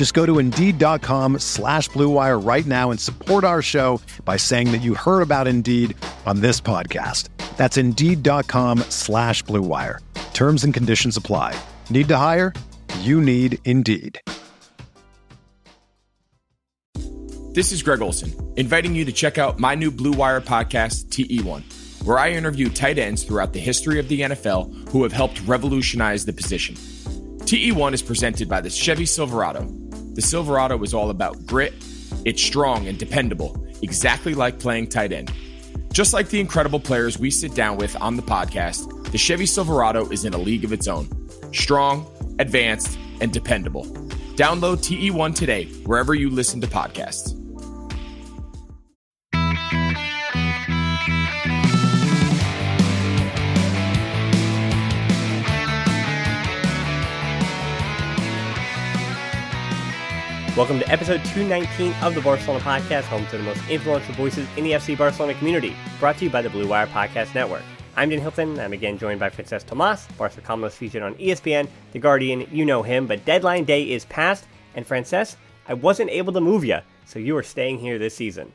Just 0.00 0.14
go 0.14 0.24
to 0.24 0.38
Indeed.com 0.38 1.40
slash 1.40 1.90
BlueWire 1.90 2.42
right 2.42 2.64
now 2.64 2.90
and 2.90 2.98
support 2.98 3.44
our 3.44 3.60
show 3.60 4.00
by 4.24 4.38
saying 4.38 4.72
that 4.72 4.78
you 4.78 4.94
heard 4.94 5.20
about 5.20 5.46
Indeed 5.46 5.94
on 6.24 6.40
this 6.40 6.58
podcast. 6.58 7.28
That's 7.58 7.76
Indeed.com 7.76 8.78
slash 8.88 9.44
BlueWire. 9.44 9.98
Terms 10.32 10.64
and 10.64 10.72
conditions 10.72 11.18
apply. 11.18 11.54
Need 11.90 12.08
to 12.08 12.16
hire? 12.16 12.54
You 13.00 13.20
need 13.20 13.58
Indeed. 13.66 14.18
This 17.52 17.70
is 17.70 17.82
Greg 17.82 18.00
Olsen, 18.00 18.32
inviting 18.56 18.94
you 18.94 19.04
to 19.04 19.12
check 19.12 19.36
out 19.36 19.58
my 19.58 19.74
new 19.74 19.90
Blue 19.90 20.12
Wire 20.12 20.40
podcast, 20.40 21.10
TE1, 21.10 22.04
where 22.06 22.18
I 22.18 22.30
interview 22.30 22.70
tight 22.70 22.96
ends 22.96 23.22
throughout 23.22 23.52
the 23.52 23.60
history 23.60 23.98
of 23.98 24.08
the 24.08 24.22
NFL 24.22 24.88
who 24.92 25.02
have 25.02 25.12
helped 25.12 25.42
revolutionize 25.42 26.24
the 26.24 26.32
position. 26.32 26.76
TE1 27.40 27.92
is 27.92 28.00
presented 28.00 28.48
by 28.48 28.62
the 28.62 28.70
Chevy 28.70 29.04
Silverado. 29.04 29.68
The 30.14 30.22
Silverado 30.22 30.82
is 30.82 30.92
all 30.92 31.10
about 31.10 31.46
grit, 31.46 31.72
it's 32.24 32.42
strong 32.42 32.86
and 32.88 32.98
dependable, 32.98 33.64
exactly 33.82 34.34
like 34.34 34.58
playing 34.58 34.88
tight 34.88 35.12
end. 35.12 35.32
Just 35.92 36.12
like 36.12 36.28
the 36.28 36.40
incredible 36.40 36.80
players 36.80 37.18
we 37.18 37.30
sit 37.30 37.54
down 37.54 37.76
with 37.76 37.96
on 38.00 38.16
the 38.16 38.22
podcast, 38.22 39.10
the 39.12 39.18
Chevy 39.18 39.46
Silverado 39.46 40.08
is 40.10 40.24
in 40.24 40.34
a 40.34 40.38
league 40.38 40.64
of 40.64 40.72
its 40.72 40.88
own. 40.88 41.08
Strong, 41.52 42.06
advanced, 42.38 42.98
and 43.20 43.32
dependable. 43.32 43.84
Download 44.34 44.78
TE1 44.78 45.34
today, 45.34 45.66
wherever 45.84 46.14
you 46.14 46.30
listen 46.30 46.60
to 46.60 46.66
podcasts. 46.66 47.39
Welcome 60.60 60.80
to 60.80 60.88
episode 60.90 61.24
219 61.24 61.94
of 62.02 62.14
the 62.14 62.20
Barcelona 62.20 62.62
Podcast, 62.62 63.04
home 63.04 63.26
to 63.28 63.38
the 63.38 63.42
most 63.42 63.66
influential 63.70 64.12
voices 64.14 64.46
in 64.58 64.64
the 64.64 64.72
FC 64.72 64.94
Barcelona 64.94 65.32
community, 65.32 65.74
brought 65.98 66.18
to 66.18 66.26
you 66.26 66.30
by 66.30 66.42
the 66.42 66.50
Blue 66.50 66.68
Wire 66.68 66.86
Podcast 66.86 67.34
Network. 67.34 67.62
I'm 67.96 68.10
Dan 68.10 68.20
Hilton. 68.20 68.50
And 68.50 68.60
I'm 68.60 68.74
again 68.74 68.98
joined 68.98 69.18
by 69.18 69.30
Francesc 69.30 69.64
Tomas, 69.64 70.06
Barca 70.18 70.42
columnist 70.42 70.76
featured 70.76 71.02
on 71.02 71.14
ESPN, 71.14 71.66
The 71.92 71.98
Guardian. 71.98 72.46
You 72.52 72.66
know 72.66 72.82
him, 72.82 73.06
but 73.06 73.24
deadline 73.24 73.64
day 73.64 73.84
is 73.84 74.04
past, 74.04 74.44
and 74.74 74.86
Francesc, 74.86 75.36
I 75.66 75.72
wasn't 75.72 76.10
able 76.10 76.34
to 76.34 76.42
move 76.42 76.62
you, 76.62 76.80
so 77.06 77.18
you 77.18 77.34
are 77.38 77.42
staying 77.42 77.78
here 77.78 77.98
this 77.98 78.14
season. 78.14 78.52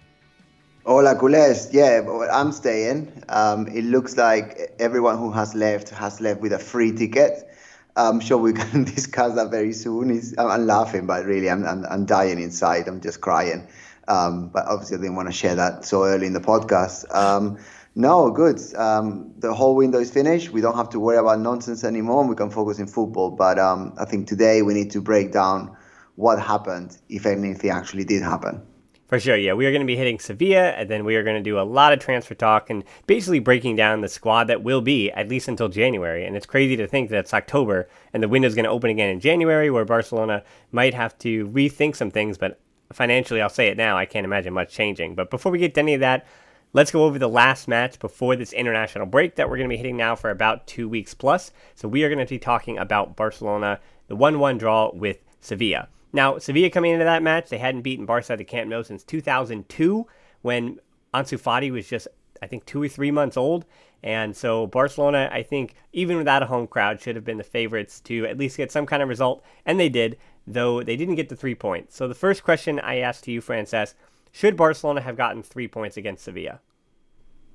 Hola, 0.85 1.16
culés. 1.16 1.74
Yeah, 1.74 2.07
I'm 2.31 2.51
staying. 2.51 3.24
Um, 3.30 3.66
it 3.69 3.84
looks 3.84 4.16
like 4.16 4.75
everyone 4.78 5.18
who 5.18 5.31
has 5.31 5.56
left 5.56 5.90
has 5.90 6.22
left 6.22 6.40
with 6.40 6.53
a 6.53 6.59
free 6.59 6.91
ticket. 6.91 7.50
I'm 7.95 8.19
sure 8.19 8.38
we 8.38 8.53
can 8.53 8.83
discuss 8.95 9.35
that 9.35 9.51
very 9.51 9.73
soon. 9.73 10.22
I'm 10.38 10.67
laughing, 10.67 11.07
but 11.07 11.25
really, 11.25 11.50
I'm, 11.50 11.66
I'm, 11.66 11.85
I'm 11.85 12.06
dying 12.06 12.41
inside. 12.41 12.88
I'm 12.88 13.01
just 13.01 13.22
crying. 13.22 13.67
Um, 14.07 14.50
but 14.50 14.66
obviously, 14.66 14.97
I 14.97 15.01
didn't 15.01 15.16
want 15.16 15.29
to 15.29 15.33
share 15.33 15.56
that 15.56 15.85
so 15.85 16.03
early 16.03 16.28
in 16.28 16.33
the 16.33 16.41
podcast. 16.41 17.13
Um, 17.13 17.57
no, 17.95 18.29
good. 18.29 18.59
Um, 18.75 19.33
the 19.39 19.53
whole 19.53 19.75
window 19.75 20.00
is 20.00 20.11
finished. 20.11 20.50
We 20.50 20.61
don't 20.61 20.75
have 20.75 20.89
to 20.89 21.00
worry 21.00 21.17
about 21.17 21.39
nonsense 21.39 21.83
anymore. 21.83 22.28
We 22.28 22.35
can 22.35 22.51
focus 22.51 22.78
in 22.79 22.88
football. 22.88 23.31
But 23.31 23.57
um, 23.57 23.94
I 23.97 24.06
think 24.06 24.27
today 24.27 24.62
we 24.62 24.73
need 24.73 24.91
to 24.91 25.01
break 25.01 25.31
down 25.31 25.75
what 26.16 26.39
happened, 26.39 26.97
if 27.07 27.25
anything 27.25 27.69
actually 27.69 28.03
did 28.03 28.22
happen. 28.22 28.62
For 29.08 29.20
sure, 29.20 29.38
yeah. 29.38 29.54
We 29.54 29.68
are 29.68 29.72
going 29.72 29.82
to 29.82 29.88
be 29.88 29.96
hitting 29.96 30.18
Sevilla, 30.18 30.70
and 30.72 30.90
then 30.90 31.06
we 31.06 31.16
are 31.16 31.24
going 31.24 31.36
to 31.36 31.44
do 31.44 31.60
a 31.60 31.62
lot 31.62 31.94
of 31.94 32.00
transfer 32.00 32.34
talk 32.34 32.72
and 32.72 32.84
basically 33.06 33.38
breaking 33.38 33.76
down 33.76 34.02
the 34.02 34.10
squad 34.10 34.46
that 34.46 34.64
will 34.64 34.82
be 34.82 35.12
at 35.12 35.30
least 35.30 35.48
until 35.48 35.70
January. 35.70 36.26
And 36.26 36.36
it's 36.36 36.48
crazy 36.48 36.76
to 36.78 36.88
think 36.88 37.12
that 37.12 37.20
it's 37.20 37.34
October 37.34 37.88
and 38.14 38.24
the 38.24 38.28
window 38.28 38.48
is 38.48 38.56
going 38.56 38.66
to 38.66 38.72
open 38.72 38.90
again 38.90 39.12
in 39.12 39.20
January, 39.20 39.70
where 39.70 39.86
Barcelona 39.86 40.44
might 40.72 40.96
have 40.96 41.16
to 41.20 41.48
rethink 41.50 41.96
some 41.96 42.10
things. 42.10 42.40
But 42.40 42.60
financially, 42.94 43.44
I'll 43.44 43.50
say 43.50 43.68
it 43.68 43.78
now, 43.78 43.96
I 43.96 44.06
can't 44.08 44.26
imagine 44.26 44.54
much 44.54 44.74
changing. 44.74 45.14
But 45.14 45.30
before 45.30 45.52
we 45.52 45.60
get 45.60 45.76
to 45.76 45.82
any 45.82 45.94
of 45.94 46.00
that, 46.00 46.26
let's 46.74 46.92
go 46.92 47.04
over 47.04 47.20
the 47.20 47.30
last 47.30 47.68
match 47.68 48.00
before 48.00 48.36
this 48.36 48.54
international 48.54 49.06
break 49.06 49.36
that 49.36 49.48
we're 49.48 49.58
going 49.58 49.70
to 49.70 49.74
be 49.74 49.78
hitting 49.78 49.98
now 49.98 50.16
for 50.16 50.32
about 50.32 50.66
two 50.66 50.90
weeks 50.90 51.14
plus. 51.14 51.52
So 51.76 51.88
we 51.88 52.04
are 52.04 52.10
going 52.10 52.26
to 52.26 52.30
be 52.30 52.40
talking 52.40 52.80
about 52.80 53.16
Barcelona, 53.16 53.80
the 54.08 54.16
1 54.16 54.40
1 54.40 54.58
draw 54.58 54.90
with 54.96 55.20
Sevilla. 55.42 55.90
Now, 56.16 56.38
Sevilla 56.38 56.70
coming 56.70 56.94
into 56.94 57.03
that 57.03 57.22
match, 57.22 57.50
they 57.50 57.58
hadn't 57.58 57.81
beaten 57.81 58.06
Barca 58.06 58.31
at 58.31 58.38
the 58.38 58.46
Camp 58.46 58.70
Nou 58.70 58.84
since 58.84 59.03
2002 59.03 60.08
when 60.44 60.80
Ansu 61.14 61.38
Fati 61.38 61.70
was 61.70 61.90
just, 61.90 62.08
I 62.42 62.48
think, 62.48 62.66
two 62.66 62.81
or 62.81 62.88
three 62.88 63.12
months 63.12 63.36
old. 63.36 63.66
And 64.02 64.34
so 64.34 64.66
Barcelona, 64.68 65.30
I 65.30 65.44
think, 65.44 65.75
even 65.92 66.16
without 66.16 66.42
a 66.42 66.46
home 66.46 66.68
crowd, 66.68 67.02
should 67.02 67.18
have 67.18 67.25
been 67.25 67.38
the 67.38 67.44
favorites 67.44 68.00
to 68.02 68.25
at 68.28 68.38
least 68.38 68.56
get 68.56 68.72
some 68.72 68.86
kind 68.86 69.04
of 69.04 69.09
result. 69.09 69.44
And 69.66 69.78
they 69.78 69.90
did, 69.90 70.18
though 70.48 70.81
they 70.81 70.96
didn't 70.96 71.16
get 71.16 71.28
the 71.28 71.36
three 71.36 71.54
points. 71.54 71.98
So 71.98 72.08
the 72.08 72.16
first 72.16 72.46
question 72.46 72.80
I 72.80 73.00
asked 73.00 73.25
to 73.25 73.31
you, 73.31 73.42
Francesc, 73.42 73.96
should 74.31 74.56
Barcelona 74.56 75.02
have 75.02 75.18
gotten 75.18 75.44
three 75.44 75.68
points 75.68 75.98
against 75.98 76.24
Sevilla? 76.24 76.62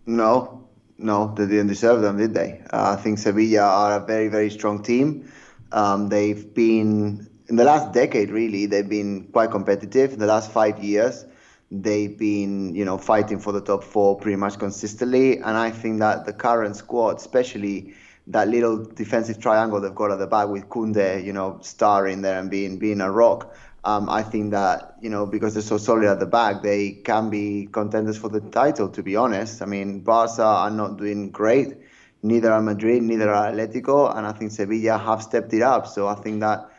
No, 0.04 0.68
no, 0.98 1.32
they 1.34 1.46
didn't 1.46 1.68
deserve 1.68 2.02
them, 2.02 2.18
did 2.18 2.34
they? 2.34 2.60
Uh, 2.70 2.94
I 2.98 3.00
think 3.00 3.18
Sevilla 3.18 3.62
are 3.62 4.02
a 4.02 4.04
very, 4.04 4.28
very 4.28 4.50
strong 4.50 4.82
team. 4.82 5.32
Um, 5.72 6.10
they've 6.10 6.52
been 6.52 7.29
in 7.50 7.56
the 7.56 7.64
last 7.64 7.92
decade, 7.92 8.30
really, 8.30 8.66
they've 8.66 8.88
been 8.88 9.24
quite 9.32 9.50
competitive. 9.50 10.12
In 10.12 10.20
the 10.20 10.26
last 10.26 10.52
five 10.52 10.82
years, 10.82 11.26
they've 11.72 12.16
been, 12.16 12.76
you 12.76 12.84
know, 12.84 12.96
fighting 12.96 13.40
for 13.40 13.52
the 13.52 13.60
top 13.60 13.82
four 13.82 14.16
pretty 14.16 14.36
much 14.36 14.56
consistently. 14.58 15.38
And 15.38 15.56
I 15.56 15.70
think 15.70 15.98
that 15.98 16.26
the 16.26 16.32
current 16.32 16.76
squad, 16.76 17.16
especially 17.16 17.94
that 18.28 18.46
little 18.46 18.84
defensive 18.84 19.40
triangle 19.40 19.80
they've 19.80 19.94
got 19.94 20.12
at 20.12 20.20
the 20.20 20.28
back 20.28 20.48
with 20.48 20.68
Koundé, 20.68 21.24
you 21.24 21.32
know, 21.32 21.58
starring 21.60 22.22
there 22.22 22.38
and 22.38 22.48
being 22.48 22.78
being 22.78 23.00
a 23.00 23.10
rock. 23.10 23.52
Um, 23.82 24.08
I 24.08 24.22
think 24.22 24.52
that 24.52 24.96
you 25.00 25.10
know 25.10 25.26
because 25.26 25.54
they're 25.54 25.62
so 25.62 25.78
solid 25.78 26.04
at 26.04 26.20
the 26.20 26.26
back, 26.26 26.62
they 26.62 26.92
can 26.92 27.30
be 27.30 27.68
contenders 27.72 28.16
for 28.16 28.28
the 28.28 28.40
title. 28.40 28.88
To 28.90 29.02
be 29.02 29.16
honest, 29.16 29.60
I 29.62 29.66
mean 29.66 30.00
Barca 30.00 30.44
are 30.44 30.70
not 30.70 30.98
doing 30.98 31.30
great, 31.30 31.78
neither 32.22 32.52
are 32.52 32.60
Madrid, 32.62 33.02
neither 33.02 33.32
are 33.32 33.50
Atletico, 33.50 34.16
and 34.16 34.26
I 34.26 34.32
think 34.32 34.52
Sevilla 34.52 34.98
have 34.98 35.22
stepped 35.22 35.52
it 35.54 35.62
up. 35.62 35.88
So 35.88 36.06
I 36.06 36.14
think 36.14 36.40
that 36.40 36.69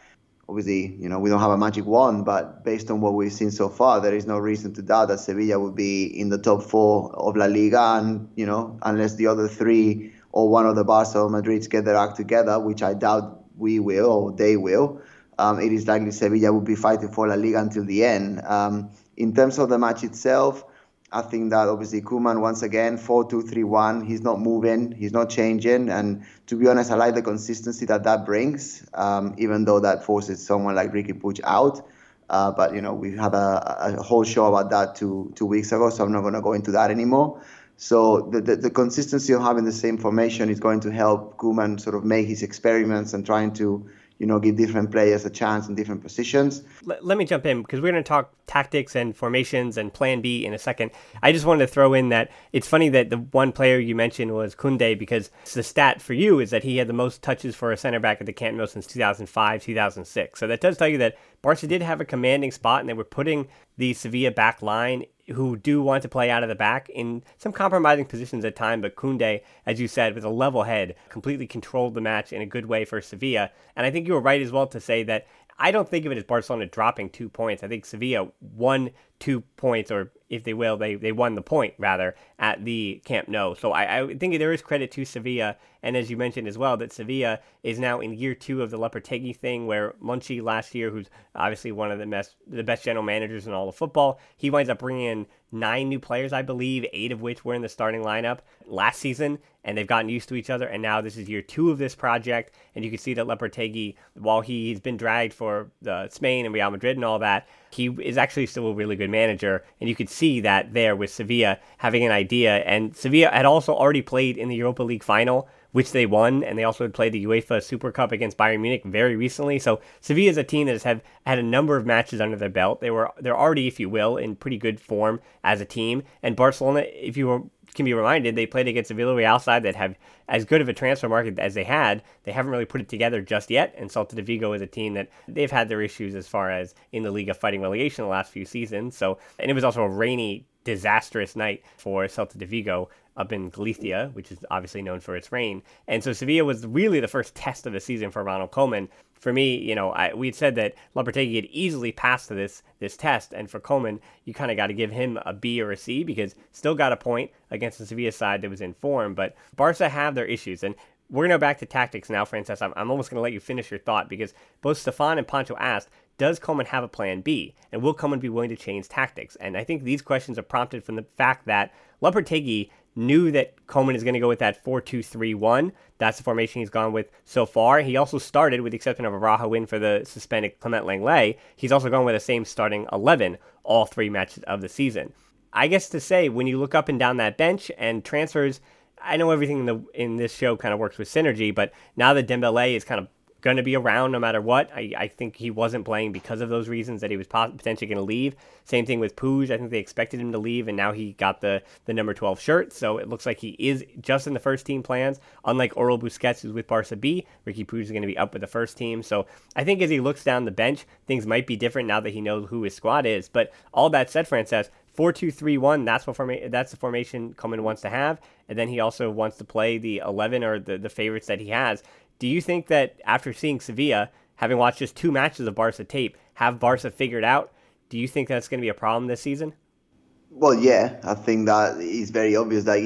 obviously, 0.52 0.98
you 1.00 1.08
know, 1.08 1.18
we 1.18 1.30
don't 1.30 1.40
have 1.40 1.52
a 1.52 1.58
magic 1.58 1.86
wand, 1.86 2.26
but 2.26 2.66
based 2.66 2.92
on 2.92 3.00
what 3.00 3.14
we've 3.14 3.32
seen 3.32 3.52
so 3.52 3.70
far, 3.70 4.02
there 4.02 4.14
is 4.14 4.28
no 4.28 4.38
reason 4.38 4.74
to 4.74 4.82
doubt 4.82 5.08
that 5.08 5.22
Sevilla 5.22 5.58
will 5.58 5.72
be 5.72 6.04
in 6.04 6.28
the 6.28 6.38
top 6.38 6.62
four 6.62 7.10
of 7.16 7.38
La 7.38 7.46
Liga, 7.46 7.98
and 7.98 8.28
you 8.36 8.46
know, 8.46 8.78
unless 8.82 9.16
the 9.16 9.28
other 9.28 9.48
three 9.48 10.12
or 10.34 10.50
one 10.50 10.66
of 10.66 10.76
the 10.76 10.84
Barca 10.84 11.20
or 11.20 11.30
Madrids 11.30 11.70
get 11.70 11.86
their 11.86 11.96
act 11.96 12.18
together, 12.18 12.60
which 12.60 12.84
I 12.84 12.94
doubt 12.94 13.46
we 13.58 13.80
will 13.80 14.08
or 14.08 14.34
they 14.34 14.58
will, 14.58 15.02
um, 15.40 15.62
it 15.62 15.72
is 15.72 15.88
likely 15.88 16.12
Sevilla 16.12 16.52
will 16.52 16.60
be 16.60 16.76
fighting 16.76 17.14
for 17.14 17.30
La 17.30 17.36
Liga 17.36 17.60
until 17.62 17.86
the 17.86 18.04
end. 18.04 18.42
Um, 18.42 18.90
in 19.16 19.34
terms 19.34 19.58
of 19.58 19.70
the 19.70 19.78
match 19.78 20.04
itself, 20.04 20.66
I 21.14 21.22
think 21.22 21.50
that 21.50 21.68
obviously 21.68 22.02
Koeman 22.02 22.40
once 22.40 22.62
again 22.62 22.98
4-2-3-1. 22.98 24.08
He's 24.08 24.22
not 24.22 24.40
moving, 24.40 24.94
he's 24.94 25.12
not 25.12 25.30
changing, 25.30 25.90
and 25.90 26.24
to 26.48 26.56
be 26.56 26.68
honest, 26.68 26.90
I 26.90 26.96
like 26.96 27.16
the 27.16 27.22
consistency 27.22 27.86
that 27.88 28.06
that 28.06 28.26
brings. 28.26 28.88
Um, 28.94 29.36
even 29.38 29.66
though 29.66 29.82
that 29.82 30.06
forces 30.06 30.46
someone 30.46 30.76
like 30.76 30.94
Riqui 30.94 31.20
Puig 31.20 31.42
out, 31.44 31.86
uh, 32.30 32.52
but 32.52 32.74
you 32.74 32.82
know 32.82 32.94
we 32.94 33.18
had 33.18 33.34
a, 33.34 33.98
a, 34.00 34.02
whole 34.02 34.24
show 34.24 34.46
about 34.46 34.70
that 34.70 34.96
two 34.96 35.34
two 35.36 35.46
weeks 35.46 35.74
ago, 35.74 35.90
so 35.90 36.06
I'm 36.06 36.14
not 36.14 36.22
going 36.22 36.34
to 36.34 36.42
go 36.42 36.54
into 36.54 36.72
that 36.72 36.92
anymore. 36.92 37.42
So 37.76 38.30
the, 38.32 38.40
the, 38.40 38.56
the 38.56 38.70
consistency 38.70 39.34
of 39.34 39.42
having 39.42 39.66
the 39.66 39.72
same 39.72 39.98
formation 39.98 40.50
is 40.50 40.60
going 40.60 40.82
to 40.82 40.92
help 40.92 41.38
Koeman 41.38 41.82
sort 41.82 41.96
of 41.96 42.06
make 42.06 42.28
his 42.28 42.44
experiments 42.44 43.14
and 43.14 43.26
trying 43.26 43.54
to 43.54 43.90
you 44.22 44.28
know, 44.28 44.40
give 44.40 44.56
different 44.56 44.92
players 44.92 45.26
a 45.26 45.32
chance 45.32 45.68
in 45.68 45.74
different 45.74 46.04
positions. 46.04 46.62
Let, 46.86 47.04
let 47.04 47.18
me 47.18 47.26
jump 47.26 47.44
in 47.48 47.64
because 47.64 47.82
we're 47.82 47.92
going 47.92 48.04
to 48.04 48.08
talk 48.08 48.32
tactics 48.46 48.96
and 48.96 49.18
formations 49.18 49.78
and 49.78 49.92
plan 49.92 50.22
B 50.22 50.46
in 50.46 50.54
a 50.54 50.60
second. 50.60 50.92
I 51.24 51.32
just 51.32 51.44
wanted 51.44 51.66
to 51.66 51.74
throw 51.74 51.96
in 51.96 52.10
that 52.10 52.30
it's 52.54 52.68
funny 52.68 52.88
that 52.90 53.10
the 53.10 53.18
one 53.18 53.52
player 53.52 53.80
you 53.80 53.96
mentioned 53.96 54.32
was 54.32 54.54
Koundé 54.54 54.98
because 54.98 55.32
the 55.56 55.64
stat 55.64 56.04
for 56.04 56.14
you 56.14 56.40
is 56.40 56.52
that 56.52 56.64
he 56.64 56.78
had 56.78 56.88
the 56.88 56.94
most 56.94 57.24
touches 57.24 57.56
for 57.56 57.72
a 57.72 57.78
center 57.78 58.00
back 58.00 58.22
at 58.22 58.28
the 58.28 58.34
Camp 58.34 58.56
Nou 58.56 58.68
since 58.68 58.86
2005, 58.86 59.64
2006. 59.64 60.40
So 60.40 60.46
that 60.46 60.62
does 60.62 60.78
tell 60.78 60.88
you 60.88 61.00
that 61.00 61.18
Barca 61.42 61.66
did 61.66 61.82
have 61.82 62.00
a 62.00 62.06
commanding 62.06 62.52
spot 62.52 62.82
and 62.82 62.90
they 62.90 62.94
were 62.94 63.04
putting 63.04 63.48
the 63.78 63.96
Sevilla 63.96 64.30
back 64.30 64.62
line 64.62 65.04
who 65.32 65.56
do 65.56 65.82
want 65.82 66.04
to 66.04 66.10
play 66.10 66.30
out 66.30 66.44
of 66.44 66.50
the 66.50 66.56
back 66.56 66.90
in 66.90 67.24
some 67.38 67.52
compromising 67.52 68.06
positions 68.06 68.46
at 68.46 68.56
time, 68.56 68.82
but 68.82 68.96
Koundé, 68.96 69.42
as 69.66 69.80
you 69.80 69.88
said, 69.88 70.16
with 70.16 70.24
a 70.24 70.30
level 70.30 70.64
head, 70.64 70.96
completely 71.10 71.48
controlled 71.48 71.94
the 71.94 72.02
match 72.02 72.32
in 72.34 72.42
a 72.42 72.46
good 72.46 72.66
way 72.66 72.86
for 72.86 73.02
Sevilla. 73.02 73.52
And 73.76 73.86
I 73.86 73.92
think 73.92 74.08
you 74.08 74.14
were 74.14 74.22
right 74.22 74.42
as 74.42 74.52
well 74.52 74.68
to 74.68 74.80
say 74.80 75.04
that 75.04 75.28
I 75.62 75.70
don't 75.70 75.88
think 75.88 76.06
of 76.08 76.12
it 76.12 76.18
as 76.18 76.24
Barcelona 76.24 76.66
dropping 76.66 77.12
two 77.12 77.30
points. 77.30 77.62
I 77.62 77.68
think 77.68 77.86
Sevilla 77.86 78.30
won 78.40 78.90
two 79.20 79.42
points, 79.58 79.92
or 79.92 80.12
if 80.28 80.44
they 80.44 80.56
will, 80.56 80.76
they, 80.76 80.96
they 80.96 81.12
won 81.12 81.36
the 81.36 81.44
point 81.44 81.76
rather 81.78 82.16
at 82.40 82.66
the 82.66 83.00
Camp 83.06 83.28
Nou. 83.28 83.54
So 83.54 83.72
I, 83.72 84.00
I 84.00 84.16
think 84.16 84.40
there 84.40 84.52
is 84.52 84.64
credit 84.64 84.90
to 84.94 85.06
Sevilla, 85.06 85.58
and 85.84 85.96
as 85.96 86.10
you 86.10 86.18
mentioned 86.18 86.48
as 86.48 86.58
well, 86.58 86.78
that 86.78 86.92
Sevilla 86.92 87.40
is 87.62 87.78
now 87.78 88.00
in 88.00 88.14
year 88.14 88.34
two 88.34 88.64
of 88.64 88.72
the 88.72 88.80
Lopetegui 88.80 89.36
thing, 89.36 89.68
where 89.68 89.94
Monchi 90.04 90.42
last 90.42 90.74
year, 90.74 90.90
who's 90.90 91.12
obviously 91.36 91.72
one 91.72 91.92
of 91.92 92.00
the 92.00 92.08
best 92.08 92.38
the 92.48 92.64
best 92.64 92.84
general 92.84 93.04
managers 93.04 93.46
in 93.46 93.54
all 93.54 93.70
of 93.70 93.76
football, 93.76 94.20
he 94.38 94.50
winds 94.50 94.68
up 94.68 94.80
bringing 94.80 95.06
in 95.06 95.28
nine 95.52 95.90
new 95.90 96.00
players, 96.00 96.34
I 96.34 96.42
believe, 96.42 96.88
eight 96.92 97.12
of 97.12 97.22
which 97.22 97.46
were 97.46 97.54
in 97.54 97.62
the 97.62 97.70
starting 97.70 98.02
lineup 98.02 98.40
last 98.66 99.00
season, 99.00 99.38
and 99.64 99.78
they've 99.78 99.88
gotten 99.88 100.10
used 100.10 100.30
to 100.30 100.36
each 100.36 100.50
other. 100.50 100.68
And 100.68 100.82
now 100.82 101.02
this 101.02 101.18
is 101.18 101.30
year 101.30 101.42
two 101.42 101.72
of 101.72 101.78
this 101.78 101.96
project, 101.96 102.54
and 102.76 102.84
you 102.84 102.92
can 102.92 103.00
see 103.00 103.14
that 103.14 103.26
Lopetegui, 103.26 103.96
while 104.14 104.42
he's 104.42 104.80
been 104.80 104.98
dragged 104.98 105.34
for 105.34 105.72
the 105.82 106.10
Spain 106.10 106.46
and 106.46 106.54
Real 106.54 106.72
Madrid 106.72 106.98
and 106.98 107.06
all 107.06 107.20
that, 107.20 107.48
he 107.72 107.88
is 108.02 108.18
actually 108.18 108.48
still 108.48 108.68
a 108.68 108.74
really 108.74 108.96
good 108.96 109.10
manager, 109.10 109.64
and 109.80 109.90
you 109.90 109.96
could 109.96 110.10
see 110.10 110.42
that 110.42 110.74
there 110.74 110.96
with 110.96 111.12
Sevilla 111.12 111.60
having 111.78 112.04
an 112.04 112.12
idea. 112.12 112.58
And 112.58 112.96
Sevilla 112.96 113.30
had 113.32 113.46
also 113.46 113.74
already 113.74 114.02
played 114.02 114.38
in 114.38 114.50
the 114.50 114.56
Europa 114.56 114.84
League 114.84 115.04
final, 115.04 115.48
which 115.72 115.94
they 115.94 116.06
won, 116.06 116.44
and 116.44 116.58
they 116.58 116.66
also 116.66 116.84
had 116.84 116.94
played 116.94 117.14
the 117.14 117.26
UEFA 117.26 117.64
Super 117.64 117.92
Cup 117.92 118.12
against 118.12 118.38
Bayern 118.38 118.60
Munich 118.60 118.84
very 118.84 119.16
recently. 119.16 119.58
So 119.58 119.80
Sevilla 120.02 120.30
is 120.30 120.38
a 120.38 120.44
team 120.44 120.68
that 120.68 120.74
has 120.74 120.84
have 120.84 121.02
had 121.26 121.40
a 121.40 121.44
number 121.44 121.78
of 121.78 121.86
matches 121.86 122.20
under 122.20 122.36
their 122.36 122.50
belt. 122.50 122.82
They 122.82 122.92
were 122.92 123.12
they're 123.20 123.38
already, 123.38 123.68
if 123.68 123.80
you 123.80 123.90
will, 123.90 124.18
in 124.18 124.36
pretty 124.36 124.58
good 124.58 124.82
form 124.82 125.22
as 125.44 125.62
a 125.62 125.66
team. 125.66 126.04
And 126.22 126.36
Barcelona, 126.36 126.84
if 126.88 127.16
you 127.16 127.28
were 127.28 127.44
can 127.74 127.86
be 127.86 127.94
reminded 127.94 128.36
they 128.36 128.46
played 128.46 128.68
against 128.68 128.92
a 128.92 128.96
Villarreal 128.96 129.42
side 129.42 129.64
that 129.64 129.76
have 129.76 129.98
as 130.28 130.46
good 130.46 130.62
of 130.62 130.70
a 130.70 130.74
transfer 130.74 131.10
market 131.10 131.40
as 131.40 131.54
they 131.54 131.64
had. 131.64 132.04
They 132.24 132.32
haven't 132.32 132.52
really 132.52 132.66
put 132.66 132.82
it 132.82 132.90
together 132.90 133.22
just 133.22 133.50
yet. 133.50 133.74
And 133.78 133.90
Celta 133.90 134.16
de 134.16 134.22
Vigo 134.22 134.54
is 134.54 134.62
a 134.62 134.68
team 134.68 134.94
that 134.94 135.10
they've 135.28 135.52
had 135.52 135.70
their 135.70 135.82
issues 135.82 136.16
as 136.16 136.28
far 136.28 136.52
as 136.52 136.76
in 136.92 137.04
the 137.04 137.12
league 137.12 137.30
of 137.30 137.38
fighting 137.38 137.62
relegation 137.62 138.04
the 138.04 138.10
last 138.10 138.32
few 138.32 138.46
seasons. 138.46 138.98
So, 138.98 139.18
and 139.40 139.50
it 139.50 139.54
was 139.54 139.64
also 139.64 139.84
a 139.84 139.90
rainy, 139.90 140.46
disastrous 140.64 141.36
night 141.36 141.64
for 141.78 142.06
Celta 142.06 142.38
de 142.38 142.46
Vigo 142.46 142.90
up 143.18 143.32
in 143.32 143.50
Galicia, 143.50 144.10
which 144.14 144.32
is 144.32 144.46
obviously 144.50 144.82
known 144.82 145.00
for 145.00 145.16
its 145.16 145.32
rain. 145.32 145.62
And 145.88 146.04
so 146.04 146.14
Sevilla 146.14 146.46
was 146.46 146.66
really 146.66 147.00
the 147.00 147.08
first 147.08 147.36
test 147.36 147.66
of 147.66 147.74
the 147.74 147.80
season 147.80 148.12
for 148.12 148.24
Ronald 148.24 148.52
Koeman 148.52 148.88
for 149.22 149.32
me, 149.32 149.56
you 149.56 149.76
know, 149.76 149.92
I, 149.92 150.16
we 150.16 150.28
had 150.28 150.36
said 150.36 150.56
that 150.56 150.74
Lopetegui 150.96 151.36
had 151.36 151.46
easily 151.46 151.92
passed 151.92 152.28
this 152.30 152.64
this 152.80 152.98
test, 152.98 153.34
and 153.34 153.50
for 153.50 153.60
Koeman, 153.60 154.00
you 154.26 154.34
kind 154.34 154.50
of 154.50 154.58
got 154.58 154.68
to 154.68 154.74
give 154.74 154.92
him 154.92 155.20
a 155.28 155.32
B 155.32 155.62
or 155.62 155.72
a 155.72 155.78
C 155.78 156.04
because 156.04 156.34
still 156.52 156.74
got 156.74 156.92
a 156.92 156.98
point 156.98 157.30
against 157.52 157.78
the 157.78 157.86
Sevilla 157.86 158.12
side 158.12 158.42
that 158.42 158.50
was 158.50 158.62
in 158.62 158.74
form, 158.74 159.14
but 159.14 159.36
Barca 159.56 159.88
have 159.88 160.16
their 160.16 160.26
issues, 160.26 160.64
and 160.64 160.74
we're 161.12 161.26
gonna 161.26 161.36
go 161.36 161.40
back 161.40 161.60
to 161.60 161.68
tactics 161.68 162.10
now, 162.10 162.26
Francesc. 162.26 162.64
I'm, 162.64 162.74
I'm 162.76 162.90
almost 162.90 163.12
gonna 163.12 163.22
let 163.22 163.34
you 163.34 163.40
finish 163.40 163.70
your 163.70 163.80
thought 163.80 164.10
because 164.10 164.34
both 164.62 164.80
Stefan 164.80 165.20
and 165.20 165.28
Pancho 165.28 165.56
asked, 165.58 165.90
does 166.18 166.40
Koeman 166.40 166.66
have 166.68 166.84
a 166.84 166.88
plan 166.88 167.22
B, 167.22 167.54
and 167.72 167.84
will 167.84 167.94
Koeman 167.94 168.20
be 168.20 168.30
willing 168.30 168.50
to 168.50 168.56
change 168.56 168.90
tactics? 168.90 169.36
And 169.36 169.56
I 169.56 169.64
think 169.64 169.84
these 169.84 170.02
questions 170.02 170.40
are 170.40 170.44
prompted 170.44 170.84
from 170.84 170.96
the 170.96 171.06
fact 171.16 171.46
that 171.46 171.74
Lopetegui 172.02 172.72
knew 172.96 173.32
that 173.32 173.66
Koeman 173.68 173.96
is 173.96 174.04
going 174.04 174.14
to 174.14 174.20
go 174.20 174.28
with 174.28 174.40
that 174.40 174.64
4 174.64 174.82
2 174.82 175.04
3 175.04 175.34
1. 175.34 175.72
That's 175.98 176.18
the 176.18 176.24
formation 176.24 176.62
he's 176.62 176.70
gone 176.70 176.94
with 176.94 177.10
so 177.26 177.46
far. 177.46 177.82
He 177.82 177.96
also 177.96 178.18
started, 178.18 178.62
with 178.62 178.72
the 178.72 178.76
exception 178.76 179.06
of 179.06 179.14
a 179.14 179.18
Araujo 179.18 179.66
for 179.66 179.80
the 179.80 180.02
suspended 180.06 180.60
Clement 180.60 180.86
Lenglet, 180.86 181.38
he's 181.56 181.72
also 181.72 181.90
gone 181.90 182.06
with 182.06 182.16
the 182.16 182.20
same 182.20 182.46
starting 182.46 182.88
11 182.92 183.38
all 183.64 183.86
three 183.86 184.10
matches 184.10 184.44
of 184.44 184.62
the 184.62 184.70
season. 184.70 185.14
I 185.54 185.68
guess 185.68 185.90
to 185.90 186.00
say, 186.00 186.30
when 186.30 186.48
you 186.48 186.60
look 186.60 186.74
up 186.76 186.90
and 186.90 186.98
down 186.98 187.18
that 187.18 187.38
bench 187.38 187.72
and 187.78 188.04
transfers, 188.04 188.62
I 189.02 189.18
know 189.18 189.32
everything 189.32 189.60
in 189.60 189.66
the 189.66 189.84
in 189.94 190.18
this 190.18 190.34
show 190.34 190.56
kind 190.56 190.74
of 190.74 190.80
works 190.80 190.98
with 190.98 191.10
synergy, 191.10 191.54
but 191.54 191.74
now 191.96 192.14
that 192.14 192.28
Dembele 192.28 192.76
is 192.76 192.84
kind 192.84 193.00
of 193.00 193.08
going 193.42 193.58
to 193.58 193.64
be 193.64 193.76
around 193.76 194.12
no 194.12 194.20
matter 194.20 194.40
what. 194.40 194.72
I, 194.74 194.94
I 194.96 195.08
think 195.08 195.36
he 195.36 195.52
wasn't 195.52 195.86
playing 195.86 196.12
because 196.12 196.42
of 196.42 196.50
those 196.50 196.70
reasons 196.70 197.02
that 197.02 197.12
he 197.12 197.18
was 197.18 197.28
potentially 197.28 197.88
going 197.88 197.98
to 197.98 198.04
leave. 198.04 198.36
Same 198.64 198.86
thing 198.86 199.00
with 199.00 199.16
Puig. 199.16 199.52
I 199.52 199.58
think 199.58 199.72
they 199.72 199.80
expected 199.80 200.20
him 200.20 200.32
to 200.32 200.38
leave, 200.38 200.68
and 200.68 200.78
now 200.78 200.92
he 200.92 201.14
got 201.14 201.42
the, 201.42 201.64
the 201.86 201.94
number 201.94 202.14
12 202.14 202.40
shirt. 202.40 202.72
So 202.72 202.98
it 202.98 203.10
looks 203.10 203.26
like 203.26 203.40
he 203.40 203.56
is 203.60 203.84
just 204.00 204.28
in 204.28 204.34
the 204.34 204.40
first 204.40 204.66
team 204.66 204.84
plans. 204.84 205.20
Unlike 205.46 205.74
Oriol 205.74 206.02
Busquets, 206.02 206.42
who's 206.42 206.54
with 206.54 206.68
Barca 206.68 206.96
B, 206.96 207.26
Riqui 207.46 207.66
Puig 207.66 207.82
is 207.82 207.92
going 207.92 208.04
to 208.04 208.08
be 208.08 208.18
up 208.18 208.34
with 208.34 208.42
the 208.42 208.48
first 208.48 208.78
team. 208.78 209.04
So 209.04 209.26
I 209.56 209.64
think 209.64 209.82
as 209.82 209.90
he 209.90 210.00
looks 210.00 210.24
down 210.24 210.46
the 210.46 210.52
bench, 210.52 210.86
things 211.08 211.26
might 211.26 211.48
be 211.48 211.56
different 211.56 211.88
now 211.88 212.00
that 212.00 212.14
he 212.14 212.22
knows 212.22 212.48
who 212.50 212.64
his 212.64 212.76
squad 212.76 213.06
is. 213.06 213.28
But 213.28 213.52
all 213.74 213.90
that 213.90 214.10
said, 214.10 214.30
Francesc, 214.30 214.70
Four 214.94 215.14
two 215.14 215.32
three 215.32 215.58
one. 215.58 215.86
That's 215.86 216.06
what 216.06 216.18
forma- 216.18 216.50
That's 216.50 216.72
the 216.72 216.78
formation 216.78 217.34
Koeman 217.36 217.62
wants 217.62 217.82
to 217.84 217.90
have, 217.90 218.20
and 218.50 218.60
then 218.60 218.68
he 218.68 218.82
also 218.82 219.10
wants 219.10 219.38
to 219.38 219.46
play 219.46 219.78
the 219.78 220.00
eleven 220.00 220.44
or 220.44 220.60
the, 220.60 220.78
the 220.78 220.90
favorites 220.90 221.28
that 221.28 221.40
he 221.40 221.48
has. 221.48 221.82
Do 222.22 222.28
you 222.28 222.40
think 222.40 222.68
that 222.68 223.02
after 223.04 223.34
seeing 223.34 223.60
Sevilla, 223.60 224.12
having 224.36 224.60
watched 224.60 224.78
just 224.78 224.96
two 224.96 225.12
matches 225.12 225.48
of 225.48 225.56
Barca 225.56 225.84
tape, 225.84 226.16
have 226.36 226.60
Barca 226.60 226.92
figured 226.92 227.24
out? 227.24 227.52
Do 227.90 227.98
you 227.98 228.08
think 228.08 228.28
that's 228.28 228.48
going 228.48 228.60
to 228.60 228.62
be 228.62 228.70
a 228.70 228.76
problem 228.76 229.08
this 229.08 229.22
season? 229.22 229.56
Well, 230.30 230.54
yeah, 230.54 231.00
I 231.04 231.16
think 231.16 231.48
that 231.48 231.78
it's 231.80 232.12
very 232.12 232.36
obvious 232.36 232.66
that 232.66 232.78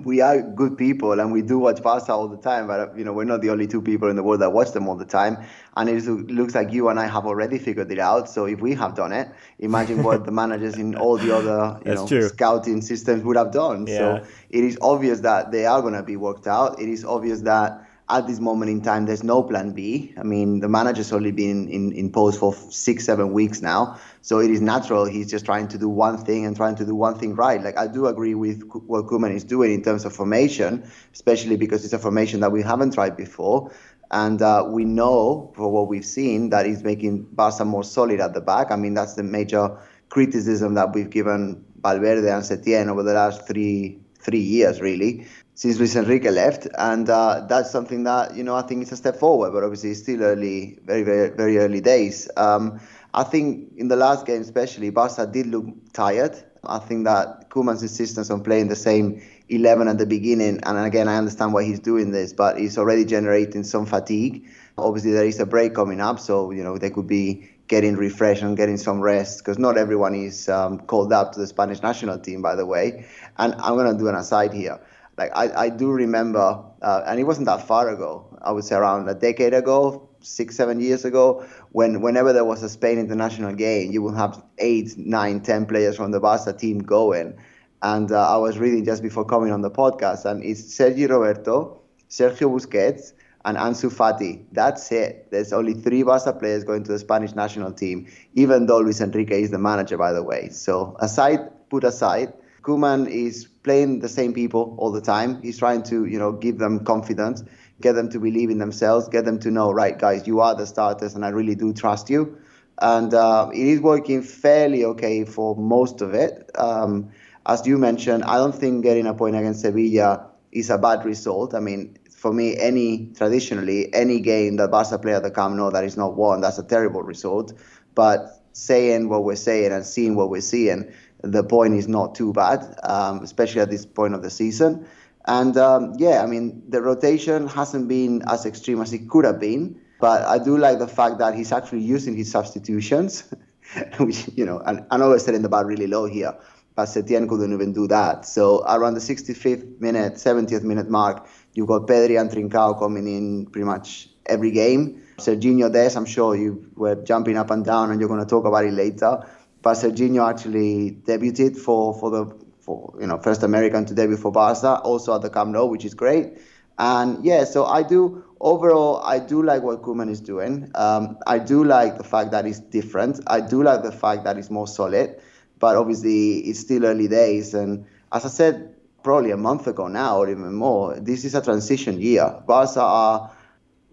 we 0.04 0.20
are 0.20 0.40
good 0.42 0.78
people 0.78 1.18
and 1.18 1.32
we 1.32 1.42
do 1.42 1.58
watch 1.58 1.82
Barca 1.82 2.12
all 2.12 2.28
the 2.28 2.36
time, 2.36 2.68
but 2.68 2.96
you 2.96 3.04
know 3.04 3.12
we're 3.12 3.24
not 3.24 3.42
the 3.42 3.50
only 3.50 3.66
two 3.66 3.82
people 3.82 4.08
in 4.08 4.14
the 4.14 4.22
world 4.22 4.40
that 4.42 4.52
watch 4.52 4.70
them 4.70 4.86
all 4.86 4.94
the 4.94 5.04
time. 5.04 5.36
And 5.76 5.90
it 5.90 6.04
looks 6.06 6.54
like 6.54 6.72
you 6.72 6.90
and 6.90 7.00
I 7.00 7.08
have 7.08 7.26
already 7.26 7.58
figured 7.58 7.90
it 7.90 7.98
out. 7.98 8.30
So 8.30 8.44
if 8.44 8.60
we 8.60 8.74
have 8.74 8.94
done 8.94 9.10
it, 9.10 9.28
imagine 9.58 10.04
what 10.04 10.24
the 10.24 10.30
managers 10.42 10.76
in 10.76 10.94
all 10.94 11.18
the 11.18 11.34
other 11.36 11.80
you 11.84 11.96
know 11.96 12.06
true. 12.06 12.28
scouting 12.28 12.80
systems 12.80 13.24
would 13.24 13.36
have 13.36 13.50
done. 13.50 13.88
Yeah. 13.88 13.98
So 13.98 14.26
it 14.50 14.62
is 14.62 14.78
obvious 14.80 15.18
that 15.20 15.50
they 15.50 15.66
are 15.66 15.82
going 15.82 15.94
to 15.94 16.04
be 16.04 16.16
worked 16.16 16.46
out. 16.46 16.80
It 16.80 16.88
is 16.88 17.04
obvious 17.04 17.40
that 17.40 17.83
at 18.10 18.26
this 18.26 18.38
moment 18.38 18.70
in 18.70 18.82
time, 18.82 19.06
there's 19.06 19.24
no 19.24 19.42
plan 19.42 19.72
B. 19.72 20.12
I 20.18 20.22
mean, 20.22 20.60
the 20.60 20.68
manager's 20.68 21.10
only 21.12 21.32
been 21.32 21.68
in, 21.68 21.90
in 21.92 22.12
post 22.12 22.38
for 22.38 22.54
six, 22.54 23.04
seven 23.06 23.32
weeks 23.32 23.62
now. 23.62 23.98
So 24.20 24.40
it 24.40 24.50
is 24.50 24.60
natural. 24.60 25.06
He's 25.06 25.30
just 25.30 25.46
trying 25.46 25.68
to 25.68 25.78
do 25.78 25.88
one 25.88 26.18
thing 26.18 26.44
and 26.44 26.54
trying 26.54 26.74
to 26.76 26.84
do 26.84 26.94
one 26.94 27.18
thing 27.18 27.34
right. 27.34 27.62
Like, 27.62 27.78
I 27.78 27.86
do 27.86 28.06
agree 28.06 28.34
with 28.34 28.62
what 28.86 29.06
Koeman 29.06 29.34
is 29.34 29.42
doing 29.42 29.72
in 29.72 29.82
terms 29.82 30.04
of 30.04 30.14
formation, 30.14 30.86
especially 31.14 31.56
because 31.56 31.82
it's 31.84 31.94
a 31.94 31.98
formation 31.98 32.40
that 32.40 32.52
we 32.52 32.62
haven't 32.62 32.92
tried 32.92 33.16
before. 33.16 33.72
And 34.10 34.42
uh, 34.42 34.66
we 34.68 34.84
know, 34.84 35.50
for 35.56 35.72
what 35.72 35.88
we've 35.88 36.04
seen, 36.04 36.50
that 36.50 36.66
he's 36.66 36.84
making 36.84 37.22
Barca 37.32 37.64
more 37.64 37.84
solid 37.84 38.20
at 38.20 38.34
the 38.34 38.40
back. 38.42 38.70
I 38.70 38.76
mean, 38.76 38.92
that's 38.92 39.14
the 39.14 39.22
major 39.22 39.78
criticism 40.10 40.74
that 40.74 40.94
we've 40.94 41.10
given 41.10 41.64
Valverde 41.82 42.28
and 42.28 42.42
Setien 42.42 42.88
over 42.88 43.02
the 43.02 43.14
last 43.14 43.46
three 43.46 43.98
three 44.18 44.40
years, 44.40 44.80
really 44.80 45.26
since 45.54 45.78
Luis 45.78 45.94
Enrique 45.94 46.30
left, 46.30 46.66
and 46.76 47.08
uh, 47.08 47.46
that's 47.48 47.70
something 47.70 48.04
that 48.04 48.36
you 48.36 48.42
know 48.42 48.56
I 48.56 48.62
think 48.62 48.82
is 48.82 48.92
a 48.92 48.96
step 48.96 49.16
forward. 49.16 49.52
But 49.52 49.62
obviously, 49.62 49.90
it's 49.90 50.00
still 50.00 50.22
early, 50.22 50.78
very 50.84 51.02
very 51.02 51.30
very 51.30 51.58
early 51.58 51.80
days. 51.80 52.28
Um, 52.36 52.80
I 53.12 53.22
think 53.22 53.72
in 53.76 53.88
the 53.88 53.96
last 53.96 54.26
game, 54.26 54.42
especially, 54.42 54.90
Barca 54.90 55.26
did 55.26 55.46
look 55.46 55.66
tired. 55.92 56.36
I 56.66 56.78
think 56.78 57.04
that 57.04 57.50
Koeman's 57.50 57.82
insistence 57.82 58.30
on 58.30 58.42
playing 58.42 58.68
the 58.68 58.76
same 58.76 59.22
11 59.50 59.86
at 59.86 59.98
the 59.98 60.06
beginning, 60.06 60.60
and 60.64 60.78
again, 60.78 61.08
I 61.08 61.16
understand 61.16 61.52
why 61.52 61.62
he's 61.64 61.78
doing 61.78 62.10
this, 62.10 62.32
but 62.32 62.58
he's 62.58 62.78
already 62.78 63.04
generating 63.04 63.62
some 63.62 63.86
fatigue. 63.86 64.48
Obviously, 64.76 65.12
there 65.12 65.26
is 65.26 65.38
a 65.38 65.46
break 65.46 65.74
coming 65.74 66.00
up, 66.00 66.18
so 66.18 66.50
you 66.50 66.64
know 66.64 66.78
they 66.78 66.90
could 66.90 67.06
be 67.06 67.48
getting 67.68 67.96
refreshed 67.96 68.42
and 68.42 68.56
getting 68.56 68.76
some 68.76 69.00
rest 69.00 69.38
because 69.38 69.58
not 69.58 69.78
everyone 69.78 70.14
is 70.14 70.48
um, 70.48 70.78
called 70.80 71.12
up 71.12 71.32
to 71.32 71.40
the 71.40 71.46
Spanish 71.46 71.80
national 71.82 72.18
team, 72.18 72.42
by 72.42 72.54
the 72.54 72.66
way. 72.66 73.06
And 73.38 73.54
I'm 73.54 73.74
going 73.74 73.90
to 73.90 73.98
do 73.98 74.08
an 74.08 74.14
aside 74.14 74.52
here 74.52 74.80
like 75.16 75.30
I, 75.34 75.64
I 75.64 75.68
do 75.68 75.90
remember, 75.90 76.64
uh, 76.82 77.02
and 77.06 77.20
it 77.20 77.24
wasn't 77.24 77.46
that 77.46 77.66
far 77.66 77.88
ago. 77.88 78.26
I 78.42 78.52
would 78.52 78.64
say 78.64 78.76
around 78.76 79.08
a 79.08 79.14
decade 79.14 79.54
ago, 79.54 80.08
six, 80.20 80.56
seven 80.56 80.80
years 80.80 81.04
ago, 81.04 81.46
when 81.72 82.00
whenever 82.00 82.32
there 82.32 82.44
was 82.44 82.62
a 82.62 82.68
Spain 82.68 82.98
international 82.98 83.54
game, 83.54 83.92
you 83.92 84.02
would 84.02 84.14
have 84.16 84.42
eight, 84.58 84.96
nine, 84.98 85.40
ten 85.40 85.66
players 85.66 85.96
from 85.96 86.10
the 86.10 86.20
Barca 86.20 86.52
team 86.52 86.78
going. 86.78 87.38
And 87.82 88.10
uh, 88.10 88.34
I 88.34 88.38
was 88.38 88.58
reading 88.58 88.84
just 88.84 89.02
before 89.02 89.24
coming 89.24 89.52
on 89.52 89.60
the 89.60 89.70
podcast, 89.70 90.24
and 90.24 90.42
it's 90.42 90.62
Sergio 90.62 91.08
Roberto, 91.10 91.80
Sergio 92.08 92.48
Busquets, 92.50 93.12
and 93.44 93.58
Ansu 93.58 93.92
Fati. 93.92 94.44
That's 94.52 94.90
it. 94.90 95.28
There's 95.30 95.52
only 95.52 95.74
three 95.74 96.02
Barca 96.02 96.32
players 96.32 96.64
going 96.64 96.84
to 96.84 96.92
the 96.92 96.98
Spanish 96.98 97.34
national 97.34 97.72
team, 97.72 98.06
even 98.34 98.66
though 98.66 98.78
Luis 98.78 99.00
Enrique 99.00 99.42
is 99.42 99.50
the 99.50 99.58
manager, 99.58 99.98
by 99.98 100.12
the 100.12 100.22
way. 100.22 100.48
So 100.48 100.96
aside, 100.98 101.40
put 101.68 101.84
aside, 101.84 102.32
Koeman 102.64 103.08
is 103.08 103.46
playing 103.62 104.00
the 104.00 104.08
same 104.08 104.32
people 104.32 104.74
all 104.78 104.90
the 104.90 105.00
time. 105.00 105.40
He's 105.42 105.58
trying 105.58 105.82
to, 105.84 106.06
you 106.06 106.18
know, 106.18 106.32
give 106.32 106.58
them 106.58 106.84
confidence. 106.84 107.44
get 107.80 107.94
them 107.94 108.08
to 108.10 108.18
believe 108.20 108.50
in 108.50 108.58
themselves, 108.58 109.08
get 109.08 109.24
them 109.24 109.38
to 109.40 109.50
know, 109.50 109.70
right, 109.72 109.98
guys, 109.98 110.26
you 110.26 110.40
are 110.40 110.54
the 110.54 110.66
starters, 110.66 111.14
and 111.14 111.24
I 111.24 111.28
really 111.28 111.54
do 111.54 111.72
trust 111.72 112.08
you. 112.08 112.38
And 112.80 113.12
uh, 113.14 113.50
it 113.52 113.66
is 113.66 113.80
working 113.80 114.22
fairly 114.22 114.84
okay 114.84 115.24
for 115.24 115.56
most 115.56 116.00
of 116.00 116.14
it. 116.14 116.50
Um, 116.54 117.10
as 117.46 117.66
you 117.66 117.78
mentioned, 117.78 118.24
I 118.24 118.36
don't 118.36 118.54
think 118.54 118.82
getting 118.82 119.06
a 119.06 119.14
point 119.14 119.36
against 119.36 119.60
Sevilla 119.60 120.30
is 120.52 120.70
a 120.70 120.78
bad 120.78 121.04
result. 121.04 121.54
I 121.54 121.60
mean, 121.60 121.98
for 122.10 122.32
me, 122.32 122.56
any 122.56 123.12
traditionally 123.14 123.92
any 123.92 124.18
game 124.20 124.56
that 124.56 124.70
Barca 124.70 124.98
play 124.98 125.14
at 125.14 125.22
the 125.22 125.30
Camp 125.30 125.54
Nou 125.56 125.70
that 125.70 125.84
is 125.84 125.96
not 125.96 126.16
won, 126.16 126.40
that's 126.40 126.58
a 126.58 126.64
terrible 126.64 127.02
result. 127.02 127.52
But 127.94 128.40
saying 128.52 129.08
what 129.08 129.24
we're 129.24 129.36
saying 129.36 129.72
and 129.72 129.84
seeing 129.84 130.14
what 130.16 130.30
we're 130.30 130.40
seeing, 130.40 130.92
the 131.24 131.42
point 131.42 131.74
is 131.74 131.88
not 131.88 132.14
too 132.14 132.32
bad, 132.32 132.78
um, 132.82 133.22
especially 133.22 133.60
at 133.60 133.70
this 133.70 133.86
point 133.86 134.14
of 134.14 134.22
the 134.22 134.30
season. 134.30 134.86
And 135.26 135.56
um, 135.56 135.94
yeah, 135.96 136.22
I 136.22 136.26
mean, 136.26 136.62
the 136.68 136.82
rotation 136.82 137.48
hasn't 137.48 137.88
been 137.88 138.22
as 138.28 138.44
extreme 138.44 138.82
as 138.82 138.92
it 138.92 139.08
could 139.08 139.24
have 139.24 139.40
been, 139.40 139.80
but 140.00 140.22
I 140.22 140.38
do 140.38 140.58
like 140.58 140.78
the 140.78 140.88
fact 140.88 141.18
that 141.18 141.34
he's 141.34 141.50
actually 141.50 141.80
using 141.80 142.14
his 142.14 142.30
substitutions, 142.30 143.24
which, 143.98 144.28
you 144.34 144.44
know, 144.44 144.60
and 144.60 144.84
I 144.90 144.98
know 144.98 145.08
we're 145.08 145.18
setting 145.18 145.42
the 145.42 145.48
bar 145.48 145.64
really 145.64 145.86
low 145.86 146.04
here, 146.04 146.34
but 146.76 146.86
Setien 146.86 147.26
couldn't 147.26 147.52
even 147.54 147.72
do 147.72 147.88
that. 147.88 148.26
So 148.26 148.62
around 148.66 148.94
the 148.94 149.00
65th 149.00 149.80
minute, 149.80 150.14
70th 150.14 150.62
minute 150.62 150.90
mark, 150.90 151.26
you 151.54 151.64
got 151.64 151.86
Pedri 151.86 152.20
and 152.20 152.30
Trincao 152.30 152.78
coming 152.78 153.06
in 153.06 153.46
pretty 153.46 153.64
much 153.64 154.10
every 154.26 154.50
game. 154.50 155.00
Sergiño 155.18 155.72
Dest, 155.72 155.96
I'm 155.96 156.04
sure 156.04 156.34
you 156.34 156.70
were 156.74 156.96
jumping 156.96 157.38
up 157.38 157.50
and 157.50 157.64
down, 157.64 157.90
and 157.90 158.00
you're 158.00 158.08
going 158.08 158.20
to 158.20 158.26
talk 158.26 158.44
about 158.44 158.64
it 158.64 158.72
later. 158.72 159.24
But 159.64 159.78
Sergiño 159.78 160.28
actually 160.28 160.98
debuted 161.06 161.56
for, 161.56 161.94
for 161.98 162.10
the 162.10 162.26
for 162.60 162.94
you 163.00 163.06
know 163.06 163.16
first 163.16 163.42
American 163.42 163.86
to 163.86 163.94
debut 163.94 164.18
for 164.18 164.30
Barca, 164.30 164.78
also 164.84 165.14
at 165.14 165.22
the 165.22 165.30
Camp 165.30 165.52
Nou, 165.52 165.64
which 165.64 165.86
is 165.86 165.94
great. 165.94 166.36
And 166.78 167.24
yeah, 167.24 167.44
so 167.44 167.64
I 167.64 167.82
do 167.82 168.22
overall 168.40 169.02
I 169.02 169.20
do 169.20 169.42
like 169.42 169.62
what 169.62 169.80
Koeman 169.80 170.10
is 170.10 170.20
doing. 170.20 170.70
Um, 170.74 171.16
I 171.26 171.38
do 171.38 171.64
like 171.64 171.96
the 171.96 172.04
fact 172.04 172.30
that 172.32 172.46
it's 172.46 172.60
different. 172.60 173.20
I 173.26 173.40
do 173.40 173.62
like 173.62 173.82
the 173.82 173.92
fact 173.92 174.24
that 174.24 174.36
it's 174.36 174.50
more 174.50 174.68
solid, 174.68 175.18
but 175.58 175.76
obviously 175.76 176.40
it's 176.40 176.60
still 176.60 176.84
early 176.84 177.08
days. 177.08 177.54
And 177.54 177.86
as 178.12 178.26
I 178.26 178.28
said, 178.28 178.74
probably 179.02 179.30
a 179.30 179.38
month 179.38 179.66
ago 179.66 179.88
now 179.88 180.18
or 180.18 180.28
even 180.28 180.52
more, 180.52 181.00
this 181.00 181.24
is 181.24 181.34
a 181.34 181.40
transition 181.40 181.98
year. 182.02 182.42
Barca 182.46 182.82
are 182.82 183.30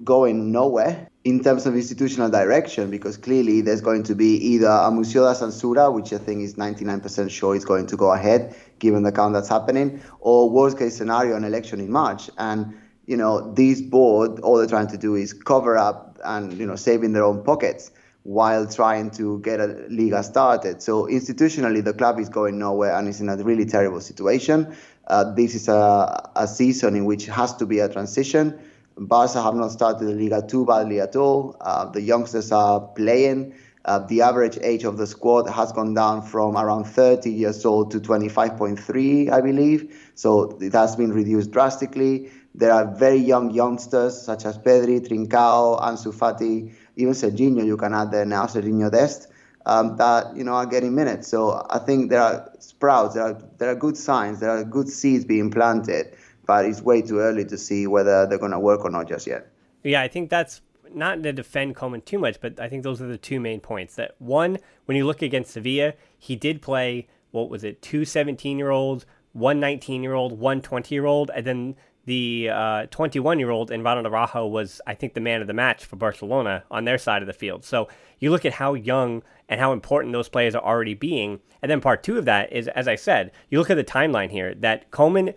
going 0.04 0.52
nowhere 0.52 1.11
in 1.24 1.44
terms 1.44 1.66
of 1.68 1.76
institutional 1.76 2.30
direction 2.30 2.90
because 2.90 3.16
clearly 3.16 3.62
there's 3.62 3.82
going 3.82 4.04
to 4.04 4.16
be 4.16 4.38
either 4.38 4.68
a 4.68 4.90
moción 4.90 5.32
de 5.32 5.40
censura, 5.40 5.94
which 5.94 6.14
I 6.14 6.18
think 6.18 6.42
is 6.42 6.56
99% 6.56 7.30
sure 7.30 7.56
is 7.56 7.64
going 7.64 7.88
to 7.88 7.98
go 7.98 8.12
ahead 8.12 8.56
given 8.80 9.04
the 9.04 9.12
count 9.12 9.34
that's 9.34 9.50
happening, 9.50 10.02
or 10.20 10.50
worst 10.50 10.80
case 10.80 10.98
scenario, 10.98 11.36
an 11.36 11.44
election 11.44 11.80
in 11.80 11.92
March. 11.92 12.32
And, 12.40 12.74
you 13.06 13.16
know, 13.16 13.54
this 13.54 13.82
board, 13.82 14.40
all 14.40 14.58
they're 14.58 14.66
trying 14.66 14.88
to 14.88 14.98
do 14.98 15.14
is 15.14 15.34
cover 15.34 15.78
up 15.78 16.20
and, 16.24 16.54
you 16.58 16.66
know, 16.66 16.76
saving 16.76 17.14
their 17.14 17.24
own 17.24 17.44
pockets 17.44 17.92
while 18.24 18.66
trying 18.68 19.12
to 19.12 19.40
get 19.42 19.60
a 19.60 19.86
Liga 19.90 20.24
started. 20.24 20.82
So 20.82 21.06
institutionally, 21.06 21.84
the 21.84 21.94
club 21.94 22.20
is 22.20 22.30
going 22.30 22.58
nowhere 22.58 22.96
and 22.96 23.08
is 23.08 23.22
in 23.22 23.30
a 23.30 23.38
really 23.38 23.66
terrible 23.66 24.02
situation. 24.02 24.76
Uh, 25.08 25.32
this 25.34 25.54
is 25.54 25.68
a, 25.68 26.32
a 26.36 26.48
season 26.48 26.96
in 26.96 27.06
which 27.06 27.28
has 27.28 27.56
to 27.58 27.68
be 27.68 27.80
a 27.80 27.90
transition 27.90 28.60
Barca 29.08 29.42
have 29.42 29.56
not 29.56 29.72
started 29.72 30.06
the 30.06 30.14
Liga 30.14 30.46
too 30.46 30.64
badly 30.66 31.00
at 31.00 31.16
all. 31.16 31.56
Uh, 31.60 31.86
the 31.90 32.02
youngsters 32.02 32.52
are 32.52 32.80
playing. 32.80 33.54
Uh, 33.84 33.98
the 33.98 34.22
average 34.22 34.60
age 34.62 34.84
of 34.84 34.98
the 34.98 35.08
squad 35.08 35.50
has 35.50 35.72
gone 35.72 35.96
down 35.96 36.22
from 36.22 36.56
around 36.56 36.84
30 36.84 37.32
years 37.32 37.66
old 37.66 37.90
to 37.90 38.00
25.3, 38.00 39.32
I 39.32 39.42
believe. 39.42 40.12
So 40.14 40.56
it 40.62 40.74
has 40.74 40.96
been 40.96 41.12
reduced 41.12 41.50
drastically. 41.50 42.30
There 42.54 42.72
are 42.72 42.94
very 42.94 43.18
young 43.18 43.50
youngsters 43.50 44.22
such 44.22 44.46
as 44.46 44.60
Pedri, 44.60 45.00
Trincao, 45.00 45.82
Ansu 45.82 46.14
Fati, 46.14 46.72
even 46.96 47.14
Sergiño. 47.14 47.66
You 47.66 47.78
can 47.78 47.96
add 47.96 48.12
there 48.12 48.26
now, 48.26 48.46
Sergiño 48.46 48.92
Dest, 48.92 49.30
um, 49.66 49.98
that 49.98 50.36
you 50.36 50.44
know 50.44 50.54
are 50.54 50.68
getting 50.68 50.94
minutes. 50.94 51.28
So 51.28 51.66
I 51.72 51.80
think 51.80 52.12
there 52.12 52.22
are 52.22 52.52
sprouts. 52.60 53.16
There 53.16 53.24
are 53.24 53.42
there 53.58 53.72
are 53.72 53.76
good 53.76 53.98
signs. 53.98 54.42
There 54.42 54.52
are 54.52 54.64
good 54.64 54.90
seeds 54.90 55.26
being 55.26 55.50
planted 55.50 56.16
but 56.46 56.66
it's 56.66 56.82
way 56.82 57.02
too 57.02 57.20
early 57.20 57.46
to 57.46 57.58
see 57.58 57.88
whether 57.88 58.26
they're 58.28 58.38
going 58.38 58.52
to 58.52 58.60
work 58.60 58.84
or 58.84 58.90
not 58.90 59.08
just 59.08 59.28
yet. 59.28 59.48
Yeah, 59.84 60.02
I 60.02 60.08
think 60.08 60.30
that's 60.30 60.62
not 60.94 61.24
to 61.24 61.34
defend 61.34 61.76
Koeman 61.76 62.04
too 62.06 62.20
much, 62.20 62.40
but 62.42 62.60
I 62.60 62.68
think 62.70 62.84
those 62.84 63.02
are 63.02 63.08
the 63.08 63.18
two 63.18 63.40
main 63.40 63.60
points. 63.60 63.96
That 63.96 64.16
one, 64.20 64.58
when 64.86 64.98
you 64.98 65.06
look 65.06 65.22
against 65.22 65.52
Sevilla, 65.52 65.94
he 66.18 66.36
did 66.36 66.62
play 66.62 67.08
what 67.32 67.50
was 67.50 67.64
it, 67.64 67.82
two 67.82 68.06
17 68.06 68.58
year 68.58 68.72
olds, 68.72 69.06
one 69.34 69.60
19 69.60 70.04
year 70.04 70.14
old, 70.14 70.38
one 70.40 70.62
20 70.62 70.94
year 70.94 71.06
old, 71.06 71.32
and 71.34 71.46
then 71.46 71.76
the 72.06 72.50
21 72.90 73.38
uh, 73.38 73.40
year 73.40 73.50
old 73.52 73.72
in 73.72 73.84
Ronald 73.84 74.08
Araujo 74.08 74.48
was, 74.48 74.82
I 74.88 74.96
think, 74.96 75.14
the 75.14 75.22
man 75.22 75.42
of 75.42 75.48
the 75.48 75.54
match 75.54 75.86
for 75.86 75.96
Barcelona 75.96 76.64
on 76.72 76.86
their 76.86 76.98
side 76.98 77.22
of 77.22 77.28
the 77.28 77.34
field. 77.34 77.64
So 77.64 77.88
you 78.20 78.32
look 78.32 78.46
at 78.46 78.54
how 78.54 78.74
young 78.74 79.24
and 79.48 79.60
how 79.60 79.72
important 79.72 80.14
those 80.14 80.30
players 80.30 80.56
are 80.56 80.64
already 80.64 80.94
being. 80.94 81.40
And 81.62 81.70
then 81.70 81.80
part 81.80 82.04
two 82.04 82.18
of 82.18 82.26
that 82.26 82.52
is, 82.52 82.68
as 82.70 82.88
I 82.88 82.96
said, 82.96 83.32
you 83.50 83.60
look 83.60 83.70
at 83.70 83.78
the 83.78 83.84
timeline 83.84 84.32
here 84.32 84.56
that 84.56 84.90
Koeman 84.92 85.36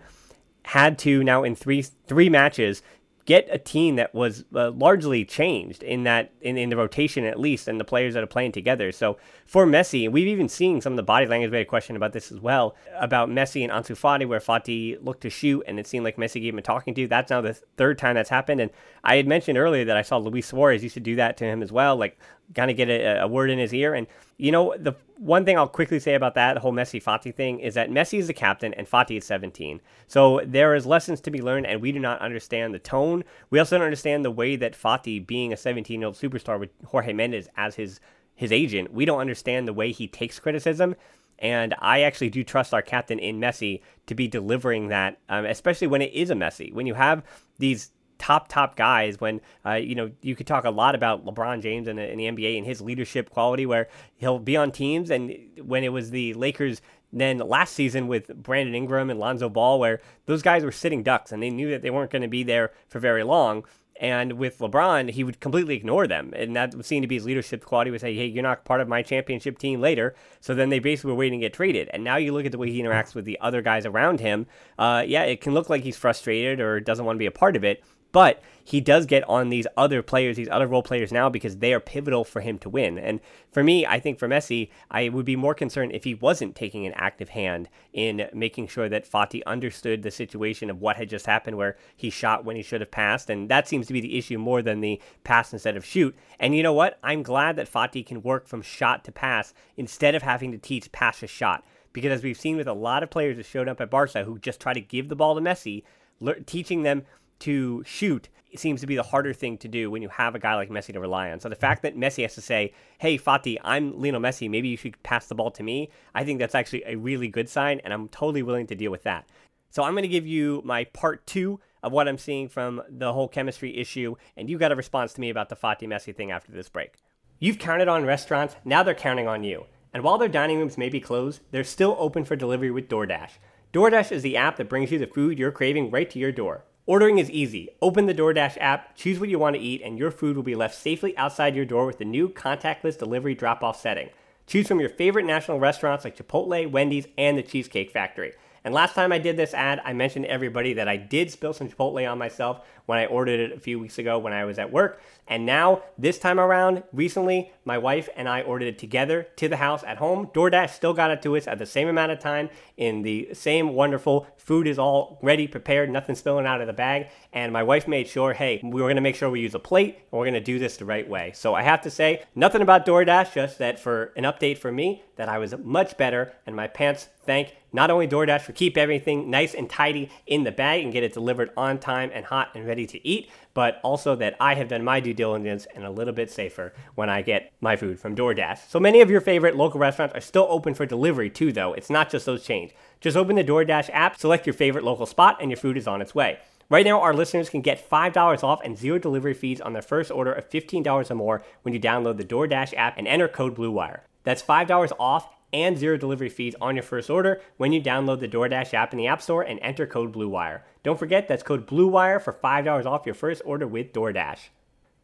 had 0.65 0.97
to 0.99 1.23
now 1.23 1.43
in 1.43 1.55
three 1.55 1.83
three 2.07 2.29
matches 2.29 2.81
get 3.25 3.47
a 3.49 3.57
team 3.57 3.95
that 3.95 4.13
was 4.13 4.45
uh, 4.53 4.69
largely 4.71 5.25
changed 5.25 5.81
in 5.81 6.03
that 6.03 6.31
in, 6.41 6.57
in 6.57 6.69
the 6.69 6.77
rotation 6.77 7.25
at 7.25 7.39
least 7.39 7.67
and 7.67 7.79
the 7.79 7.83
players 7.83 8.13
that 8.13 8.23
are 8.23 8.27
playing 8.27 8.51
together. 8.51 8.91
So 8.91 9.17
for 9.47 9.65
Messi, 9.65 10.09
we've 10.09 10.27
even 10.27 10.47
seen 10.47 10.79
some 10.79 10.93
of 10.93 10.97
the 10.97 11.03
body 11.03 11.25
language. 11.25 11.49
We 11.49 11.57
had 11.57 11.65
a 11.65 11.69
question 11.69 11.95
about 11.95 12.13
this 12.13 12.31
as 12.31 12.39
well 12.39 12.75
about 12.99 13.29
Messi 13.29 13.63
and 13.63 13.71
Ansu 13.71 13.95
Fati, 13.95 14.27
where 14.27 14.39
Fati 14.39 15.03
looked 15.03 15.21
to 15.21 15.29
shoot 15.31 15.63
and 15.67 15.79
it 15.79 15.87
seemed 15.87 16.03
like 16.03 16.17
Messi 16.17 16.41
gave 16.41 16.53
him 16.53 16.59
a 16.59 16.61
talking 16.61 16.93
to. 16.93 17.07
That's 17.07 17.31
now 17.31 17.41
the 17.41 17.53
third 17.77 17.97
time 17.97 18.15
that's 18.15 18.29
happened. 18.29 18.61
And 18.61 18.69
I 19.03 19.15
had 19.17 19.27
mentioned 19.27 19.57
earlier 19.57 19.85
that 19.85 19.97
I 19.97 20.03
saw 20.03 20.17
Luis 20.17 20.47
Suarez 20.47 20.83
used 20.83 20.95
to 20.95 20.99
do 20.99 21.15
that 21.15 21.37
to 21.37 21.45
him 21.45 21.63
as 21.63 21.71
well, 21.71 21.95
like 21.95 22.19
kind 22.53 22.69
of 22.69 22.77
get 22.77 22.89
a, 22.89 23.23
a 23.23 23.27
word 23.27 23.49
in 23.49 23.59
his 23.59 23.73
ear. 23.73 23.93
And 23.93 24.07
you 24.37 24.51
know 24.51 24.75
the 24.77 24.93
one 25.17 25.45
thing 25.45 25.57
I'll 25.57 25.67
quickly 25.67 25.99
say 25.99 26.13
about 26.13 26.35
that 26.35 26.57
whole 26.57 26.73
Messi 26.73 27.01
Fati 27.01 27.33
thing 27.33 27.59
is 27.59 27.73
that 27.75 27.89
Messi 27.89 28.19
is 28.19 28.27
the 28.27 28.33
captain 28.33 28.73
and 28.73 28.87
Fati 28.87 29.17
is 29.17 29.25
17. 29.25 29.79
So 30.07 30.41
there 30.45 30.75
is 30.75 30.85
lessons 30.85 31.21
to 31.21 31.31
be 31.31 31.41
learned, 31.41 31.65
and 31.65 31.81
we 31.81 31.91
do 31.91 31.99
not 31.99 32.19
understand 32.21 32.73
the 32.73 32.79
tone. 32.79 33.23
We 33.49 33.59
also 33.59 33.77
don't 33.77 33.85
understand 33.85 34.25
the 34.25 34.31
way 34.31 34.55
that 34.57 34.73
Fati, 34.73 35.25
being 35.25 35.53
a 35.53 35.57
17 35.57 35.99
year 35.99 36.07
old 36.07 36.15
superstar 36.15 36.59
with 36.59 36.69
Jorge 36.85 37.13
Mendes 37.13 37.47
as 37.55 37.75
his 37.75 37.99
his 38.35 38.51
agent, 38.51 38.93
we 38.93 39.05
don't 39.05 39.19
understand 39.19 39.67
the 39.67 39.73
way 39.73 39.91
he 39.91 40.07
takes 40.07 40.39
criticism. 40.39 40.95
And 41.39 41.73
I 41.79 42.01
actually 42.01 42.29
do 42.29 42.43
trust 42.43 42.73
our 42.73 42.81
captain 42.81 43.19
in 43.19 43.39
Messi 43.39 43.81
to 44.07 44.15
be 44.15 44.27
delivering 44.27 44.89
that, 44.89 45.19
um, 45.29 45.45
especially 45.45 45.87
when 45.87 46.01
it 46.01 46.13
is 46.13 46.29
a 46.29 46.33
Messi. 46.33 46.73
When 46.73 46.85
you 46.85 46.93
have 46.93 47.23
these 47.59 47.91
top 48.17 48.47
top 48.47 48.75
guys 48.75 49.19
when 49.19 49.41
uh, 49.65 49.73
you 49.73 49.95
know 49.95 50.11
you 50.21 50.35
could 50.35 50.47
talk 50.47 50.65
a 50.65 50.69
lot 50.69 50.95
about 50.95 51.25
LeBron 51.25 51.61
James 51.61 51.87
and 51.87 51.99
the, 51.99 52.09
in 52.09 52.17
the 52.17 52.25
NBA 52.25 52.57
and 52.57 52.65
his 52.65 52.81
leadership 52.81 53.29
quality 53.29 53.65
where 53.65 53.87
he'll 54.17 54.39
be 54.39 54.57
on 54.57 54.71
teams 54.71 55.09
and 55.09 55.35
when 55.61 55.83
it 55.83 55.89
was 55.89 56.11
the 56.11 56.33
Lakers 56.33 56.81
then 57.13 57.37
last 57.37 57.73
season 57.73 58.07
with 58.07 58.27
Brandon 58.35 58.75
Ingram 58.75 59.09
and 59.09 59.19
Lonzo 59.19 59.49
Ball 59.49 59.79
where 59.79 60.01
those 60.25 60.41
guys 60.41 60.63
were 60.63 60.71
sitting 60.71 61.03
ducks 61.03 61.31
and 61.31 61.41
they 61.41 61.49
knew 61.49 61.69
that 61.69 61.81
they 61.81 61.89
weren't 61.89 62.11
going 62.11 62.21
to 62.21 62.27
be 62.27 62.43
there 62.43 62.71
for 62.87 62.99
very 62.99 63.23
long 63.23 63.63
and 63.97 64.33
with 64.33 64.59
LeBron, 64.59 65.11
he 65.11 65.23
would 65.23 65.39
completely 65.39 65.75
ignore 65.75 66.05
them. 66.05 66.33
And 66.35 66.55
that 66.55 66.75
would 66.75 66.85
seem 66.85 67.01
to 67.01 67.07
be 67.07 67.15
his 67.15 67.25
leadership 67.25 67.63
quality 67.63 67.91
would 67.91 68.01
say, 68.01 68.13
hey, 68.13 68.25
you're 68.25 68.43
not 68.43 68.65
part 68.65 68.81
of 68.81 68.89
my 68.89 69.01
championship 69.01 69.57
team 69.57 69.79
later. 69.79 70.15
So 70.41 70.53
then 70.53 70.69
they 70.69 70.79
basically 70.79 71.11
were 71.11 71.17
waiting 71.17 71.39
to 71.39 71.45
get 71.45 71.53
traded. 71.53 71.89
And 71.93 72.03
now 72.03 72.17
you 72.17 72.33
look 72.33 72.45
at 72.45 72.51
the 72.51 72.57
way 72.57 72.69
he 72.69 72.81
interacts 72.81 73.15
with 73.15 73.23
the 73.23 73.39
other 73.39 73.61
guys 73.61 73.85
around 73.85 74.19
him. 74.19 74.47
Uh, 74.77 75.03
yeah, 75.07 75.23
it 75.23 75.39
can 75.39 75.53
look 75.53 75.69
like 75.69 75.83
he's 75.83 75.97
frustrated 75.97 76.59
or 76.59 76.79
doesn't 76.81 77.05
want 77.05 77.15
to 77.15 77.19
be 77.19 77.25
a 77.25 77.31
part 77.31 77.55
of 77.55 77.63
it. 77.63 77.83
But 78.15 78.41
he 78.63 78.79
does 78.79 79.05
get 79.05 79.27
on 79.27 79.49
these 79.49 79.67
other 79.75 80.01
players, 80.01 80.37
these 80.37 80.47
other 80.47 80.67
role 80.67 80.81
players 80.81 81.11
now 81.11 81.27
because 81.27 81.57
they 81.57 81.73
are 81.73 81.81
pivotal 81.81 82.23
for 82.23 82.39
him 82.39 82.57
to 82.59 82.69
win. 82.69 82.97
And 82.97 83.19
for 83.51 83.61
me, 83.61 83.85
I 83.85 83.99
think 83.99 84.19
for 84.19 84.29
Messi, 84.29 84.69
I 84.89 85.09
would 85.09 85.25
be 85.25 85.35
more 85.35 85.53
concerned 85.53 85.91
if 85.91 86.05
he 86.05 86.15
wasn't 86.15 86.55
taking 86.55 86.85
an 86.85 86.93
active 86.95 87.27
hand 87.27 87.67
in 87.91 88.29
making 88.33 88.69
sure 88.69 88.87
that 88.87 89.05
Fati 89.05 89.43
understood 89.45 90.01
the 90.01 90.11
situation 90.11 90.69
of 90.69 90.79
what 90.79 90.95
had 90.95 91.09
just 91.09 91.25
happened 91.25 91.57
where 91.57 91.75
he 91.93 92.09
shot 92.09 92.45
when 92.45 92.55
he 92.55 92.63
should 92.63 92.79
have 92.79 92.89
passed. 92.89 93.29
And 93.29 93.49
that 93.49 93.67
seems 93.67 93.85
to 93.87 93.93
be 93.93 93.99
the 93.99 94.17
issue 94.17 94.37
more 94.37 94.61
than 94.61 94.79
the 94.79 95.01
pass 95.25 95.51
instead 95.51 95.75
of 95.75 95.83
shoot. 95.83 96.15
And 96.39 96.55
you 96.55 96.63
know 96.63 96.71
what? 96.71 96.97
I'm 97.03 97.21
glad 97.21 97.57
that 97.57 97.69
Fati 97.69 98.05
can 98.05 98.21
work 98.21 98.47
from 98.47 98.61
shot 98.61 99.03
to 99.03 99.11
pass 99.11 99.53
instead 99.75 100.15
of 100.15 100.21
having 100.21 100.53
to 100.53 100.57
teach 100.57 100.89
pass 100.93 101.19
to 101.19 101.27
shot. 101.27 101.65
Because 101.91 102.13
as 102.13 102.23
we've 102.23 102.39
seen 102.39 102.55
with 102.55 102.69
a 102.69 102.73
lot 102.73 103.03
of 103.03 103.09
players 103.09 103.35
that 103.35 103.45
showed 103.45 103.67
up 103.67 103.81
at 103.81 103.89
Barca 103.89 104.23
who 104.23 104.39
just 104.39 104.61
try 104.61 104.73
to 104.73 104.79
give 104.79 105.09
the 105.09 105.17
ball 105.17 105.35
to 105.35 105.41
Messi, 105.41 105.83
le- 106.21 106.39
teaching 106.39 106.83
them 106.83 107.03
to 107.39 107.83
shoot 107.85 108.29
seems 108.55 108.81
to 108.81 108.87
be 108.87 108.95
the 108.95 109.03
harder 109.03 109.33
thing 109.33 109.57
to 109.57 109.67
do 109.67 109.91
when 109.91 110.01
you 110.01 110.07
have 110.09 110.33
a 110.33 110.39
guy 110.39 110.55
like 110.55 110.69
Messi 110.69 110.93
to 110.93 110.99
rely 110.99 111.29
on. 111.29 111.39
So 111.39 111.49
the 111.49 111.55
fact 111.55 111.81
that 111.81 111.97
Messi 111.97 112.21
has 112.21 112.35
to 112.35 112.41
say, 112.41 112.73
"Hey, 112.99 113.17
Fati, 113.17 113.57
I'm 113.63 113.99
Lionel 113.99 114.21
Messi. 114.21 114.49
Maybe 114.49 114.69
you 114.69 114.77
should 114.77 115.01
pass 115.03 115.27
the 115.27 115.35
ball 115.35 115.51
to 115.51 115.63
me," 115.63 115.89
I 116.13 116.23
think 116.23 116.39
that's 116.39 116.55
actually 116.55 116.83
a 116.85 116.95
really 116.95 117.27
good 117.27 117.49
sign, 117.49 117.81
and 117.83 117.93
I'm 117.93 118.07
totally 118.07 118.43
willing 118.43 118.67
to 118.67 118.75
deal 118.75 118.91
with 118.91 119.03
that. 119.03 119.27
So 119.69 119.83
I'm 119.83 119.93
going 119.93 120.03
to 120.03 120.07
give 120.07 120.25
you 120.25 120.61
my 120.63 120.85
part 120.85 121.27
two 121.27 121.59
of 121.83 121.91
what 121.91 122.07
I'm 122.07 122.17
seeing 122.17 122.47
from 122.47 122.81
the 122.89 123.11
whole 123.11 123.27
chemistry 123.27 123.77
issue, 123.77 124.15
and 124.37 124.49
you 124.49 124.57
got 124.57 124.71
a 124.71 124.75
response 124.75 125.13
to 125.13 125.21
me 125.21 125.29
about 125.29 125.49
the 125.49 125.55
Fati 125.55 125.85
Messi 125.85 126.15
thing 126.15 126.31
after 126.31 126.51
this 126.51 126.69
break. 126.69 126.93
You've 127.39 127.59
counted 127.59 127.89
on 127.89 128.05
restaurants, 128.05 128.55
now 128.63 128.81
they're 128.81 128.95
counting 128.95 129.27
on 129.27 129.43
you. 129.43 129.65
And 129.93 130.01
while 130.03 130.17
their 130.17 130.29
dining 130.29 130.59
rooms 130.59 130.77
may 130.77 130.89
be 130.89 131.01
closed, 131.01 131.41
they're 131.51 131.63
still 131.63 131.95
open 131.99 132.23
for 132.23 132.35
delivery 132.35 132.71
with 132.71 132.87
DoorDash. 132.87 133.31
DoorDash 133.73 134.11
is 134.13 134.23
the 134.23 134.37
app 134.37 134.55
that 134.55 134.69
brings 134.69 134.91
you 134.91 134.97
the 134.97 135.07
food 135.07 135.37
you're 135.37 135.51
craving 135.51 135.91
right 135.91 136.09
to 136.09 136.19
your 136.19 136.31
door. 136.31 136.63
Ordering 136.87 137.17
is 137.17 137.31
easy. 137.31 137.69
Open 137.81 138.05
the 138.05 138.13
DoorDash 138.13 138.57
app, 138.61 138.95
choose 138.95 139.19
what 139.19 139.29
you 139.29 139.39
want 139.39 139.55
to 139.55 139.61
eat, 139.61 139.81
and 139.83 139.97
your 139.97 140.11
food 140.11 140.35
will 140.35 140.43
be 140.43 140.53
left 140.53 140.75
safely 140.75 141.17
outside 141.17 141.55
your 141.55 141.65
door 141.65 141.87
with 141.87 141.97
the 141.97 142.05
new 142.05 142.29
contactless 142.29 142.95
delivery 142.95 143.33
drop 143.33 143.63
off 143.63 143.81
setting. 143.81 144.11
Choose 144.45 144.67
from 144.67 144.79
your 144.79 144.89
favorite 144.89 145.25
national 145.25 145.59
restaurants 145.59 146.05
like 146.05 146.15
Chipotle, 146.15 146.69
Wendy's, 146.69 147.07
and 147.17 147.39
the 147.39 147.41
Cheesecake 147.41 147.89
Factory. 147.89 148.33
And 148.63 148.71
last 148.71 148.93
time 148.93 149.11
I 149.11 149.17
did 149.17 149.35
this 149.35 149.55
ad, 149.55 149.81
I 149.83 149.93
mentioned 149.93 150.25
to 150.25 150.31
everybody 150.31 150.73
that 150.73 150.87
I 150.87 150.95
did 150.95 151.31
spill 151.31 151.53
some 151.53 151.69
Chipotle 151.69 152.11
on 152.11 152.19
myself 152.19 152.63
when 152.85 152.99
I 152.99 153.05
ordered 153.05 153.39
it 153.39 153.51
a 153.51 153.59
few 153.59 153.79
weeks 153.79 153.97
ago 153.97 154.19
when 154.19 154.33
I 154.33 154.45
was 154.45 154.59
at 154.59 154.71
work. 154.71 155.01
And 155.27 155.45
now, 155.45 155.81
this 155.97 156.19
time 156.19 156.39
around, 156.39 156.83
recently, 156.93 157.51
my 157.63 157.79
wife 157.79 158.09
and 158.15 158.29
I 158.29 158.41
ordered 158.41 158.67
it 158.67 158.77
together 158.77 159.27
to 159.37 159.47
the 159.47 159.57
house 159.57 159.83
at 159.83 159.97
home. 159.97 160.27
DoorDash 160.27 160.69
still 160.69 160.93
got 160.93 161.09
it 161.09 161.23
to 161.23 161.35
us 161.35 161.47
at 161.47 161.57
the 161.57 161.65
same 161.65 161.87
amount 161.87 162.11
of 162.11 162.19
time 162.19 162.49
in 162.77 163.01
the 163.01 163.29
same 163.33 163.69
wonderful 163.69 164.27
food 164.37 164.67
is 164.67 164.77
all 164.77 165.17
ready, 165.23 165.47
prepared, 165.47 165.89
nothing 165.89 166.15
spilling 166.15 166.45
out 166.45 166.61
of 166.61 166.67
the 166.67 166.73
bag. 166.73 167.07
And 167.33 167.51
my 167.51 167.63
wife 167.63 167.87
made 167.87 168.07
sure, 168.07 168.33
hey, 168.33 168.61
we 168.63 168.81
were 168.81 168.87
gonna 168.87 169.01
make 169.01 169.15
sure 169.15 169.29
we 169.29 169.39
use 169.39 169.55
a 169.55 169.59
plate 169.59 169.95
and 169.95 170.19
we're 170.19 170.25
gonna 170.25 170.39
do 170.39 170.59
this 170.59 170.77
the 170.77 170.85
right 170.85 171.09
way. 171.09 171.31
So 171.33 171.55
I 171.55 171.63
have 171.63 171.81
to 171.81 171.89
say, 171.89 172.23
nothing 172.35 172.61
about 172.61 172.85
DoorDash, 172.85 173.33
just 173.33 173.57
that 173.57 173.79
for 173.79 174.13
an 174.15 174.23
update 174.23 174.59
for 174.59 174.71
me, 174.71 175.03
that 175.15 175.29
I 175.29 175.39
was 175.39 175.55
much 175.57 175.97
better 175.97 176.33
and 176.45 176.55
my 176.55 176.67
pants 176.67 177.07
thank 177.25 177.55
not 177.73 177.89
only 177.89 178.07
DoorDash 178.07 178.41
for 178.41 178.53
keep 178.53 178.77
everything 178.77 179.29
nice 179.29 179.53
and 179.53 179.69
tidy 179.69 180.09
in 180.27 180.43
the 180.43 180.51
bag 180.51 180.83
and 180.83 180.93
get 180.93 181.03
it 181.03 181.13
delivered 181.13 181.51
on 181.57 181.79
time 181.79 182.11
and 182.13 182.25
hot 182.25 182.51
and 182.53 182.65
ready 182.65 182.74
to 182.75 183.07
eat, 183.07 183.29
but 183.53 183.79
also 183.83 184.15
that 184.15 184.35
I 184.39 184.55
have 184.55 184.67
done 184.67 184.83
my 184.83 184.99
due 184.99 185.13
diligence 185.13 185.67
and 185.75 185.85
a 185.85 185.89
little 185.89 186.13
bit 186.13 186.29
safer 186.29 186.73
when 186.95 187.09
I 187.09 187.21
get 187.21 187.53
my 187.61 187.75
food 187.75 187.99
from 187.99 188.15
DoorDash. 188.15 188.69
So 188.69 188.79
many 188.79 189.01
of 189.01 189.09
your 189.09 189.21
favorite 189.21 189.55
local 189.55 189.79
restaurants 189.79 190.15
are 190.15 190.21
still 190.21 190.47
open 190.49 190.73
for 190.73 190.85
delivery 190.85 191.29
too, 191.29 191.51
though. 191.53 191.73
It's 191.73 191.89
not 191.89 192.09
just 192.09 192.25
those 192.25 192.43
chains. 192.43 192.71
Just 192.99 193.15
open 193.15 193.35
the 193.35 193.43
DoorDash 193.43 193.89
app, 193.93 194.17
select 194.17 194.45
your 194.45 194.53
favorite 194.53 194.83
local 194.83 195.05
spot, 195.05 195.37
and 195.39 195.51
your 195.51 195.57
food 195.57 195.77
is 195.77 195.87
on 195.87 196.01
its 196.01 196.15
way. 196.15 196.39
Right 196.67 196.85
now, 196.85 196.99
our 196.99 197.13
listeners 197.13 197.49
can 197.49 197.61
get 197.61 197.89
$5 197.89 198.43
off 198.43 198.59
and 198.63 198.75
zero 198.75 198.97
delivery 198.97 199.35
fees 199.35 199.61
on 199.61 199.73
their 199.73 199.83
first 199.83 200.09
order 200.09 200.33
of 200.33 200.49
$15 200.49 201.11
or 201.11 201.15
more 201.15 201.43
when 201.61 201.75
you 201.75 201.79
download 201.79 202.17
the 202.17 202.23
DoorDash 202.23 202.73
app 202.75 202.97
and 202.97 203.07
enter 203.07 203.27
code 203.27 203.55
BLUEWIRE. 203.55 203.99
That's 204.23 204.41
$5 204.41 204.91
off 204.99 205.29
and 205.53 205.77
zero 205.77 205.97
delivery 205.97 206.29
fees 206.29 206.55
on 206.59 206.75
your 206.75 206.83
first 206.83 207.09
order 207.09 207.41
when 207.57 207.73
you 207.73 207.81
download 207.81 208.19
the 208.19 208.27
DoorDash 208.27 208.73
app 208.73 208.93
in 208.93 208.97
the 208.97 209.07
App 209.07 209.21
Store 209.21 209.41
and 209.41 209.59
enter 209.61 209.85
code 209.85 210.13
BLUEWIRE. 210.13 210.61
Don't 210.83 210.99
forget 210.99 211.27
that's 211.27 211.43
code 211.43 211.67
BLUEWIRE 211.67 212.21
for 212.21 212.33
$5 212.33 212.85
off 212.85 213.05
your 213.05 213.15
first 213.15 213.41
order 213.45 213.67
with 213.67 213.93
DoorDash. 213.93 214.49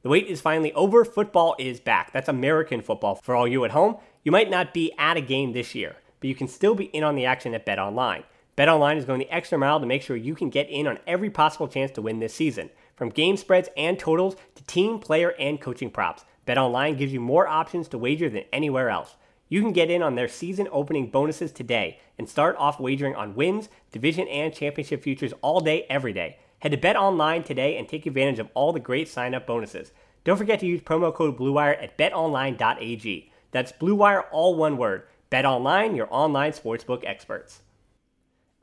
The 0.03 0.09
wait 0.09 0.27
is 0.27 0.41
finally 0.41 0.73
over. 0.73 1.05
Football 1.05 1.55
is 1.59 1.79
back. 1.79 2.11
That's 2.11 2.27
American 2.27 2.81
football. 2.81 3.15
For 3.15 3.35
all 3.35 3.47
you 3.47 3.63
at 3.65 3.71
home, 3.71 3.97
you 4.23 4.31
might 4.31 4.49
not 4.49 4.73
be 4.73 4.91
at 4.97 5.17
a 5.17 5.21
game 5.21 5.53
this 5.53 5.75
year, 5.75 5.95
but 6.19 6.27
you 6.27 6.35
can 6.35 6.47
still 6.47 6.73
be 6.73 6.85
in 6.85 7.03
on 7.03 7.15
the 7.15 7.25
action 7.25 7.53
at 7.53 7.65
Bet 7.65 7.77
Online. 7.79 8.23
Bet 8.55 8.67
Online 8.67 8.97
is 8.97 9.05
going 9.05 9.19
the 9.19 9.29
extra 9.29 9.57
mile 9.57 9.79
to 9.79 9.85
make 9.85 10.01
sure 10.01 10.15
you 10.15 10.35
can 10.35 10.49
get 10.49 10.69
in 10.69 10.87
on 10.87 10.99
every 11.07 11.29
possible 11.29 11.67
chance 11.67 11.91
to 11.91 12.01
win 12.01 12.19
this 12.19 12.33
season. 12.33 12.69
From 12.95 13.09
game 13.09 13.37
spreads 13.37 13.69
and 13.77 13.97
totals 13.97 14.35
to 14.55 14.63
team, 14.63 14.99
player, 14.99 15.33
and 15.39 15.61
coaching 15.61 15.89
props, 15.89 16.25
Bet 16.45 16.57
Online 16.57 16.95
gives 16.95 17.13
you 17.13 17.19
more 17.19 17.47
options 17.47 17.87
to 17.89 17.97
wager 17.97 18.29
than 18.29 18.43
anywhere 18.51 18.89
else. 18.89 19.15
You 19.51 19.61
can 19.61 19.73
get 19.73 19.91
in 19.91 20.01
on 20.01 20.15
their 20.15 20.29
season 20.29 20.69
opening 20.71 21.09
bonuses 21.09 21.51
today 21.51 21.99
and 22.17 22.29
start 22.29 22.55
off 22.55 22.79
wagering 22.79 23.15
on 23.15 23.35
wins, 23.35 23.67
division, 23.91 24.25
and 24.29 24.53
championship 24.53 25.03
futures 25.03 25.33
all 25.41 25.59
day, 25.59 25.85
every 25.89 26.13
day. 26.13 26.37
Head 26.59 26.71
to 26.71 26.77
Bet 26.77 26.95
Online 26.95 27.43
today 27.43 27.77
and 27.77 27.85
take 27.85 28.05
advantage 28.05 28.39
of 28.39 28.47
all 28.53 28.71
the 28.71 28.79
great 28.79 29.09
sign 29.09 29.35
up 29.35 29.45
bonuses. 29.45 29.91
Don't 30.23 30.37
forget 30.37 30.61
to 30.61 30.65
use 30.65 30.79
promo 30.79 31.13
code 31.13 31.37
BLUEWIRE 31.37 31.83
at 31.83 31.97
betonline.ag. 31.97 33.29
That's 33.51 33.73
BLUEWIRE, 33.73 34.23
all 34.31 34.55
one 34.55 34.77
word. 34.77 35.03
Bet 35.29 35.45
Online, 35.45 35.95
your 35.95 36.07
online 36.09 36.53
sportsbook 36.53 37.03
experts. 37.03 37.61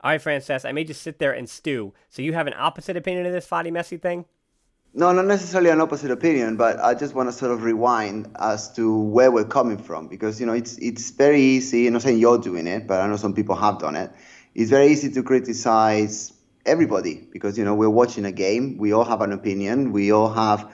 All 0.01 0.09
right, 0.09 0.19
Francesc, 0.19 0.67
I 0.67 0.71
may 0.71 0.85
just 0.85 1.03
sit 1.03 1.19
there 1.19 1.33
and 1.33 1.47
stew. 1.47 1.93
So 2.09 2.23
you 2.23 2.33
have 2.33 2.47
an 2.47 2.55
opposite 2.57 2.97
opinion 2.97 3.27
of 3.27 3.31
this 3.31 3.47
Fati 3.47 3.69
Messi 3.69 4.01
thing? 4.01 4.25
No, 4.91 5.11
not 5.11 5.25
necessarily 5.25 5.69
an 5.69 5.81
opposite 5.81 6.09
opinion, 6.09 6.57
but 6.57 6.79
I 6.79 6.95
just 6.95 7.13
want 7.13 7.29
to 7.29 7.33
sort 7.33 7.51
of 7.51 7.61
rewind 7.61 8.35
as 8.39 8.73
to 8.73 8.99
where 8.99 9.29
we're 9.29 9.45
coming 9.45 9.77
from 9.77 10.07
because 10.07 10.39
you 10.39 10.47
know 10.47 10.53
it's 10.53 10.79
it's 10.79 11.11
very 11.11 11.41
easy. 11.41 11.85
I'm 11.85 11.93
not 11.93 12.01
saying 12.01 12.17
you're 12.17 12.39
doing 12.39 12.65
it, 12.65 12.87
but 12.87 12.99
I 12.99 13.05
know 13.05 13.15
some 13.15 13.35
people 13.35 13.55
have 13.55 13.77
done 13.77 13.95
it. 13.95 14.11
It's 14.55 14.71
very 14.71 14.87
easy 14.87 15.11
to 15.11 15.21
criticize 15.21 16.33
everybody 16.65 17.27
because 17.31 17.55
you 17.55 17.65
know 17.65 17.75
we're 17.75 17.89
watching 17.89 18.25
a 18.25 18.31
game. 18.31 18.79
We 18.79 18.91
all 18.91 19.03
have 19.03 19.21
an 19.21 19.31
opinion. 19.31 19.91
We 19.91 20.11
all 20.11 20.33
have, 20.33 20.67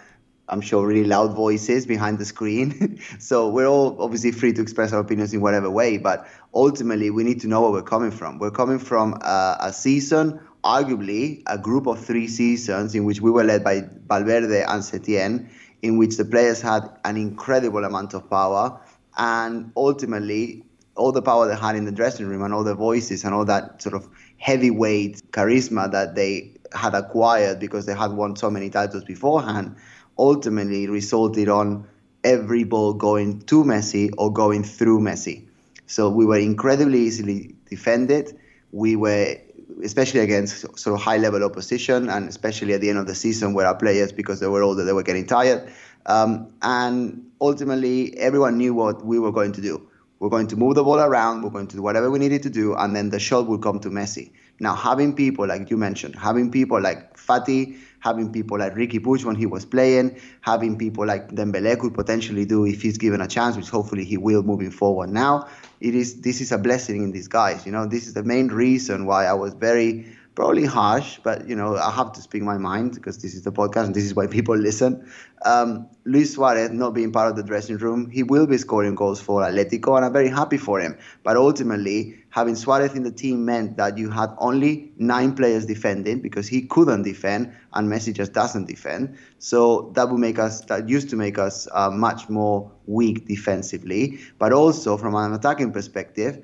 I'm 0.48 0.62
sure, 0.62 0.88
really 0.88 1.04
loud 1.04 1.36
voices 1.36 1.86
behind 1.86 2.18
the 2.18 2.26
screen. 2.26 3.02
so 3.20 3.50
we're 3.50 3.68
all 3.68 4.02
obviously 4.02 4.32
free 4.32 4.54
to 4.54 4.62
express 4.62 4.94
our 4.94 5.02
opinions 5.02 5.34
in 5.34 5.42
whatever 5.42 5.70
way. 5.70 5.98
But 5.98 6.26
ultimately, 6.54 7.10
we 7.10 7.26
need 7.26 7.42
to 7.42 7.50
know 7.50 7.64
where 7.64 7.72
we're 7.72 7.82
coming 7.82 8.12
from. 8.12 8.40
We're 8.40 8.52
coming 8.52 8.80
from 8.80 9.16
a, 9.16 9.58
a 9.60 9.74
season 9.74 10.40
arguably 10.66 11.44
a 11.46 11.58
group 11.58 11.86
of 11.86 12.04
three 12.04 12.28
seasons 12.28 12.96
in 12.96 13.06
which 13.06 13.22
we 13.22 13.30
were 13.30 13.44
led 13.44 13.64
by 13.64 13.84
Valverde 14.08 14.64
and 14.64 14.82
Setien, 14.82 15.48
in 15.84 15.98
which 15.98 16.18
the 16.18 16.26
players 16.26 16.62
had 16.62 16.90
an 17.06 17.16
incredible 17.16 17.86
amount 17.86 18.16
of 18.16 18.28
power, 18.30 18.82
and 19.18 19.72
ultimately 19.78 20.64
all 20.96 21.12
the 21.12 21.22
power 21.22 21.48
they 21.48 21.56
had 21.56 21.76
in 21.76 21.86
the 21.86 21.92
dressing 21.92 22.26
room 22.26 22.42
and 22.42 22.54
all 22.54 22.64
the 22.64 22.74
voices 22.74 23.24
and 23.24 23.34
all 23.34 23.46
that 23.46 23.82
sort 23.82 23.94
of 23.94 24.08
heavyweight 24.38 25.22
charisma 25.32 25.92
that 25.92 26.16
they 26.16 26.52
had 26.74 26.94
acquired 26.94 27.60
because 27.60 27.86
they 27.86 27.94
had 27.94 28.12
won 28.12 28.36
so 28.36 28.50
many 28.50 28.70
titles 28.70 29.04
beforehand, 29.04 29.76
ultimately 30.18 30.88
resulted 30.88 31.48
on 31.48 31.88
every 32.24 32.64
ball 32.64 32.94
going 32.94 33.40
to 33.42 33.64
Messi 33.64 34.10
or 34.18 34.34
going 34.34 34.64
through 34.64 35.00
Messi. 35.00 35.46
So 35.86 36.10
we 36.10 36.26
were 36.26 36.40
incredibly 36.40 37.00
easily 37.02 37.56
defended. 37.70 38.38
We 38.72 38.96
were 38.96 39.38
especially 39.84 40.22
against 40.22 40.62
sort 40.78 40.96
of 40.96 41.02
high 41.02 41.18
level 41.18 41.44
opposition, 41.44 42.10
and 42.10 42.30
especially 42.30 42.74
at 42.74 42.82
the 42.82 42.90
end 42.90 43.00
of 43.00 43.08
the 43.08 43.16
season 43.16 43.54
where 43.54 43.66
our 43.66 43.76
players, 43.76 44.12
because 44.12 44.40
they 44.40 44.48
were 44.48 44.62
older, 44.62 44.84
they 44.84 44.94
were 44.94 45.04
getting 45.04 45.26
tired. 45.26 45.72
Um, 46.06 46.54
and 46.62 47.26
ultimately, 47.42 48.18
everyone 48.18 48.58
knew 48.58 48.74
what 48.74 49.06
we 49.06 49.20
were 49.20 49.32
going 49.32 49.52
to 49.54 49.62
do. 49.62 49.88
We're 50.20 50.30
going 50.30 50.48
to 50.48 50.56
move 50.56 50.76
the 50.76 50.84
ball 50.84 51.00
around, 51.00 51.44
we're 51.44 51.50
going 51.50 51.68
to 51.68 51.76
do 51.76 51.82
whatever 51.82 52.10
we 52.10 52.20
needed 52.20 52.44
to 52.44 52.50
do, 52.50 52.74
and 52.76 52.96
then 52.96 53.10
the 53.10 53.20
shot 53.20 53.48
would 53.48 53.62
come 53.62 53.80
to 53.82 53.90
Messi. 53.90 54.32
Now, 54.60 54.74
having 54.74 55.14
people 55.14 55.48
like 55.48 55.70
you 55.70 55.78
mentioned, 55.78 56.16
having 56.16 56.52
people 56.52 56.82
like 56.82 57.18
Fati, 57.18 57.78
having 58.06 58.32
people 58.32 58.60
like 58.60 58.74
Riqui 58.76 59.00
Puig 59.00 59.26
when 59.26 59.36
he 59.36 59.48
was 59.48 59.66
playing, 59.66 60.16
having 60.42 60.78
people 60.78 61.06
like 61.08 61.30
Dembele 61.32 61.78
could 61.80 61.96
potentially 61.96 62.46
do 62.46 62.64
if 62.64 62.84
he's 62.84 63.00
given 63.00 63.20
a 63.20 63.28
chance, 63.28 63.58
which 63.58 63.70
hopefully 63.70 64.06
he 64.06 64.16
will 64.16 64.44
moving 64.44 64.70
forward 64.70 65.10
now. 65.10 65.48
It 65.82 65.96
is 65.96 66.22
this 66.22 66.40
is 66.40 66.52
a 66.52 66.60
blessing 66.60 67.04
in 67.04 67.12
disguise. 67.12 67.66
You 67.66 67.72
know, 67.72 67.88
this 67.88 68.06
is 68.06 68.14
the 68.14 68.24
main 68.24 68.48
reason 68.50 69.08
why 69.08 69.26
I 69.26 69.34
was 69.34 69.56
very 69.56 70.06
probably 70.36 70.66
harsh, 70.66 71.20
but 71.24 71.48
you 71.50 71.56
know, 71.56 71.78
I 71.78 71.90
have 71.90 72.12
to 72.14 72.22
speak 72.22 72.44
my 72.44 72.58
mind 72.58 72.94
because 72.94 73.18
this 73.20 73.34
is 73.34 73.42
the 73.44 73.52
podcast 73.52 73.86
and 73.86 73.96
this 73.96 74.04
is 74.04 74.14
why 74.14 74.28
people 74.28 74.56
listen. 74.70 75.10
Um, 75.44 75.88
Luis 76.06 76.34
Suarez 76.34 76.72
not 76.72 76.94
being 76.94 77.12
part 77.12 77.30
of 77.30 77.36
the 77.38 77.44
dressing 77.44 77.78
room, 77.78 78.10
he 78.10 78.22
will 78.22 78.46
be 78.46 78.58
scoring 78.58 78.96
goals 78.96 79.22
for 79.22 79.42
Atletico, 79.42 79.96
and 79.96 80.06
I'm 80.06 80.14
very 80.14 80.30
happy 80.30 80.58
for 80.58 80.80
him. 80.80 80.98
But 81.24 81.38
ultimately, 81.38 82.24
having 82.36 82.54
Suarez 82.54 82.94
in 82.96 83.04
the 83.04 83.12
team 83.12 83.46
meant 83.46 83.78
that 83.78 83.98
you 83.98 84.10
had 84.10 84.30
only 84.40 84.92
nine 84.98 85.34
players 85.34 85.66
defending 85.66 86.20
because 86.20 86.50
he 86.50 86.64
couldn't 86.64 87.04
defend, 87.04 87.56
and 87.72 87.90
Messi 87.90 88.14
just 88.14 88.34
doesn't 88.34 88.66
defend. 88.66 89.18
So 89.40 89.94
that 89.96 90.10
would 90.10 90.20
make 90.20 90.38
us, 90.38 90.60
that 90.66 90.90
used 90.90 91.10
to 91.12 91.16
make 91.16 91.38
us 91.38 91.66
uh, 91.72 91.90
much 91.92 92.28
more 92.28 92.70
weak 92.88 93.26
defensively. 93.26 94.20
But 94.38 94.52
also 94.52 94.98
from 94.98 95.16
an 95.16 95.32
attacking 95.34 95.72
perspective 95.72 96.44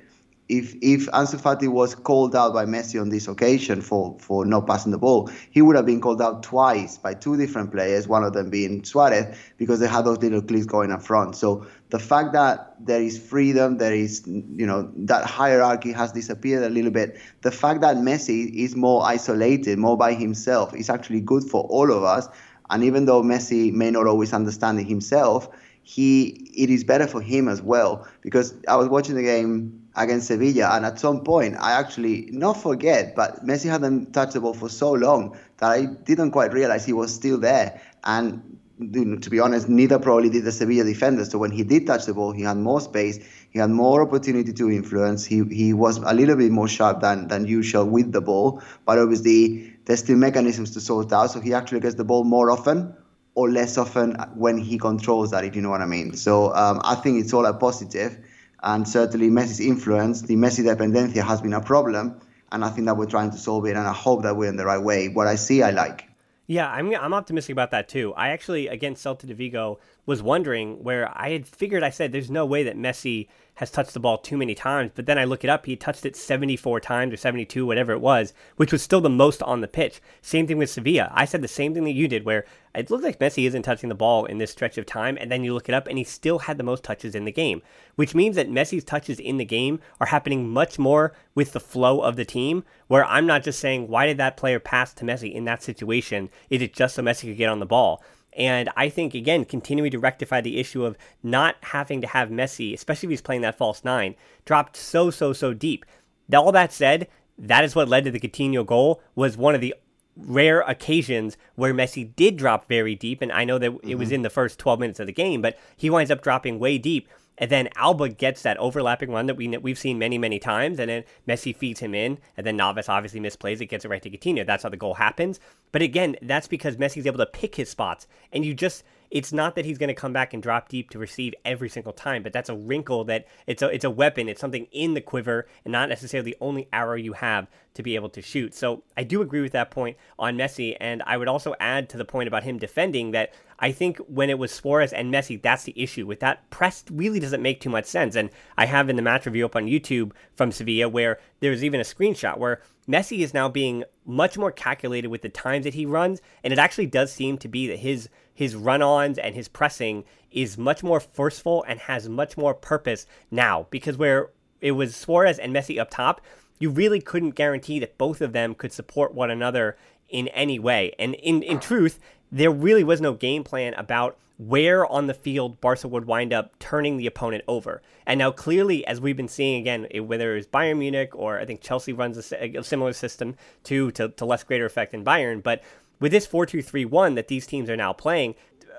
if 0.51 0.75
if 0.81 1.07
Ansu 1.11 1.39
Fati 1.39 1.69
was 1.69 1.95
called 1.95 2.35
out 2.35 2.53
by 2.53 2.65
Messi 2.65 2.99
on 2.99 3.07
this 3.07 3.29
occasion 3.29 3.79
for 3.79 4.17
for 4.19 4.45
not 4.45 4.67
passing 4.67 4.91
the 4.91 4.97
ball, 4.97 5.29
he 5.49 5.61
would 5.61 5.77
have 5.77 5.85
been 5.85 6.01
called 6.01 6.21
out 6.21 6.43
twice 6.43 6.97
by 6.97 7.13
two 7.13 7.37
different 7.37 7.71
players, 7.71 8.05
one 8.05 8.25
of 8.25 8.33
them 8.33 8.49
being 8.49 8.83
Suarez, 8.83 9.33
because 9.57 9.79
they 9.79 9.87
had 9.87 10.03
those 10.03 10.17
little 10.17 10.41
clicks 10.41 10.65
going 10.65 10.91
up 10.91 11.03
front. 11.03 11.37
So 11.37 11.65
the 11.91 11.99
fact 11.99 12.31
that 12.31 12.73
there 12.79 13.01
is 13.01 13.19
freedom, 13.19 13.77
there 13.77 13.93
is 13.93 14.23
you 14.25 14.65
know 14.65 14.89
that 14.95 15.25
hierarchy 15.25 15.91
has 15.91 16.13
disappeared 16.13 16.63
a 16.63 16.69
little 16.69 16.89
bit. 16.89 17.19
The 17.41 17.51
fact 17.51 17.81
that 17.81 17.97
Messi 17.97 18.49
is 18.55 18.75
more 18.75 19.05
isolated, 19.05 19.77
more 19.77 19.97
by 19.97 20.13
himself, 20.13 20.73
is 20.73 20.89
actually 20.89 21.19
good 21.19 21.43
for 21.43 21.63
all 21.65 21.91
of 21.91 22.03
us. 22.03 22.29
And 22.69 22.85
even 22.85 23.05
though 23.05 23.21
Messi 23.21 23.73
may 23.73 23.91
not 23.91 24.07
always 24.07 24.31
understand 24.31 24.79
it 24.79 24.87
himself, 24.87 25.49
he 25.83 26.49
it 26.55 26.69
is 26.69 26.85
better 26.85 27.07
for 27.07 27.21
him 27.21 27.49
as 27.49 27.61
well 27.61 28.07
because 28.21 28.53
I 28.69 28.77
was 28.77 28.87
watching 28.87 29.15
the 29.15 29.23
game 29.23 29.81
against 29.97 30.27
Sevilla. 30.27 30.69
And 30.71 30.85
at 30.85 30.97
some 30.97 31.25
point, 31.25 31.57
I 31.59 31.73
actually 31.73 32.29
not 32.31 32.53
forget, 32.53 33.15
but 33.17 33.45
Messi 33.45 33.69
hadn't 33.69 34.13
touched 34.13 34.33
the 34.33 34.39
ball 34.39 34.53
for 34.53 34.69
so 34.69 34.93
long 34.93 35.37
that 35.57 35.71
I 35.71 35.85
didn't 35.85 36.31
quite 36.31 36.53
realize 36.53 36.85
he 36.85 36.93
was 36.93 37.13
still 37.13 37.37
there. 37.37 37.81
And 38.05 38.50
to 38.81 39.29
be 39.29 39.39
honest, 39.39 39.69
neither 39.69 39.99
probably 39.99 40.29
did 40.29 40.43
the 40.43 40.51
Sevilla 40.51 40.83
defenders. 40.83 41.29
So 41.31 41.37
when 41.37 41.51
he 41.51 41.63
did 41.63 41.87
touch 41.87 42.05
the 42.05 42.13
ball, 42.13 42.31
he 42.31 42.43
had 42.43 42.57
more 42.57 42.81
space, 42.81 43.19
he 43.51 43.59
had 43.59 43.69
more 43.69 44.01
opportunity 44.01 44.53
to 44.53 44.71
influence. 44.71 45.25
He 45.25 45.43
he 45.43 45.73
was 45.73 45.97
a 45.97 46.13
little 46.13 46.35
bit 46.35 46.51
more 46.51 46.67
sharp 46.67 47.01
than 47.01 47.27
than 47.27 47.45
usual 47.45 47.85
with 47.85 48.11
the 48.11 48.21
ball, 48.21 48.61
but 48.85 48.97
obviously 48.97 49.73
there's 49.85 49.99
still 49.99 50.17
mechanisms 50.17 50.71
to 50.71 50.81
sort 50.81 51.13
out. 51.13 51.31
So 51.31 51.39
he 51.39 51.53
actually 51.53 51.81
gets 51.81 51.95
the 51.95 52.03
ball 52.03 52.23
more 52.23 52.51
often 52.51 52.95
or 53.33 53.49
less 53.49 53.77
often 53.77 54.15
when 54.35 54.57
he 54.57 54.77
controls 54.77 55.31
that, 55.31 55.45
if 55.45 55.55
you 55.55 55.61
know 55.61 55.69
what 55.69 55.81
I 55.81 55.85
mean. 55.85 56.13
So 56.13 56.53
um, 56.53 56.81
I 56.83 56.95
think 56.95 57.23
it's 57.23 57.33
all 57.33 57.45
a 57.45 57.53
positive 57.53 58.17
and 58.63 58.87
certainly 58.87 59.29
Messi's 59.29 59.59
influence, 59.59 60.21
the 60.21 60.35
Messi 60.35 60.63
dependencia 60.63 61.23
has 61.23 61.41
been 61.41 61.53
a 61.53 61.61
problem. 61.61 62.21
and 62.51 62.65
I 62.65 62.69
think 62.69 62.85
that 62.87 62.97
we're 62.97 63.05
trying 63.05 63.31
to 63.31 63.37
solve 63.37 63.65
it, 63.65 63.77
and 63.77 63.87
I 63.87 63.93
hope 63.93 64.23
that 64.23 64.35
we're 64.35 64.49
in 64.49 64.57
the 64.57 64.65
right 64.65 64.81
way. 64.81 65.07
What 65.07 65.25
I 65.25 65.35
see, 65.35 65.63
I 65.63 65.71
like. 65.71 66.10
Yeah, 66.51 66.69
I'm 66.69 66.93
I'm 66.93 67.13
optimistic 67.13 67.53
about 67.53 67.71
that 67.71 67.87
too. 67.87 68.13
I 68.15 68.31
actually 68.31 68.67
against 68.67 69.05
Celta 69.05 69.25
de 69.25 69.33
Vigo 69.33 69.79
was 70.05 70.21
wondering 70.21 70.83
where 70.83 71.09
I 71.17 71.29
had 71.29 71.47
figured 71.47 71.81
I 71.81 71.91
said 71.91 72.11
there's 72.11 72.29
no 72.29 72.45
way 72.45 72.63
that 72.63 72.75
Messi 72.75 73.29
has 73.61 73.69
touched 73.69 73.93
the 73.93 73.99
ball 73.99 74.17
too 74.17 74.37
many 74.37 74.55
times. 74.55 74.89
But 74.95 75.05
then 75.05 75.19
I 75.19 75.23
look 75.23 75.43
it 75.43 75.49
up, 75.49 75.67
he 75.67 75.75
touched 75.75 76.03
it 76.03 76.15
74 76.15 76.79
times 76.79 77.13
or 77.13 77.17
72, 77.17 77.63
whatever 77.63 77.91
it 77.91 78.01
was, 78.01 78.33
which 78.55 78.71
was 78.71 78.81
still 78.81 79.01
the 79.01 79.07
most 79.09 79.43
on 79.43 79.61
the 79.61 79.67
pitch. 79.67 80.01
Same 80.19 80.47
thing 80.47 80.57
with 80.57 80.71
Sevilla. 80.71 81.11
I 81.13 81.25
said 81.25 81.43
the 81.43 81.47
same 81.47 81.75
thing 81.75 81.83
that 81.83 81.91
you 81.91 82.07
did, 82.07 82.25
where 82.25 82.43
it 82.73 82.89
looks 82.89 83.03
like 83.03 83.19
Messi 83.19 83.45
isn't 83.45 83.61
touching 83.61 83.89
the 83.89 83.93
ball 83.93 84.25
in 84.25 84.39
this 84.39 84.49
stretch 84.49 84.79
of 84.79 84.87
time. 84.87 85.15
And 85.21 85.31
then 85.31 85.43
you 85.43 85.53
look 85.53 85.69
it 85.69 85.75
up, 85.75 85.85
and 85.85 85.99
he 85.99 86.03
still 86.03 86.39
had 86.39 86.57
the 86.57 86.63
most 86.63 86.83
touches 86.83 87.13
in 87.13 87.25
the 87.25 87.31
game, 87.31 87.61
which 87.97 88.15
means 88.15 88.35
that 88.35 88.49
Messi's 88.49 88.83
touches 88.83 89.19
in 89.19 89.37
the 89.37 89.45
game 89.45 89.79
are 89.99 90.07
happening 90.07 90.49
much 90.49 90.79
more 90.79 91.13
with 91.35 91.53
the 91.53 91.59
flow 91.59 92.01
of 92.01 92.15
the 92.15 92.25
team, 92.25 92.63
where 92.87 93.05
I'm 93.05 93.27
not 93.27 93.43
just 93.43 93.59
saying, 93.59 93.89
why 93.89 94.07
did 94.07 94.17
that 94.17 94.37
player 94.37 94.59
pass 94.59 94.91
to 94.95 95.05
Messi 95.05 95.31
in 95.31 95.45
that 95.45 95.61
situation? 95.61 96.31
Is 96.49 96.63
it 96.63 96.73
just 96.73 96.95
so 96.95 97.03
Messi 97.03 97.27
could 97.27 97.37
get 97.37 97.49
on 97.49 97.59
the 97.59 97.67
ball? 97.67 98.03
And 98.33 98.69
I 98.77 98.89
think, 98.89 99.13
again, 99.13 99.45
continuing 99.45 99.91
to 99.91 99.99
rectify 99.99 100.41
the 100.41 100.59
issue 100.59 100.85
of 100.85 100.97
not 101.21 101.55
having 101.61 102.01
to 102.01 102.07
have 102.07 102.29
Messi, 102.29 102.73
especially 102.73 103.07
if 103.07 103.11
he's 103.11 103.21
playing 103.21 103.41
that 103.41 103.57
false 103.57 103.83
nine, 103.83 104.15
dropped 104.45 104.77
so, 104.77 105.09
so, 105.09 105.33
so 105.33 105.53
deep. 105.53 105.85
All 106.33 106.51
that 106.53 106.71
said, 106.71 107.07
that 107.37 107.63
is 107.63 107.75
what 107.75 107.89
led 107.89 108.05
to 108.05 108.11
the 108.11 108.19
Coutinho 108.19 108.65
goal, 108.65 109.01
was 109.15 109.35
one 109.35 109.55
of 109.55 109.61
the 109.61 109.75
rare 110.15 110.61
occasions 110.61 111.37
where 111.55 111.73
Messi 111.73 112.15
did 112.15 112.37
drop 112.37 112.67
very 112.67 112.95
deep. 112.95 113.21
And 113.21 113.31
I 113.31 113.43
know 113.43 113.57
that 113.57 113.71
mm-hmm. 113.71 113.89
it 113.89 113.95
was 113.95 114.09
mm-hmm. 114.09 114.15
in 114.15 114.21
the 114.21 114.29
first 114.29 114.59
12 114.59 114.79
minutes 114.79 114.99
of 114.99 115.07
the 115.07 115.13
game, 115.13 115.41
but 115.41 115.57
he 115.75 115.89
winds 115.89 116.11
up 116.11 116.21
dropping 116.21 116.59
way 116.59 116.77
deep. 116.77 117.09
And 117.41 117.49
then 117.49 117.69
Alba 117.75 118.09
gets 118.09 118.43
that 118.43 118.57
overlapping 118.57 119.11
run 119.11 119.25
that 119.25 119.35
we 119.35 119.47
we've 119.57 119.79
seen 119.79 119.97
many 119.97 120.19
many 120.19 120.37
times, 120.37 120.79
and 120.79 120.89
then 120.89 121.03
Messi 121.27 121.55
feeds 121.55 121.79
him 121.79 121.95
in, 121.95 122.19
and 122.37 122.45
then 122.45 122.55
Navas 122.55 122.87
obviously 122.87 123.19
misplays 123.19 123.59
it, 123.59 123.65
gets 123.65 123.83
it 123.83 123.89
right 123.89 124.01
to 124.03 124.11
Coutinho. 124.11 124.45
That's 124.45 124.61
how 124.61 124.69
the 124.69 124.77
goal 124.77 124.93
happens. 124.93 125.39
But 125.71 125.81
again, 125.81 126.15
that's 126.21 126.47
because 126.47 126.77
Messi's 126.77 127.07
able 127.07 127.17
to 127.17 127.25
pick 127.25 127.55
his 127.55 127.67
spots, 127.67 128.07
and 128.31 128.45
you 128.45 128.53
just 128.53 128.83
it's 129.11 129.33
not 129.33 129.55
that 129.55 129.65
he's 129.65 129.77
going 129.77 129.89
to 129.89 129.93
come 129.93 130.13
back 130.13 130.33
and 130.33 130.41
drop 130.41 130.69
deep 130.69 130.89
to 130.89 130.97
receive 130.97 131.35
every 131.43 131.67
single 131.67 131.91
time, 131.91 132.23
but 132.23 132.31
that's 132.31 132.49
a 132.49 132.55
wrinkle 132.55 133.03
that 133.03 133.27
it's 133.45 133.61
a 133.61 133.67
it's 133.67 133.83
a 133.83 133.89
weapon. 133.89 134.29
It's 134.29 134.39
something 134.39 134.67
in 134.71 134.93
the 134.93 135.01
quiver, 135.01 135.47
and 135.65 135.71
not 135.73 135.89
necessarily 135.89 136.31
the 136.31 136.37
only 136.39 136.69
arrow 136.71 136.95
you 136.95 137.13
have 137.13 137.47
to 137.73 137.83
be 137.83 137.95
able 137.95 138.09
to 138.09 138.21
shoot. 138.21 138.53
So 138.53 138.83
I 138.95 139.03
do 139.03 139.21
agree 139.21 139.41
with 139.41 139.51
that 139.51 139.69
point 139.69 139.97
on 140.17 140.37
Messi, 140.37 140.77
and 140.79 141.03
I 141.05 141.17
would 141.17 141.27
also 141.27 141.53
add 141.59 141.89
to 141.89 141.97
the 141.97 142.05
point 142.05 142.27
about 142.27 142.43
him 142.43 142.57
defending 142.57 143.11
that 143.11 143.33
I 143.59 143.71
think 143.71 143.97
when 144.07 144.29
it 144.29 144.39
was 144.39 144.51
Suarez 144.51 144.93
and 144.93 145.13
Messi, 145.13 145.41
that's 145.41 145.63
the 145.63 145.79
issue. 145.79 146.07
With 146.07 146.21
that, 146.21 146.49
press 146.49 146.83
really 146.89 147.19
doesn't 147.19 147.43
make 147.43 147.61
too 147.61 147.69
much 147.69 147.85
sense. 147.85 148.15
And 148.15 148.29
I 148.57 148.65
have 148.65 148.89
in 148.89 148.95
the 148.95 149.01
match 149.01 149.25
review 149.25 149.45
up 149.45 149.55
on 149.55 149.67
YouTube 149.67 150.13
from 150.35 150.51
Sevilla 150.51 150.89
where 150.89 151.19
there's 151.41 151.63
even 151.63 151.79
a 151.79 151.83
screenshot 151.83 152.37
where 152.37 152.61
Messi 152.89 153.19
is 153.19 153.33
now 153.33 153.47
being 153.47 153.83
much 154.05 154.37
more 154.37 154.51
calculated 154.51 155.09
with 155.09 155.21
the 155.21 155.29
times 155.29 155.65
that 155.65 155.75
he 155.75 155.85
runs, 155.85 156.21
and 156.43 156.51
it 156.51 156.59
actually 156.59 156.87
does 156.87 157.13
seem 157.13 157.37
to 157.37 157.47
be 157.47 157.67
that 157.67 157.79
his 157.79 158.09
his 158.41 158.55
run-ons 158.55 159.19
and 159.19 159.35
his 159.35 159.47
pressing 159.47 160.03
is 160.31 160.57
much 160.57 160.81
more 160.81 160.99
forceful 160.99 161.63
and 161.67 161.79
has 161.81 162.09
much 162.09 162.35
more 162.35 162.55
purpose 162.55 163.05
now 163.29 163.67
because 163.69 163.97
where 163.97 164.31
it 164.61 164.71
was 164.71 164.95
Suarez 164.95 165.37
and 165.37 165.53
Messi 165.53 165.79
up 165.79 165.91
top, 165.91 166.21
you 166.57 166.71
really 166.71 166.99
couldn't 166.99 167.35
guarantee 167.35 167.77
that 167.77 167.99
both 167.99 168.19
of 168.19 168.33
them 168.33 168.55
could 168.55 168.73
support 168.73 169.13
one 169.13 169.29
another 169.29 169.77
in 170.09 170.27
any 170.29 170.57
way. 170.57 170.91
And 170.97 171.13
in, 171.13 171.43
in 171.43 171.59
truth, 171.59 171.99
there 172.31 172.49
really 172.49 172.83
was 172.83 172.99
no 172.99 173.13
game 173.13 173.43
plan 173.43 173.75
about 173.75 174.17
where 174.39 174.87
on 174.87 175.05
the 175.05 175.13
field 175.13 175.61
Barca 175.61 175.87
would 175.87 176.05
wind 176.05 176.33
up 176.33 176.57
turning 176.57 176.97
the 176.97 177.05
opponent 177.05 177.43
over. 177.47 177.83
And 178.07 178.17
now, 178.17 178.31
clearly, 178.31 178.83
as 178.87 178.99
we've 178.99 179.15
been 179.15 179.27
seeing 179.27 179.61
again, 179.61 179.85
whether 180.07 180.35
it's 180.35 180.47
Bayern 180.47 180.79
Munich 180.79 181.11
or 181.13 181.39
I 181.39 181.45
think 181.45 181.61
Chelsea 181.61 181.93
runs 181.93 182.31
a, 182.31 182.57
a 182.57 182.63
similar 182.63 182.93
system 182.93 183.35
too, 183.63 183.91
to, 183.91 184.09
to 184.09 184.25
less 184.25 184.43
greater 184.43 184.65
effect 184.65 184.93
than 184.93 185.05
Bayern, 185.05 185.43
but 185.43 185.61
with 186.01 186.11
this 186.11 186.25
4 186.25 186.45
2 186.45 186.61
3 186.61 186.83
1 186.83 187.15
that 187.15 187.29
these 187.29 187.47
teams 187.47 187.69
are 187.69 187.77
now 187.77 187.93
playing, 187.93 188.35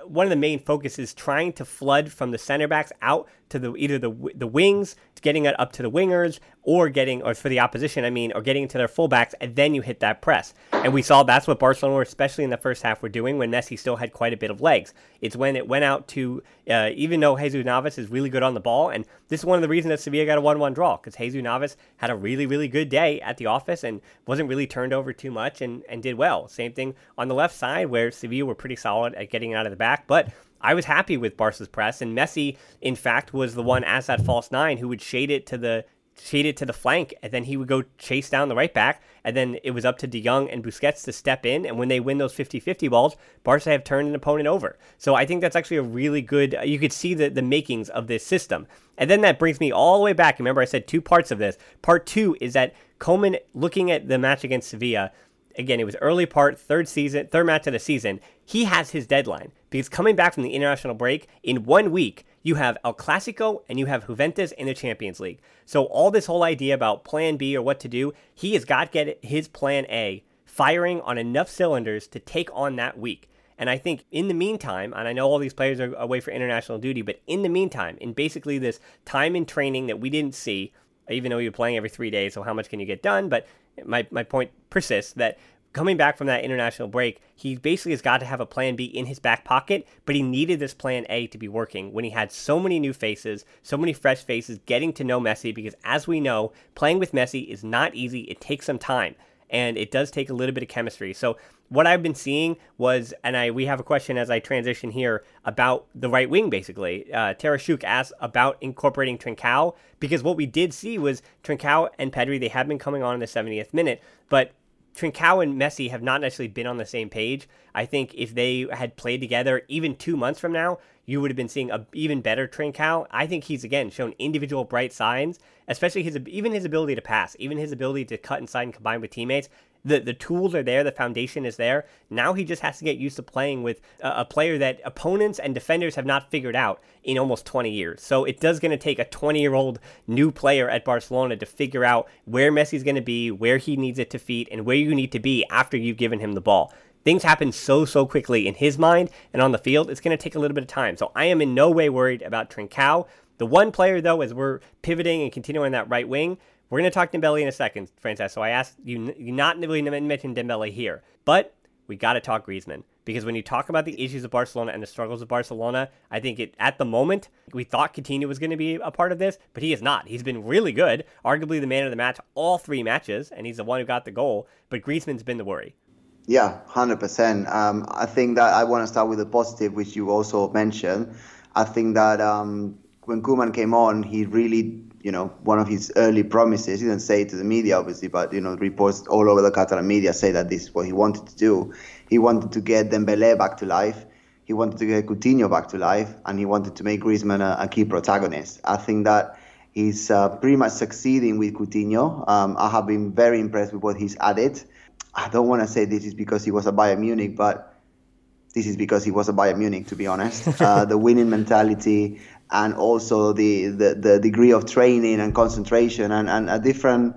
one 0.06 0.26
of 0.26 0.30
the 0.30 0.37
main 0.37 0.58
focuses 0.58 1.14
trying 1.14 1.54
to 1.54 1.64
flood 1.64 2.12
from 2.12 2.32
the 2.32 2.38
center 2.38 2.68
backs 2.68 2.92
out 3.00 3.28
to 3.52 3.58
the 3.58 3.74
either 3.76 3.98
the 3.98 4.10
the 4.34 4.46
wings, 4.46 4.96
getting 5.20 5.44
it 5.44 5.58
up 5.58 5.72
to 5.72 5.82
the 5.82 5.90
wingers, 5.90 6.40
or 6.62 6.88
getting 6.88 7.22
or 7.22 7.34
for 7.34 7.48
the 7.48 7.60
opposition, 7.60 8.04
I 8.04 8.10
mean, 8.10 8.32
or 8.32 8.42
getting 8.42 8.68
to 8.68 8.78
their 8.78 8.88
fullbacks, 8.88 9.34
and 9.40 9.54
then 9.56 9.74
you 9.74 9.82
hit 9.82 10.00
that 10.00 10.20
press. 10.20 10.52
And 10.72 10.92
we 10.92 11.02
saw 11.02 11.22
that's 11.22 11.46
what 11.46 11.58
Barcelona, 11.58 12.00
especially 12.00 12.44
in 12.44 12.50
the 12.50 12.56
first 12.56 12.82
half, 12.82 13.02
were 13.02 13.08
doing 13.08 13.38
when 13.38 13.50
Messi 13.50 13.78
still 13.78 13.96
had 13.96 14.12
quite 14.12 14.32
a 14.32 14.36
bit 14.36 14.50
of 14.50 14.60
legs. 14.60 14.92
It's 15.20 15.36
when 15.36 15.56
it 15.56 15.68
went 15.68 15.84
out 15.84 16.08
to 16.08 16.42
uh, 16.68 16.90
even 16.94 17.20
though 17.20 17.36
Jesus 17.36 17.64
Navas 17.64 17.98
is 17.98 18.10
really 18.10 18.28
good 18.30 18.42
on 18.42 18.54
the 18.54 18.60
ball, 18.60 18.90
and 18.90 19.04
this 19.28 19.40
is 19.40 19.46
one 19.46 19.56
of 19.56 19.62
the 19.62 19.68
reasons 19.68 19.90
that 19.90 20.00
Sevilla 20.00 20.26
got 20.26 20.38
a 20.38 20.42
one-one 20.42 20.74
draw 20.74 20.96
because 20.96 21.16
Jesus 21.16 21.42
Navas 21.42 21.76
had 21.96 22.10
a 22.10 22.16
really 22.16 22.46
really 22.46 22.68
good 22.68 22.88
day 22.88 23.20
at 23.20 23.36
the 23.36 23.46
office 23.46 23.84
and 23.84 24.00
wasn't 24.26 24.48
really 24.48 24.66
turned 24.66 24.92
over 24.92 25.12
too 25.12 25.30
much 25.30 25.60
and 25.60 25.82
and 25.88 26.02
did 26.02 26.14
well. 26.14 26.48
Same 26.48 26.72
thing 26.72 26.94
on 27.16 27.28
the 27.28 27.34
left 27.34 27.54
side 27.54 27.86
where 27.86 28.10
Sevilla 28.10 28.46
were 28.46 28.54
pretty 28.54 28.76
solid 28.76 29.14
at 29.14 29.30
getting 29.30 29.54
out 29.54 29.66
of 29.66 29.70
the 29.70 29.76
back, 29.76 30.06
but 30.06 30.28
I 30.62 30.75
was 30.75 30.85
happy 30.85 31.16
with 31.16 31.37
Barca's 31.37 31.68
press, 31.68 32.01
and 32.01 32.16
Messi, 32.16 32.57
in 32.81 32.96
fact, 32.96 33.35
was 33.35 33.55
the 33.55 33.62
one 33.62 33.85
as 33.85 34.07
that 34.07 34.25
false 34.25 34.51
nine 34.51 34.79
who 34.79 34.88
would 34.88 35.03
shade 35.03 35.31
it 35.31 35.46
to 35.46 35.59
the 35.59 35.85
shade 36.20 36.46
it 36.46 36.57
to 36.59 36.66
the 36.66 36.72
flank, 36.72 37.14
and 37.22 37.33
then 37.33 37.44
he 37.44 37.57
would 37.57 37.68
go 37.68 37.83
chase 37.98 38.29
down 38.29 38.48
the 38.48 38.55
right 38.55 38.72
back, 38.72 39.03
and 39.25 39.37
then 39.37 39.57
it 39.64 39.70
was 39.70 39.85
up 39.85 39.98
to 39.98 40.07
De 40.07 40.20
Jong 40.20 40.48
and 40.51 40.62
Busquets 40.62 41.05
to 41.05 41.12
step 41.12 41.46
in, 41.46 41.64
and 41.64 41.79
when 41.79 41.88
they 41.88 42.01
win 42.01 42.18
those 42.18 42.35
50-50 42.35 42.90
balls, 42.90 43.16
Barca 43.42 43.70
have 43.70 43.83
turned 43.83 44.09
an 44.09 44.14
opponent 44.14 44.46
over. 44.46 44.79
So 44.98 45.14
I 45.14 45.25
think 45.25 45.40
that's 45.40 45.57
actually 45.57 45.79
a 45.79 45.83
really 45.83 46.22
good, 46.22 46.55
uh, 46.55 46.62
you 46.62 46.79
could 46.79 46.92
see 46.92 47.14
the, 47.14 47.29
the 47.29 47.42
makings 47.42 47.88
of 47.88 48.07
this 48.07 48.25
system. 48.25 48.66
And 48.98 49.11
then 49.11 49.22
that 49.22 49.38
brings 49.38 49.59
me 49.59 49.72
all 49.72 49.98
the 49.98 50.05
way 50.05 50.12
back. 50.12 50.38
Remember 50.38 50.61
I 50.61 50.66
said 50.66 50.87
two 50.87 51.01
parts 51.01 51.31
of 51.31 51.38
this. 51.38 51.57
Part 51.81 52.07
two 52.07 52.37
is 52.40 52.53
that 52.53 52.75
Koeman, 52.98 53.38
looking 53.55 53.90
at 53.90 54.09
the 54.09 54.18
match 54.18 54.44
against 54.44 54.68
Sevilla, 54.68 55.12
again, 55.59 55.81
it 55.81 55.85
was 55.85 55.96
early 56.01 56.27
part, 56.27 56.59
third 56.59 56.88
season, 56.88 57.27
third 57.29 57.46
match 57.46 57.66
of 57.66 57.72
the 57.72 57.79
season. 57.79 58.20
He 58.52 58.64
has 58.64 58.90
his 58.90 59.06
deadline 59.06 59.50
because 59.70 59.88
coming 59.88 60.14
back 60.14 60.34
from 60.34 60.42
the 60.42 60.52
international 60.52 60.92
break 60.92 61.26
in 61.42 61.64
one 61.64 61.90
week, 61.90 62.26
you 62.42 62.56
have 62.56 62.76
El 62.84 62.92
Clasico 62.92 63.62
and 63.66 63.78
you 63.78 63.86
have 63.86 64.06
Juventus 64.06 64.52
in 64.52 64.66
the 64.66 64.74
Champions 64.74 65.20
League. 65.20 65.40
So 65.64 65.84
all 65.84 66.10
this 66.10 66.26
whole 66.26 66.42
idea 66.42 66.74
about 66.74 67.02
Plan 67.02 67.38
B 67.38 67.56
or 67.56 67.62
what 67.62 67.80
to 67.80 67.88
do, 67.88 68.12
he 68.34 68.52
has 68.52 68.66
got 68.66 68.92
to 68.92 69.04
get 69.04 69.24
his 69.24 69.48
Plan 69.48 69.86
A 69.86 70.22
firing 70.44 71.00
on 71.00 71.16
enough 71.16 71.48
cylinders 71.48 72.06
to 72.08 72.18
take 72.18 72.50
on 72.52 72.76
that 72.76 72.98
week. 72.98 73.30
And 73.56 73.70
I 73.70 73.78
think 73.78 74.04
in 74.10 74.28
the 74.28 74.34
meantime, 74.34 74.92
and 74.94 75.08
I 75.08 75.14
know 75.14 75.28
all 75.28 75.38
these 75.38 75.54
players 75.54 75.80
are 75.80 75.94
away 75.94 76.20
for 76.20 76.30
international 76.30 76.76
duty, 76.76 77.00
but 77.00 77.22
in 77.26 77.40
the 77.40 77.48
meantime, 77.48 77.96
in 78.02 78.12
basically 78.12 78.58
this 78.58 78.80
time 79.06 79.34
in 79.34 79.46
training 79.46 79.86
that 79.86 79.98
we 79.98 80.10
didn't 80.10 80.34
see, 80.34 80.74
even 81.08 81.30
though 81.30 81.38
you're 81.38 81.52
playing 81.52 81.78
every 81.78 81.88
three 81.88 82.10
days, 82.10 82.34
so 82.34 82.42
how 82.42 82.52
much 82.52 82.68
can 82.68 82.80
you 82.80 82.86
get 82.86 83.02
done? 83.02 83.30
But 83.30 83.46
my, 83.86 84.06
my 84.10 84.22
point 84.22 84.50
persists 84.68 85.14
that 85.14 85.38
coming 85.72 85.96
back 85.96 86.18
from 86.18 86.26
that 86.26 86.44
international 86.44 86.88
break, 86.88 87.20
he 87.35 87.56
basically 87.56 87.92
has 87.92 88.02
got 88.02 88.18
to 88.18 88.26
have 88.26 88.40
a 88.40 88.46
plan 88.46 88.76
B 88.76 88.85
in 88.85 89.06
his 89.06 89.18
back 89.18 89.44
pocket, 89.44 89.87
but 90.04 90.14
he 90.14 90.22
needed 90.22 90.61
this 90.61 90.74
plan 90.74 91.06
A 91.08 91.26
to 91.28 91.38
be 91.38 91.48
working 91.48 91.92
when 91.92 92.04
he 92.04 92.11
had 92.11 92.30
so 92.30 92.61
many 92.61 92.78
new 92.78 92.92
faces, 92.92 93.44
so 93.62 93.76
many 93.76 93.92
fresh 93.92 94.22
faces 94.22 94.58
getting 94.66 94.92
to 94.94 95.04
know 95.04 95.20
Messi 95.20 95.54
because 95.54 95.74
as 95.85 96.06
we 96.06 96.20
know, 96.20 96.52
playing 96.74 96.98
with 96.98 97.12
Messi 97.12 97.48
is 97.48 97.64
not 97.64 97.94
easy. 97.94 98.22
It 98.22 98.40
takes 98.40 98.66
some 98.66 98.78
time 98.78 99.14
and 99.52 99.76
it 99.76 99.90
does 99.90 100.11
take 100.11 100.30
a 100.30 100.35
little 100.35 100.54
bit 100.54 100.62
of 100.62 100.68
chemistry. 100.68 101.12
So 101.12 101.37
what 101.68 101.87
I've 101.87 102.02
been 102.02 102.14
seeing 102.14 102.56
was, 102.76 103.14
and 103.24 103.37
I 103.37 103.50
we 103.50 103.66
have 103.66 103.80
a 103.80 103.82
question 103.85 104.18
as 104.18 104.30
I 104.30 104.40
transition 104.40 104.90
here 104.90 105.24
about 105.44 105.87
the 105.94 106.08
right 106.08 106.28
wing. 106.28 106.50
Basically, 106.50 107.12
uh, 107.12 107.35
asked 107.85 108.12
about 108.20 108.58
incorporating 108.61 109.18
Trincao 109.18 109.74
because 110.00 110.22
what 110.22 110.37
we 110.37 110.46
did 110.46 110.74
see 110.74 110.98
was 110.98 111.22
Trincao 111.44 111.88
and 111.98 112.12
Pedri 112.12 112.40
they 112.40 112.48
have 112.48 112.68
been 112.68 112.78
coming 112.78 113.02
on 113.02 113.14
in 113.14 113.20
the 113.20 113.26
70th 113.26 113.72
minute, 113.72 114.02
but 114.28 114.52
Trincao 114.96 115.42
and 115.42 115.61
Messi 115.61 115.90
have 115.90 116.02
not 116.02 116.20
necessarily 116.20 116.52
been 116.52 116.66
on 116.66 116.76
the 116.76 116.87
same 116.87 117.09
page. 117.09 117.48
I 117.74 117.87
think 117.87 118.14
if 118.14 118.35
they 118.35 118.66
had 118.70 118.96
played 118.96 119.20
together 119.20 119.62
even 119.68 119.96
two 119.96 120.16
months 120.16 120.38
from 120.38 120.52
now, 120.52 120.78
you 121.07 121.20
would 121.20 121.31
have 121.31 121.37
been 121.37 121.48
seeing 121.48 121.70
a 121.70 121.87
even 121.92 122.20
better 122.20 122.46
Trincao. 122.46 123.07
I 123.11 123.26
think 123.26 123.44
he's 123.44 123.64
again 123.64 123.90
shown 123.90 124.14
individual 124.18 124.64
bright 124.64 124.92
signs, 124.92 125.38
especially 125.66 126.02
his 126.02 126.18
even 126.26 126.52
his 126.52 126.64
ability 126.64 126.94
to 126.94 127.02
pass, 127.02 127.35
even 127.38 127.59
his 127.59 127.72
ability 127.72 128.05
to 128.07 128.18
cut 128.18 128.40
inside 128.40 128.64
and 128.64 128.74
combine 128.74 129.00
with 129.00 129.11
teammates 129.11 129.48
the 129.85 130.01
the 130.01 130.14
tools 130.14 130.55
are 130.55 130.62
there, 130.62 130.85
the 130.85 130.92
foundation 130.92 131.45
is 131.45 131.57
there. 131.57 131.87
Now 132.11 132.35
he 132.35 132.45
just 132.45 132.62
has 132.62 132.79
to 132.79 132.85
get 132.85 132.99
used 132.99 133.16
to 133.16 133.23
playing 133.23 133.62
with 133.62 133.81
a, 134.01 134.21
a 134.21 134.25
player 134.25 134.59
that 134.59 134.81
opponents 134.85 135.38
and 135.38 135.55
defenders 135.55 135.95
have 135.97 136.07
not 136.07 136.31
figured 136.31 136.57
out 136.57 136.81
in 137.03 137.18
almost 137.18 137.47
20 137.47 137.71
years. 137.71 138.03
So 138.03 138.25
it 138.25 138.40
does 138.40 138.61
going 138.61 138.71
to 138.71 138.77
take 138.77 138.99
a 138.99 139.05
20 139.05 139.40
year 139.40 139.55
old 139.55 139.79
new 140.07 140.31
player 140.31 140.68
at 140.68 140.85
Barcelona 140.85 141.37
to 141.37 141.47
figure 141.47 141.85
out 141.85 142.09
where 142.25 142.53
Messi's 142.53 142.85
going 142.85 142.97
to 142.97 143.03
be, 143.03 143.31
where 143.31 143.59
he 143.59 143.77
needs 143.77 143.99
it 143.99 144.11
to 144.11 144.18
feed, 144.18 144.49
and 144.51 144.64
where 144.64 144.77
you 144.77 144.95
need 144.95 145.12
to 145.12 145.21
be 145.21 145.45
after 145.51 145.77
you've 145.77 145.97
given 145.97 146.21
him 146.21 146.33
the 146.33 146.40
ball. 146.40 146.73
Things 147.05 147.25
happen 147.25 147.51
so, 147.51 147.85
so 147.85 148.07
quickly 148.07 148.47
in 148.47 148.55
his 148.55 148.79
mind 148.79 149.11
and 149.33 149.42
on 149.42 149.51
the 149.51 149.59
field, 149.59 149.90
it's 149.90 150.01
going 150.01 150.16
to 150.16 150.23
take 150.23 150.37
a 150.37 150.38
little 150.38 150.55
bit 150.55 150.62
of 150.62 150.68
time. 150.68 150.97
So 150.97 151.11
I 151.16 151.25
am 151.25 151.40
in 151.40 151.53
no 151.55 151.68
way 151.68 151.88
worried 151.88 152.23
about 152.23 152.49
Trincao. 152.49 153.09
The 153.38 153.47
one 153.47 153.73
player, 153.73 154.01
though, 154.01 154.21
as 154.21 154.33
we're 154.33 154.61
pivoting 154.83 155.23
and 155.23 155.33
continuing 155.33 155.73
that 155.73 155.88
right 155.88 156.09
wing, 156.09 156.38
we're 156.72 156.78
going 156.78 156.90
to 156.90 156.94
talk 156.94 157.12
Dembele 157.12 157.42
in 157.42 157.48
a 157.48 157.52
second, 157.52 157.90
Francesc. 158.02 158.30
So 158.30 158.40
I 158.40 158.48
asked 158.48 158.78
you, 158.82 159.14
you 159.18 159.30
not 159.30 159.58
really 159.58 159.82
mention 159.82 160.35
Dembele 160.35 160.72
here, 160.72 161.02
but 161.26 161.54
we 161.87 161.96
got 161.96 162.14
to 162.14 162.20
talk 162.20 162.46
Griezmann 162.46 162.85
because 163.04 163.26
when 163.26 163.35
you 163.35 163.42
talk 163.42 163.68
about 163.68 163.85
the 163.85 164.02
issues 164.02 164.24
of 164.24 164.30
Barcelona 164.30 164.72
and 164.72 164.82
the 164.82 164.87
struggles 164.87 165.20
of 165.20 165.28
Barcelona, 165.28 165.90
I 166.11 166.18
think 166.18 166.40
it 166.40 166.54
at 166.58 166.78
the 166.78 166.87
moment 166.87 167.28
we 167.52 167.62
thought 167.62 167.92
Coutinho 167.92 168.26
was 168.26 168.38
going 168.38 168.52
to 168.52 168.56
be 168.56 168.76
a 168.76 168.90
part 168.90 169.12
of 169.12 169.18
this, 169.18 169.37
but 169.52 169.62
he 169.62 169.74
is 169.74 169.82
not. 169.82 170.08
He's 170.08 170.22
been 170.22 170.46
really 170.46 170.72
good, 170.72 171.04
arguably 171.22 171.61
the 171.61 171.66
man 171.66 171.85
of 171.85 171.90
the 171.90 171.96
match 171.96 172.18
all 172.35 172.56
three 172.56 172.82
matches, 172.82 173.30
and 173.30 173.46
he's 173.46 173.58
the 173.58 173.64
one 173.64 173.78
who 173.78 173.85
got 173.85 174.06
the 174.06 174.11
goal. 174.11 174.48
But 174.70 174.80
Griezmann's 174.80 175.22
been 175.22 175.37
the 175.37 175.44
worry. 175.44 175.76
Yeah, 176.26 176.61
hundred 176.64 176.94
um, 176.94 177.00
percent. 177.00 177.48
I 177.48 178.06
think 178.06 178.37
that 178.37 178.54
I 178.54 178.64
want 178.64 178.82
to 178.82 178.87
start 178.87 179.11
with 179.11 179.18
the 179.18 179.26
positive, 179.26 179.74
which 179.74 179.94
you 179.94 180.08
also 180.08 180.48
mentioned. 180.48 181.14
I 181.54 181.64
think 181.64 181.96
that 181.96 182.22
um, 182.22 182.78
when 183.04 183.20
Koeman 183.20 183.52
came 183.52 183.74
on, 183.74 184.02
he 184.02 184.24
really 184.24 184.80
you 185.02 185.10
know, 185.10 185.28
one 185.42 185.58
of 185.58 185.66
his 185.66 185.92
early 185.96 186.22
promises. 186.22 186.80
He 186.80 186.86
didn't 186.86 187.02
say 187.02 187.22
it 187.22 187.28
to 187.30 187.36
the 187.36 187.44
media, 187.44 187.78
obviously, 187.78 188.08
but 188.08 188.32
you 188.32 188.40
know, 188.40 188.54
reports 188.54 189.06
all 189.08 189.28
over 189.28 189.42
the 189.42 189.50
Catalan 189.50 189.86
media 189.86 190.12
say 190.12 190.30
that 190.32 190.48
this 190.48 190.62
is 190.62 190.74
what 190.74 190.86
he 190.86 190.92
wanted 190.92 191.26
to 191.26 191.36
do. 191.36 191.74
He 192.08 192.18
wanted 192.18 192.52
to 192.52 192.60
get 192.60 192.90
Dembele 192.90 193.36
back 193.36 193.56
to 193.58 193.66
life. 193.66 194.04
He 194.44 194.52
wanted 194.52 194.78
to 194.78 194.86
get 194.86 195.06
Coutinho 195.06 195.50
back 195.50 195.68
to 195.68 195.78
life, 195.78 196.14
and 196.26 196.38
he 196.38 196.44
wanted 196.44 196.76
to 196.76 196.84
make 196.84 197.00
Griezmann 197.00 197.40
a, 197.40 197.62
a 197.62 197.68
key 197.68 197.84
protagonist. 197.84 198.60
I 198.64 198.76
think 198.76 199.04
that 199.04 199.38
he's 199.72 200.10
uh, 200.10 200.28
pretty 200.36 200.56
much 200.56 200.72
succeeding 200.72 201.38
with 201.38 201.54
Coutinho. 201.54 202.28
Um, 202.28 202.56
I 202.58 202.70
have 202.70 202.86
been 202.86 203.12
very 203.12 203.40
impressed 203.40 203.72
with 203.72 203.82
what 203.82 203.96
he's 203.96 204.16
added. 204.18 204.62
I 205.14 205.28
don't 205.28 205.48
want 205.48 205.62
to 205.62 205.68
say 205.68 205.84
this 205.84 206.04
is 206.04 206.14
because 206.14 206.44
he 206.44 206.50
was 206.50 206.66
a 206.66 206.72
Bayern 206.72 206.98
Munich, 206.98 207.36
but 207.36 207.74
this 208.54 208.66
is 208.66 208.76
because 208.76 209.04
he 209.04 209.10
was 209.10 209.28
a 209.28 209.32
Bayern 209.32 209.58
Munich, 209.58 209.86
to 209.88 209.96
be 209.96 210.06
honest. 210.06 210.48
Uh, 210.60 210.84
the 210.84 210.96
winning 210.98 211.28
mentality, 211.28 212.20
and 212.52 212.74
also 212.74 213.32
the, 213.32 213.68
the, 213.68 213.94
the 213.94 214.20
degree 214.20 214.52
of 214.52 214.66
training 214.66 215.18
and 215.20 215.34
concentration 215.34 216.12
and, 216.12 216.28
and 216.28 216.50
a 216.50 216.58
different 216.58 217.16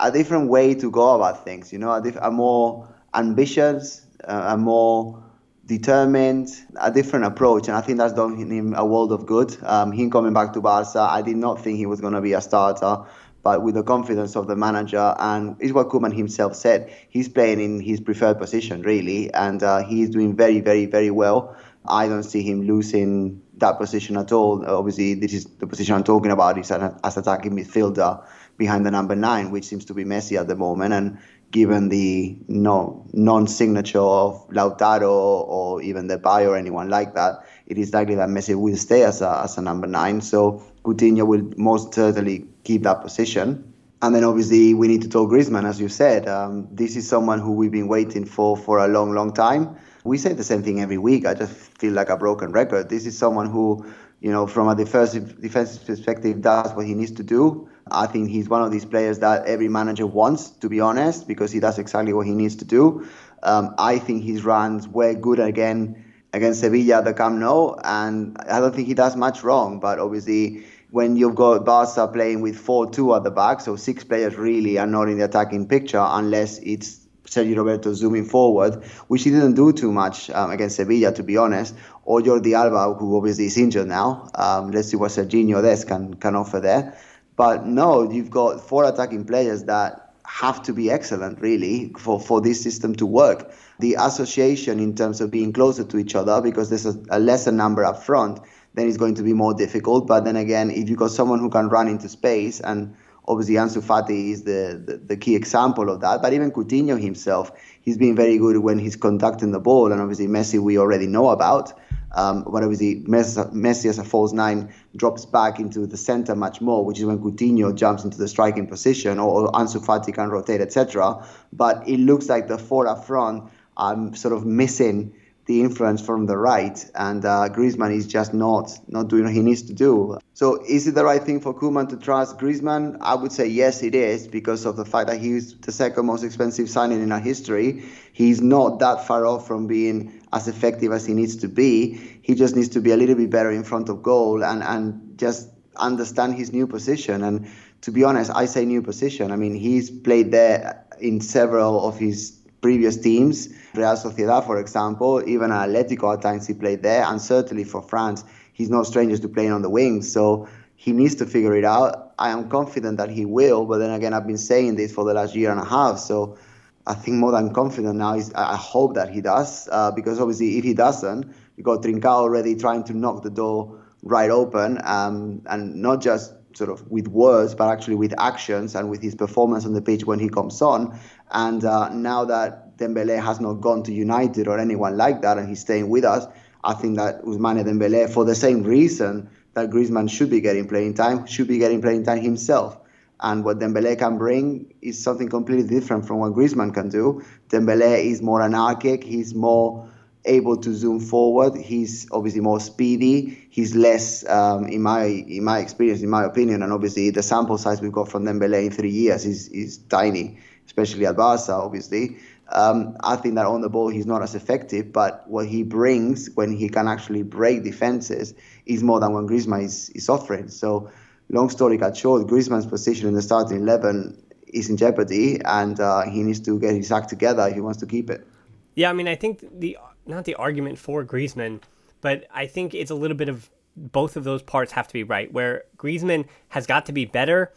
a 0.00 0.10
different 0.10 0.48
way 0.48 0.74
to 0.74 0.90
go 0.90 1.14
about 1.14 1.44
things. 1.44 1.72
You 1.72 1.78
know, 1.78 1.92
a, 1.92 2.02
diff- 2.02 2.18
a 2.20 2.30
more 2.30 2.88
ambitious, 3.14 4.04
uh, 4.24 4.54
a 4.54 4.56
more 4.56 5.22
determined, 5.66 6.48
a 6.76 6.90
different 6.90 7.24
approach, 7.24 7.68
and 7.68 7.76
I 7.76 7.80
think 7.80 7.98
that's 7.98 8.12
done 8.12 8.36
him 8.36 8.74
a 8.74 8.84
world 8.84 9.12
of 9.12 9.24
good. 9.24 9.56
Um, 9.62 9.92
him 9.92 10.10
coming 10.10 10.32
back 10.32 10.52
to 10.54 10.60
Barca, 10.60 11.00
I 11.00 11.22
did 11.22 11.36
not 11.36 11.62
think 11.62 11.78
he 11.78 11.86
was 11.86 12.00
going 12.00 12.12
to 12.12 12.20
be 12.20 12.32
a 12.32 12.40
starter, 12.40 13.04
but 13.42 13.62
with 13.62 13.76
the 13.76 13.82
confidence 13.82 14.36
of 14.36 14.46
the 14.46 14.56
manager, 14.56 15.14
and 15.18 15.56
is 15.60 15.72
what 15.72 15.88
Koeman 15.88 16.14
himself 16.14 16.56
said, 16.56 16.92
he's 17.08 17.28
playing 17.28 17.60
in 17.60 17.80
his 17.80 18.00
preferred 18.00 18.38
position 18.38 18.82
really, 18.82 19.32
and 19.32 19.62
uh, 19.62 19.84
he's 19.84 20.10
doing 20.10 20.34
very, 20.36 20.60
very, 20.60 20.86
very 20.86 21.10
well. 21.10 21.56
I 21.86 22.08
don't 22.08 22.22
see 22.22 22.42
him 22.42 22.62
losing 22.62 23.42
that 23.58 23.78
position 23.78 24.16
at 24.16 24.32
all. 24.32 24.64
Obviously, 24.66 25.14
this 25.14 25.32
is 25.32 25.44
the 25.44 25.66
position 25.66 25.94
I'm 25.94 26.04
talking 26.04 26.30
about 26.30 26.58
is 26.58 26.70
as 26.70 27.16
attacking 27.16 27.52
midfielder 27.52 28.24
behind 28.56 28.86
the 28.86 28.90
number 28.90 29.14
nine, 29.14 29.50
which 29.50 29.64
seems 29.64 29.84
to 29.86 29.94
be 29.94 30.04
Messi 30.04 30.40
at 30.40 30.48
the 30.48 30.56
moment. 30.56 30.94
And 30.94 31.18
given 31.50 31.90
the 31.90 32.36
no 32.48 33.06
non-signature 33.12 34.00
of 34.00 34.48
Lautaro 34.48 35.10
or 35.10 35.82
even 35.82 36.08
Depay 36.08 36.48
or 36.48 36.56
anyone 36.56 36.88
like 36.88 37.14
that, 37.14 37.44
it 37.66 37.76
is 37.76 37.92
likely 37.92 38.14
that 38.14 38.28
Messi 38.28 38.54
will 38.54 38.76
stay 38.76 39.02
as 39.02 39.20
a, 39.20 39.42
as 39.44 39.58
a 39.58 39.62
number 39.62 39.86
nine. 39.86 40.20
So 40.20 40.62
Coutinho 40.84 41.26
will 41.26 41.50
most 41.56 41.92
certainly 41.94 42.46
keep 42.64 42.82
that 42.84 43.02
position. 43.02 43.72
And 44.00 44.14
then 44.14 44.24
obviously 44.24 44.74
we 44.74 44.88
need 44.88 45.02
to 45.02 45.08
talk 45.08 45.30
Griezmann, 45.30 45.66
as 45.66 45.80
you 45.80 45.88
said. 45.88 46.28
Um, 46.28 46.66
this 46.70 46.96
is 46.96 47.08
someone 47.08 47.40
who 47.40 47.52
we've 47.52 47.70
been 47.70 47.88
waiting 47.88 48.24
for 48.24 48.56
for 48.56 48.78
a 48.78 48.88
long, 48.88 49.12
long 49.12 49.32
time 49.32 49.76
we 50.04 50.18
say 50.18 50.34
the 50.34 50.44
same 50.44 50.62
thing 50.62 50.80
every 50.80 50.98
week. 50.98 51.26
I 51.26 51.34
just 51.34 51.52
feel 51.78 51.94
like 51.94 52.10
a 52.10 52.16
broken 52.16 52.52
record. 52.52 52.90
This 52.90 53.06
is 53.06 53.16
someone 53.16 53.50
who, 53.50 53.86
you 54.20 54.30
know, 54.30 54.46
from 54.46 54.68
a 54.68 54.76
defensive 54.76 55.40
defensive 55.40 55.86
perspective, 55.86 56.42
does 56.42 56.74
what 56.74 56.86
he 56.86 56.94
needs 56.94 57.12
to 57.12 57.22
do. 57.22 57.68
I 57.90 58.06
think 58.06 58.30
he's 58.30 58.48
one 58.48 58.62
of 58.62 58.70
these 58.70 58.84
players 58.84 59.18
that 59.20 59.46
every 59.46 59.68
manager 59.68 60.06
wants, 60.06 60.50
to 60.50 60.68
be 60.68 60.80
honest, 60.80 61.26
because 61.26 61.50
he 61.52 61.60
does 61.60 61.78
exactly 61.78 62.12
what 62.12 62.26
he 62.26 62.34
needs 62.34 62.56
to 62.56 62.64
do. 62.64 63.08
Um, 63.42 63.74
I 63.78 63.98
think 63.98 64.22
his 64.22 64.44
runs 64.44 64.86
were 64.86 65.14
good 65.14 65.40
again 65.40 66.04
against 66.34 66.60
Sevilla 66.60 67.02
the 67.02 67.14
Camp 67.14 67.38
Nou, 67.38 67.76
and 67.82 68.36
I 68.48 68.60
don't 68.60 68.74
think 68.74 68.88
he 68.88 68.94
does 68.94 69.16
much 69.16 69.42
wrong. 69.42 69.80
But 69.80 69.98
obviously, 69.98 70.64
when 70.90 71.16
you've 71.16 71.34
got 71.34 71.64
Barca 71.64 72.08
playing 72.08 72.42
with 72.42 72.56
4-2 72.56 73.16
at 73.16 73.24
the 73.24 73.30
back, 73.30 73.60
so 73.60 73.76
six 73.76 74.04
players 74.04 74.36
really 74.36 74.78
are 74.78 74.86
not 74.86 75.08
in 75.08 75.18
the 75.18 75.24
attacking 75.24 75.66
picture 75.66 76.04
unless 76.06 76.58
it's 76.58 77.03
Sergio 77.34 77.56
Roberto 77.56 77.92
zooming 77.92 78.24
forward, 78.24 78.84
which 79.08 79.24
he 79.24 79.30
didn't 79.30 79.54
do 79.54 79.72
too 79.72 79.92
much 79.92 80.30
um, 80.30 80.50
against 80.50 80.76
Sevilla, 80.76 81.12
to 81.12 81.22
be 81.22 81.36
honest, 81.36 81.74
or 82.04 82.20
Jordi 82.20 82.54
Alba, 82.54 82.98
who 82.98 83.16
obviously 83.16 83.46
is 83.46 83.58
injured 83.58 83.88
now. 83.88 84.28
Um, 84.34 84.70
let's 84.70 84.88
see 84.88 84.96
what 84.96 85.10
Sergiño 85.10 85.62
Dest 85.62 85.88
can, 85.88 86.14
can 86.14 86.36
offer 86.36 86.60
there. 86.60 86.96
But 87.36 87.66
no, 87.66 88.10
you've 88.10 88.30
got 88.30 88.60
four 88.60 88.84
attacking 88.84 89.24
players 89.24 89.64
that 89.64 90.14
have 90.26 90.62
to 90.62 90.72
be 90.72 90.90
excellent, 90.90 91.40
really, 91.40 91.92
for, 91.98 92.20
for 92.20 92.40
this 92.40 92.62
system 92.62 92.94
to 92.96 93.06
work. 93.06 93.52
The 93.78 93.96
association 93.98 94.78
in 94.78 94.94
terms 94.94 95.20
of 95.20 95.30
being 95.30 95.52
closer 95.52 95.84
to 95.84 95.98
each 95.98 96.14
other, 96.14 96.40
because 96.40 96.70
there's 96.70 96.86
a, 96.86 96.94
a 97.10 97.18
lesser 97.18 97.52
number 97.52 97.84
up 97.84 98.02
front, 98.02 98.40
then 98.74 98.88
it's 98.88 98.96
going 98.96 99.16
to 99.16 99.22
be 99.22 99.32
more 99.32 99.54
difficult. 99.54 100.06
But 100.06 100.24
then 100.24 100.36
again, 100.36 100.70
if 100.70 100.88
you've 100.88 100.98
got 100.98 101.10
someone 101.10 101.40
who 101.40 101.50
can 101.50 101.68
run 101.68 101.88
into 101.88 102.08
space 102.08 102.60
and 102.60 102.96
Obviously, 103.26 103.54
Ansu 103.54 103.82
Fati 103.82 104.30
is 104.32 104.42
the, 104.42 104.82
the, 104.84 104.96
the, 104.98 105.16
key 105.16 105.34
example 105.34 105.88
of 105.88 106.00
that. 106.00 106.20
But 106.20 106.34
even 106.34 106.50
Coutinho 106.50 107.00
himself, 107.00 107.50
he's 107.80 107.96
been 107.96 108.14
very 108.14 108.36
good 108.36 108.58
when 108.58 108.78
he's 108.78 108.96
conducting 108.96 109.50
the 109.50 109.60
ball. 109.60 109.92
And 109.92 110.00
obviously, 110.00 110.26
Messi, 110.26 110.60
we 110.60 110.78
already 110.78 111.06
know 111.06 111.28
about. 111.28 111.72
Um, 112.12 112.44
but 112.44 112.62
obviously, 112.62 113.02
Messi, 113.04 113.50
Messi 113.52 113.88
as 113.88 113.98
a 113.98 114.04
false 114.04 114.32
nine 114.32 114.72
drops 114.94 115.24
back 115.24 115.58
into 115.58 115.86
the 115.86 115.96
center 115.96 116.36
much 116.36 116.60
more, 116.60 116.84
which 116.84 116.98
is 116.98 117.06
when 117.06 117.18
Coutinho 117.18 117.74
jumps 117.74 118.04
into 118.04 118.18
the 118.18 118.28
striking 118.28 118.66
position 118.66 119.18
or, 119.18 119.42
or 119.42 119.52
Ansu 119.52 119.84
Fati 119.84 120.12
can 120.12 120.28
rotate, 120.28 120.60
etc. 120.60 121.26
But 121.52 121.88
it 121.88 121.98
looks 121.98 122.28
like 122.28 122.46
the 122.46 122.58
four 122.58 122.86
up 122.86 123.04
front 123.04 123.50
are 123.76 124.14
sort 124.14 124.34
of 124.34 124.44
missing 124.44 125.14
the 125.46 125.60
influence 125.60 126.00
from 126.00 126.26
the 126.26 126.36
right, 126.36 126.84
and 126.94 127.24
uh, 127.24 127.48
Griezmann 127.50 127.94
is 127.94 128.06
just 128.06 128.32
not 128.32 128.72
not 128.88 129.08
doing 129.08 129.24
what 129.24 129.32
he 129.32 129.42
needs 129.42 129.62
to 129.62 129.74
do. 129.74 130.18
So, 130.32 130.64
is 130.66 130.86
it 130.86 130.94
the 130.94 131.04
right 131.04 131.22
thing 131.22 131.40
for 131.40 131.54
Koeman 131.54 131.88
to 131.90 131.96
trust 131.96 132.38
Griezmann? 132.38 132.96
I 133.00 133.14
would 133.14 133.32
say 133.32 133.46
yes, 133.46 133.82
it 133.82 133.94
is, 133.94 134.26
because 134.26 134.64
of 134.64 134.76
the 134.76 134.84
fact 134.84 135.08
that 135.08 135.20
he's 135.20 135.54
the 135.58 135.72
second 135.72 136.06
most 136.06 136.24
expensive 136.24 136.70
signing 136.70 137.02
in 137.02 137.12
our 137.12 137.20
history. 137.20 137.84
He's 138.12 138.40
not 138.40 138.78
that 138.78 139.06
far 139.06 139.26
off 139.26 139.46
from 139.46 139.66
being 139.66 140.22
as 140.32 140.48
effective 140.48 140.92
as 140.92 141.04
he 141.04 141.14
needs 141.14 141.36
to 141.36 141.48
be. 141.48 142.18
He 142.22 142.34
just 142.34 142.56
needs 142.56 142.70
to 142.70 142.80
be 142.80 142.92
a 142.92 142.96
little 142.96 143.16
bit 143.16 143.30
better 143.30 143.50
in 143.50 143.64
front 143.64 143.88
of 143.88 144.02
goal 144.02 144.42
and 144.42 144.62
and 144.62 145.18
just 145.18 145.50
understand 145.76 146.34
his 146.34 146.52
new 146.52 146.66
position. 146.66 147.22
And 147.22 147.48
to 147.82 147.90
be 147.90 148.04
honest, 148.04 148.30
I 148.34 148.46
say 148.46 148.64
new 148.64 148.82
position. 148.82 149.30
I 149.30 149.36
mean, 149.36 149.54
he's 149.54 149.90
played 149.90 150.30
there 150.30 150.84
in 151.00 151.20
several 151.20 151.86
of 151.86 151.98
his 151.98 152.38
previous 152.64 152.96
teams. 152.96 153.50
Real 153.74 153.94
Sociedad, 153.94 154.46
for 154.46 154.58
example, 154.58 155.22
even 155.28 155.50
Atletico 155.50 156.14
at 156.14 156.22
times 156.22 156.46
he 156.46 156.54
played 156.54 156.82
there, 156.82 157.04
and 157.04 157.20
certainly 157.20 157.62
for 157.62 157.82
France, 157.82 158.24
he's 158.54 158.70
no 158.70 158.82
stranger 158.84 159.18
to 159.18 159.28
playing 159.28 159.52
on 159.52 159.60
the 159.60 159.68
wings. 159.68 160.10
So 160.10 160.48
he 160.74 160.92
needs 160.92 161.14
to 161.16 161.26
figure 161.26 161.54
it 161.54 161.66
out. 161.66 162.14
I 162.18 162.30
am 162.30 162.48
confident 162.48 162.96
that 162.96 163.10
he 163.10 163.26
will, 163.26 163.66
but 163.66 163.78
then 163.80 163.90
again, 163.90 164.14
I've 164.14 164.26
been 164.26 164.38
saying 164.38 164.76
this 164.76 164.94
for 164.94 165.04
the 165.04 165.12
last 165.12 165.34
year 165.34 165.50
and 165.50 165.60
a 165.60 165.64
half. 165.66 165.98
So 165.98 166.38
I 166.86 166.94
think 166.94 167.18
more 167.18 167.32
than 167.32 167.52
confident 167.52 167.96
now 167.96 168.14
is 168.14 168.32
I 168.34 168.56
hope 168.56 168.94
that 168.94 169.10
he 169.10 169.20
does, 169.20 169.68
uh, 169.70 169.90
because 169.90 170.18
obviously 170.18 170.56
if 170.56 170.64
he 170.64 170.72
doesn't, 170.72 171.34
you've 171.56 171.66
got 171.66 171.82
Trincao 171.82 172.16
already 172.24 172.54
trying 172.54 172.82
to 172.84 172.94
knock 172.94 173.22
the 173.22 173.30
door 173.30 173.78
right 174.02 174.30
open, 174.30 174.80
um, 174.84 175.42
and 175.50 175.74
not 175.82 176.00
just 176.00 176.32
sort 176.56 176.70
of 176.70 176.90
with 176.90 177.08
words, 177.08 177.54
but 177.54 177.70
actually 177.70 177.96
with 177.96 178.14
actions 178.18 178.74
and 178.74 178.90
with 178.90 179.02
his 179.02 179.14
performance 179.14 179.66
on 179.66 179.72
the 179.72 179.82
pitch 179.82 180.04
when 180.04 180.18
he 180.18 180.28
comes 180.28 180.62
on. 180.62 180.98
And 181.30 181.64
uh, 181.64 181.88
now 181.90 182.24
that 182.24 182.76
Dembele 182.78 183.22
has 183.22 183.40
not 183.40 183.54
gone 183.54 183.82
to 183.84 183.92
United 183.92 184.48
or 184.48 184.58
anyone 184.58 184.96
like 184.96 185.22
that, 185.22 185.38
and 185.38 185.48
he's 185.48 185.60
staying 185.60 185.88
with 185.88 186.04
us, 186.04 186.26
I 186.62 186.74
think 186.74 186.96
that 186.96 187.22
Ousmane 187.22 187.64
Dembele, 187.64 188.10
for 188.10 188.24
the 188.24 188.34
same 188.34 188.62
reason 188.62 189.28
that 189.54 189.70
Griezmann 189.70 190.10
should 190.10 190.30
be 190.30 190.40
getting 190.40 190.66
playing 190.66 190.94
time, 190.94 191.26
should 191.26 191.48
be 191.48 191.58
getting 191.58 191.80
playing 191.80 192.04
time 192.04 192.20
himself. 192.20 192.78
And 193.20 193.44
what 193.44 193.58
Dembele 193.58 193.98
can 193.98 194.18
bring 194.18 194.74
is 194.82 195.02
something 195.02 195.28
completely 195.28 195.66
different 195.68 196.06
from 196.06 196.18
what 196.18 196.32
Griezmann 196.32 196.74
can 196.74 196.88
do. 196.88 197.22
Dembele 197.48 198.04
is 198.04 198.20
more 198.20 198.42
anarchic. 198.42 199.04
He's 199.04 199.34
more 199.34 199.88
able 200.24 200.56
to 200.56 200.74
zoom 200.74 201.00
forward. 201.00 201.56
He's 201.56 202.08
obviously 202.10 202.40
more 202.40 202.60
speedy. 202.60 203.46
He's 203.50 203.74
less, 203.74 204.26
um, 204.28 204.66
in 204.66 204.82
my 204.82 205.04
in 205.04 205.44
my 205.44 205.58
experience, 205.58 206.02
in 206.02 206.10
my 206.10 206.24
opinion, 206.24 206.62
and 206.62 206.72
obviously 206.72 207.10
the 207.10 207.22
sample 207.22 207.58
size 207.58 207.80
we've 207.80 207.92
got 207.92 208.08
from 208.10 208.24
Dembele 208.24 208.64
in 208.66 208.70
three 208.70 208.90
years 208.90 209.24
is 209.24 209.48
is 209.48 209.78
tiny, 209.78 210.38
especially 210.66 211.06
at 211.06 211.16
Barca, 211.16 211.52
obviously. 211.52 212.16
Um, 212.50 212.96
I 213.02 213.16
think 213.16 213.36
that 213.36 213.46
on 213.46 213.62
the 213.62 213.70
ball 213.70 213.88
he's 213.88 214.06
not 214.06 214.22
as 214.22 214.34
effective, 214.34 214.92
but 214.92 215.24
what 215.28 215.46
he 215.46 215.62
brings 215.62 216.28
when 216.34 216.52
he 216.52 216.68
can 216.68 216.88
actually 216.88 217.22
break 217.22 217.64
defenses 217.64 218.34
is 218.66 218.82
more 218.82 219.00
than 219.00 219.14
what 219.14 219.24
Griezmann 219.24 219.64
is, 219.64 219.88
is 219.90 220.10
offering. 220.10 220.48
So, 220.48 220.90
long 221.30 221.48
story 221.48 221.78
cut 221.78 221.96
short, 221.96 222.26
Griezmann's 222.26 222.66
position 222.66 223.08
in 223.08 223.14
the 223.14 223.22
starting 223.22 223.58
eleven 223.58 224.22
is 224.46 224.70
in 224.70 224.76
jeopardy, 224.76 225.40
and 225.44 225.80
uh, 225.80 226.02
he 226.02 226.22
needs 226.22 226.40
to 226.40 226.58
get 226.60 226.74
his 226.74 226.92
act 226.92 227.08
together 227.08 227.46
if 227.48 227.54
he 227.54 227.60
wants 227.60 227.80
to 227.80 227.86
keep 227.86 228.10
it. 228.10 228.26
Yeah, 228.74 228.90
I 228.90 228.92
mean, 228.92 229.08
I 229.08 229.14
think 229.14 229.44
the 229.58 229.78
not 230.06 230.24
the 230.24 230.34
argument 230.34 230.78
for 230.78 231.04
Griezmann, 231.04 231.60
but 232.00 232.26
I 232.32 232.46
think 232.46 232.74
it's 232.74 232.90
a 232.90 232.94
little 232.94 233.16
bit 233.16 233.28
of 233.28 233.50
both 233.76 234.16
of 234.16 234.24
those 234.24 234.42
parts 234.42 234.72
have 234.72 234.86
to 234.88 234.92
be 234.92 235.02
right. 235.02 235.32
Where 235.32 235.64
Griezmann 235.76 236.26
has 236.48 236.66
got 236.66 236.86
to 236.86 236.92
be 236.92 237.04
better, 237.04 237.52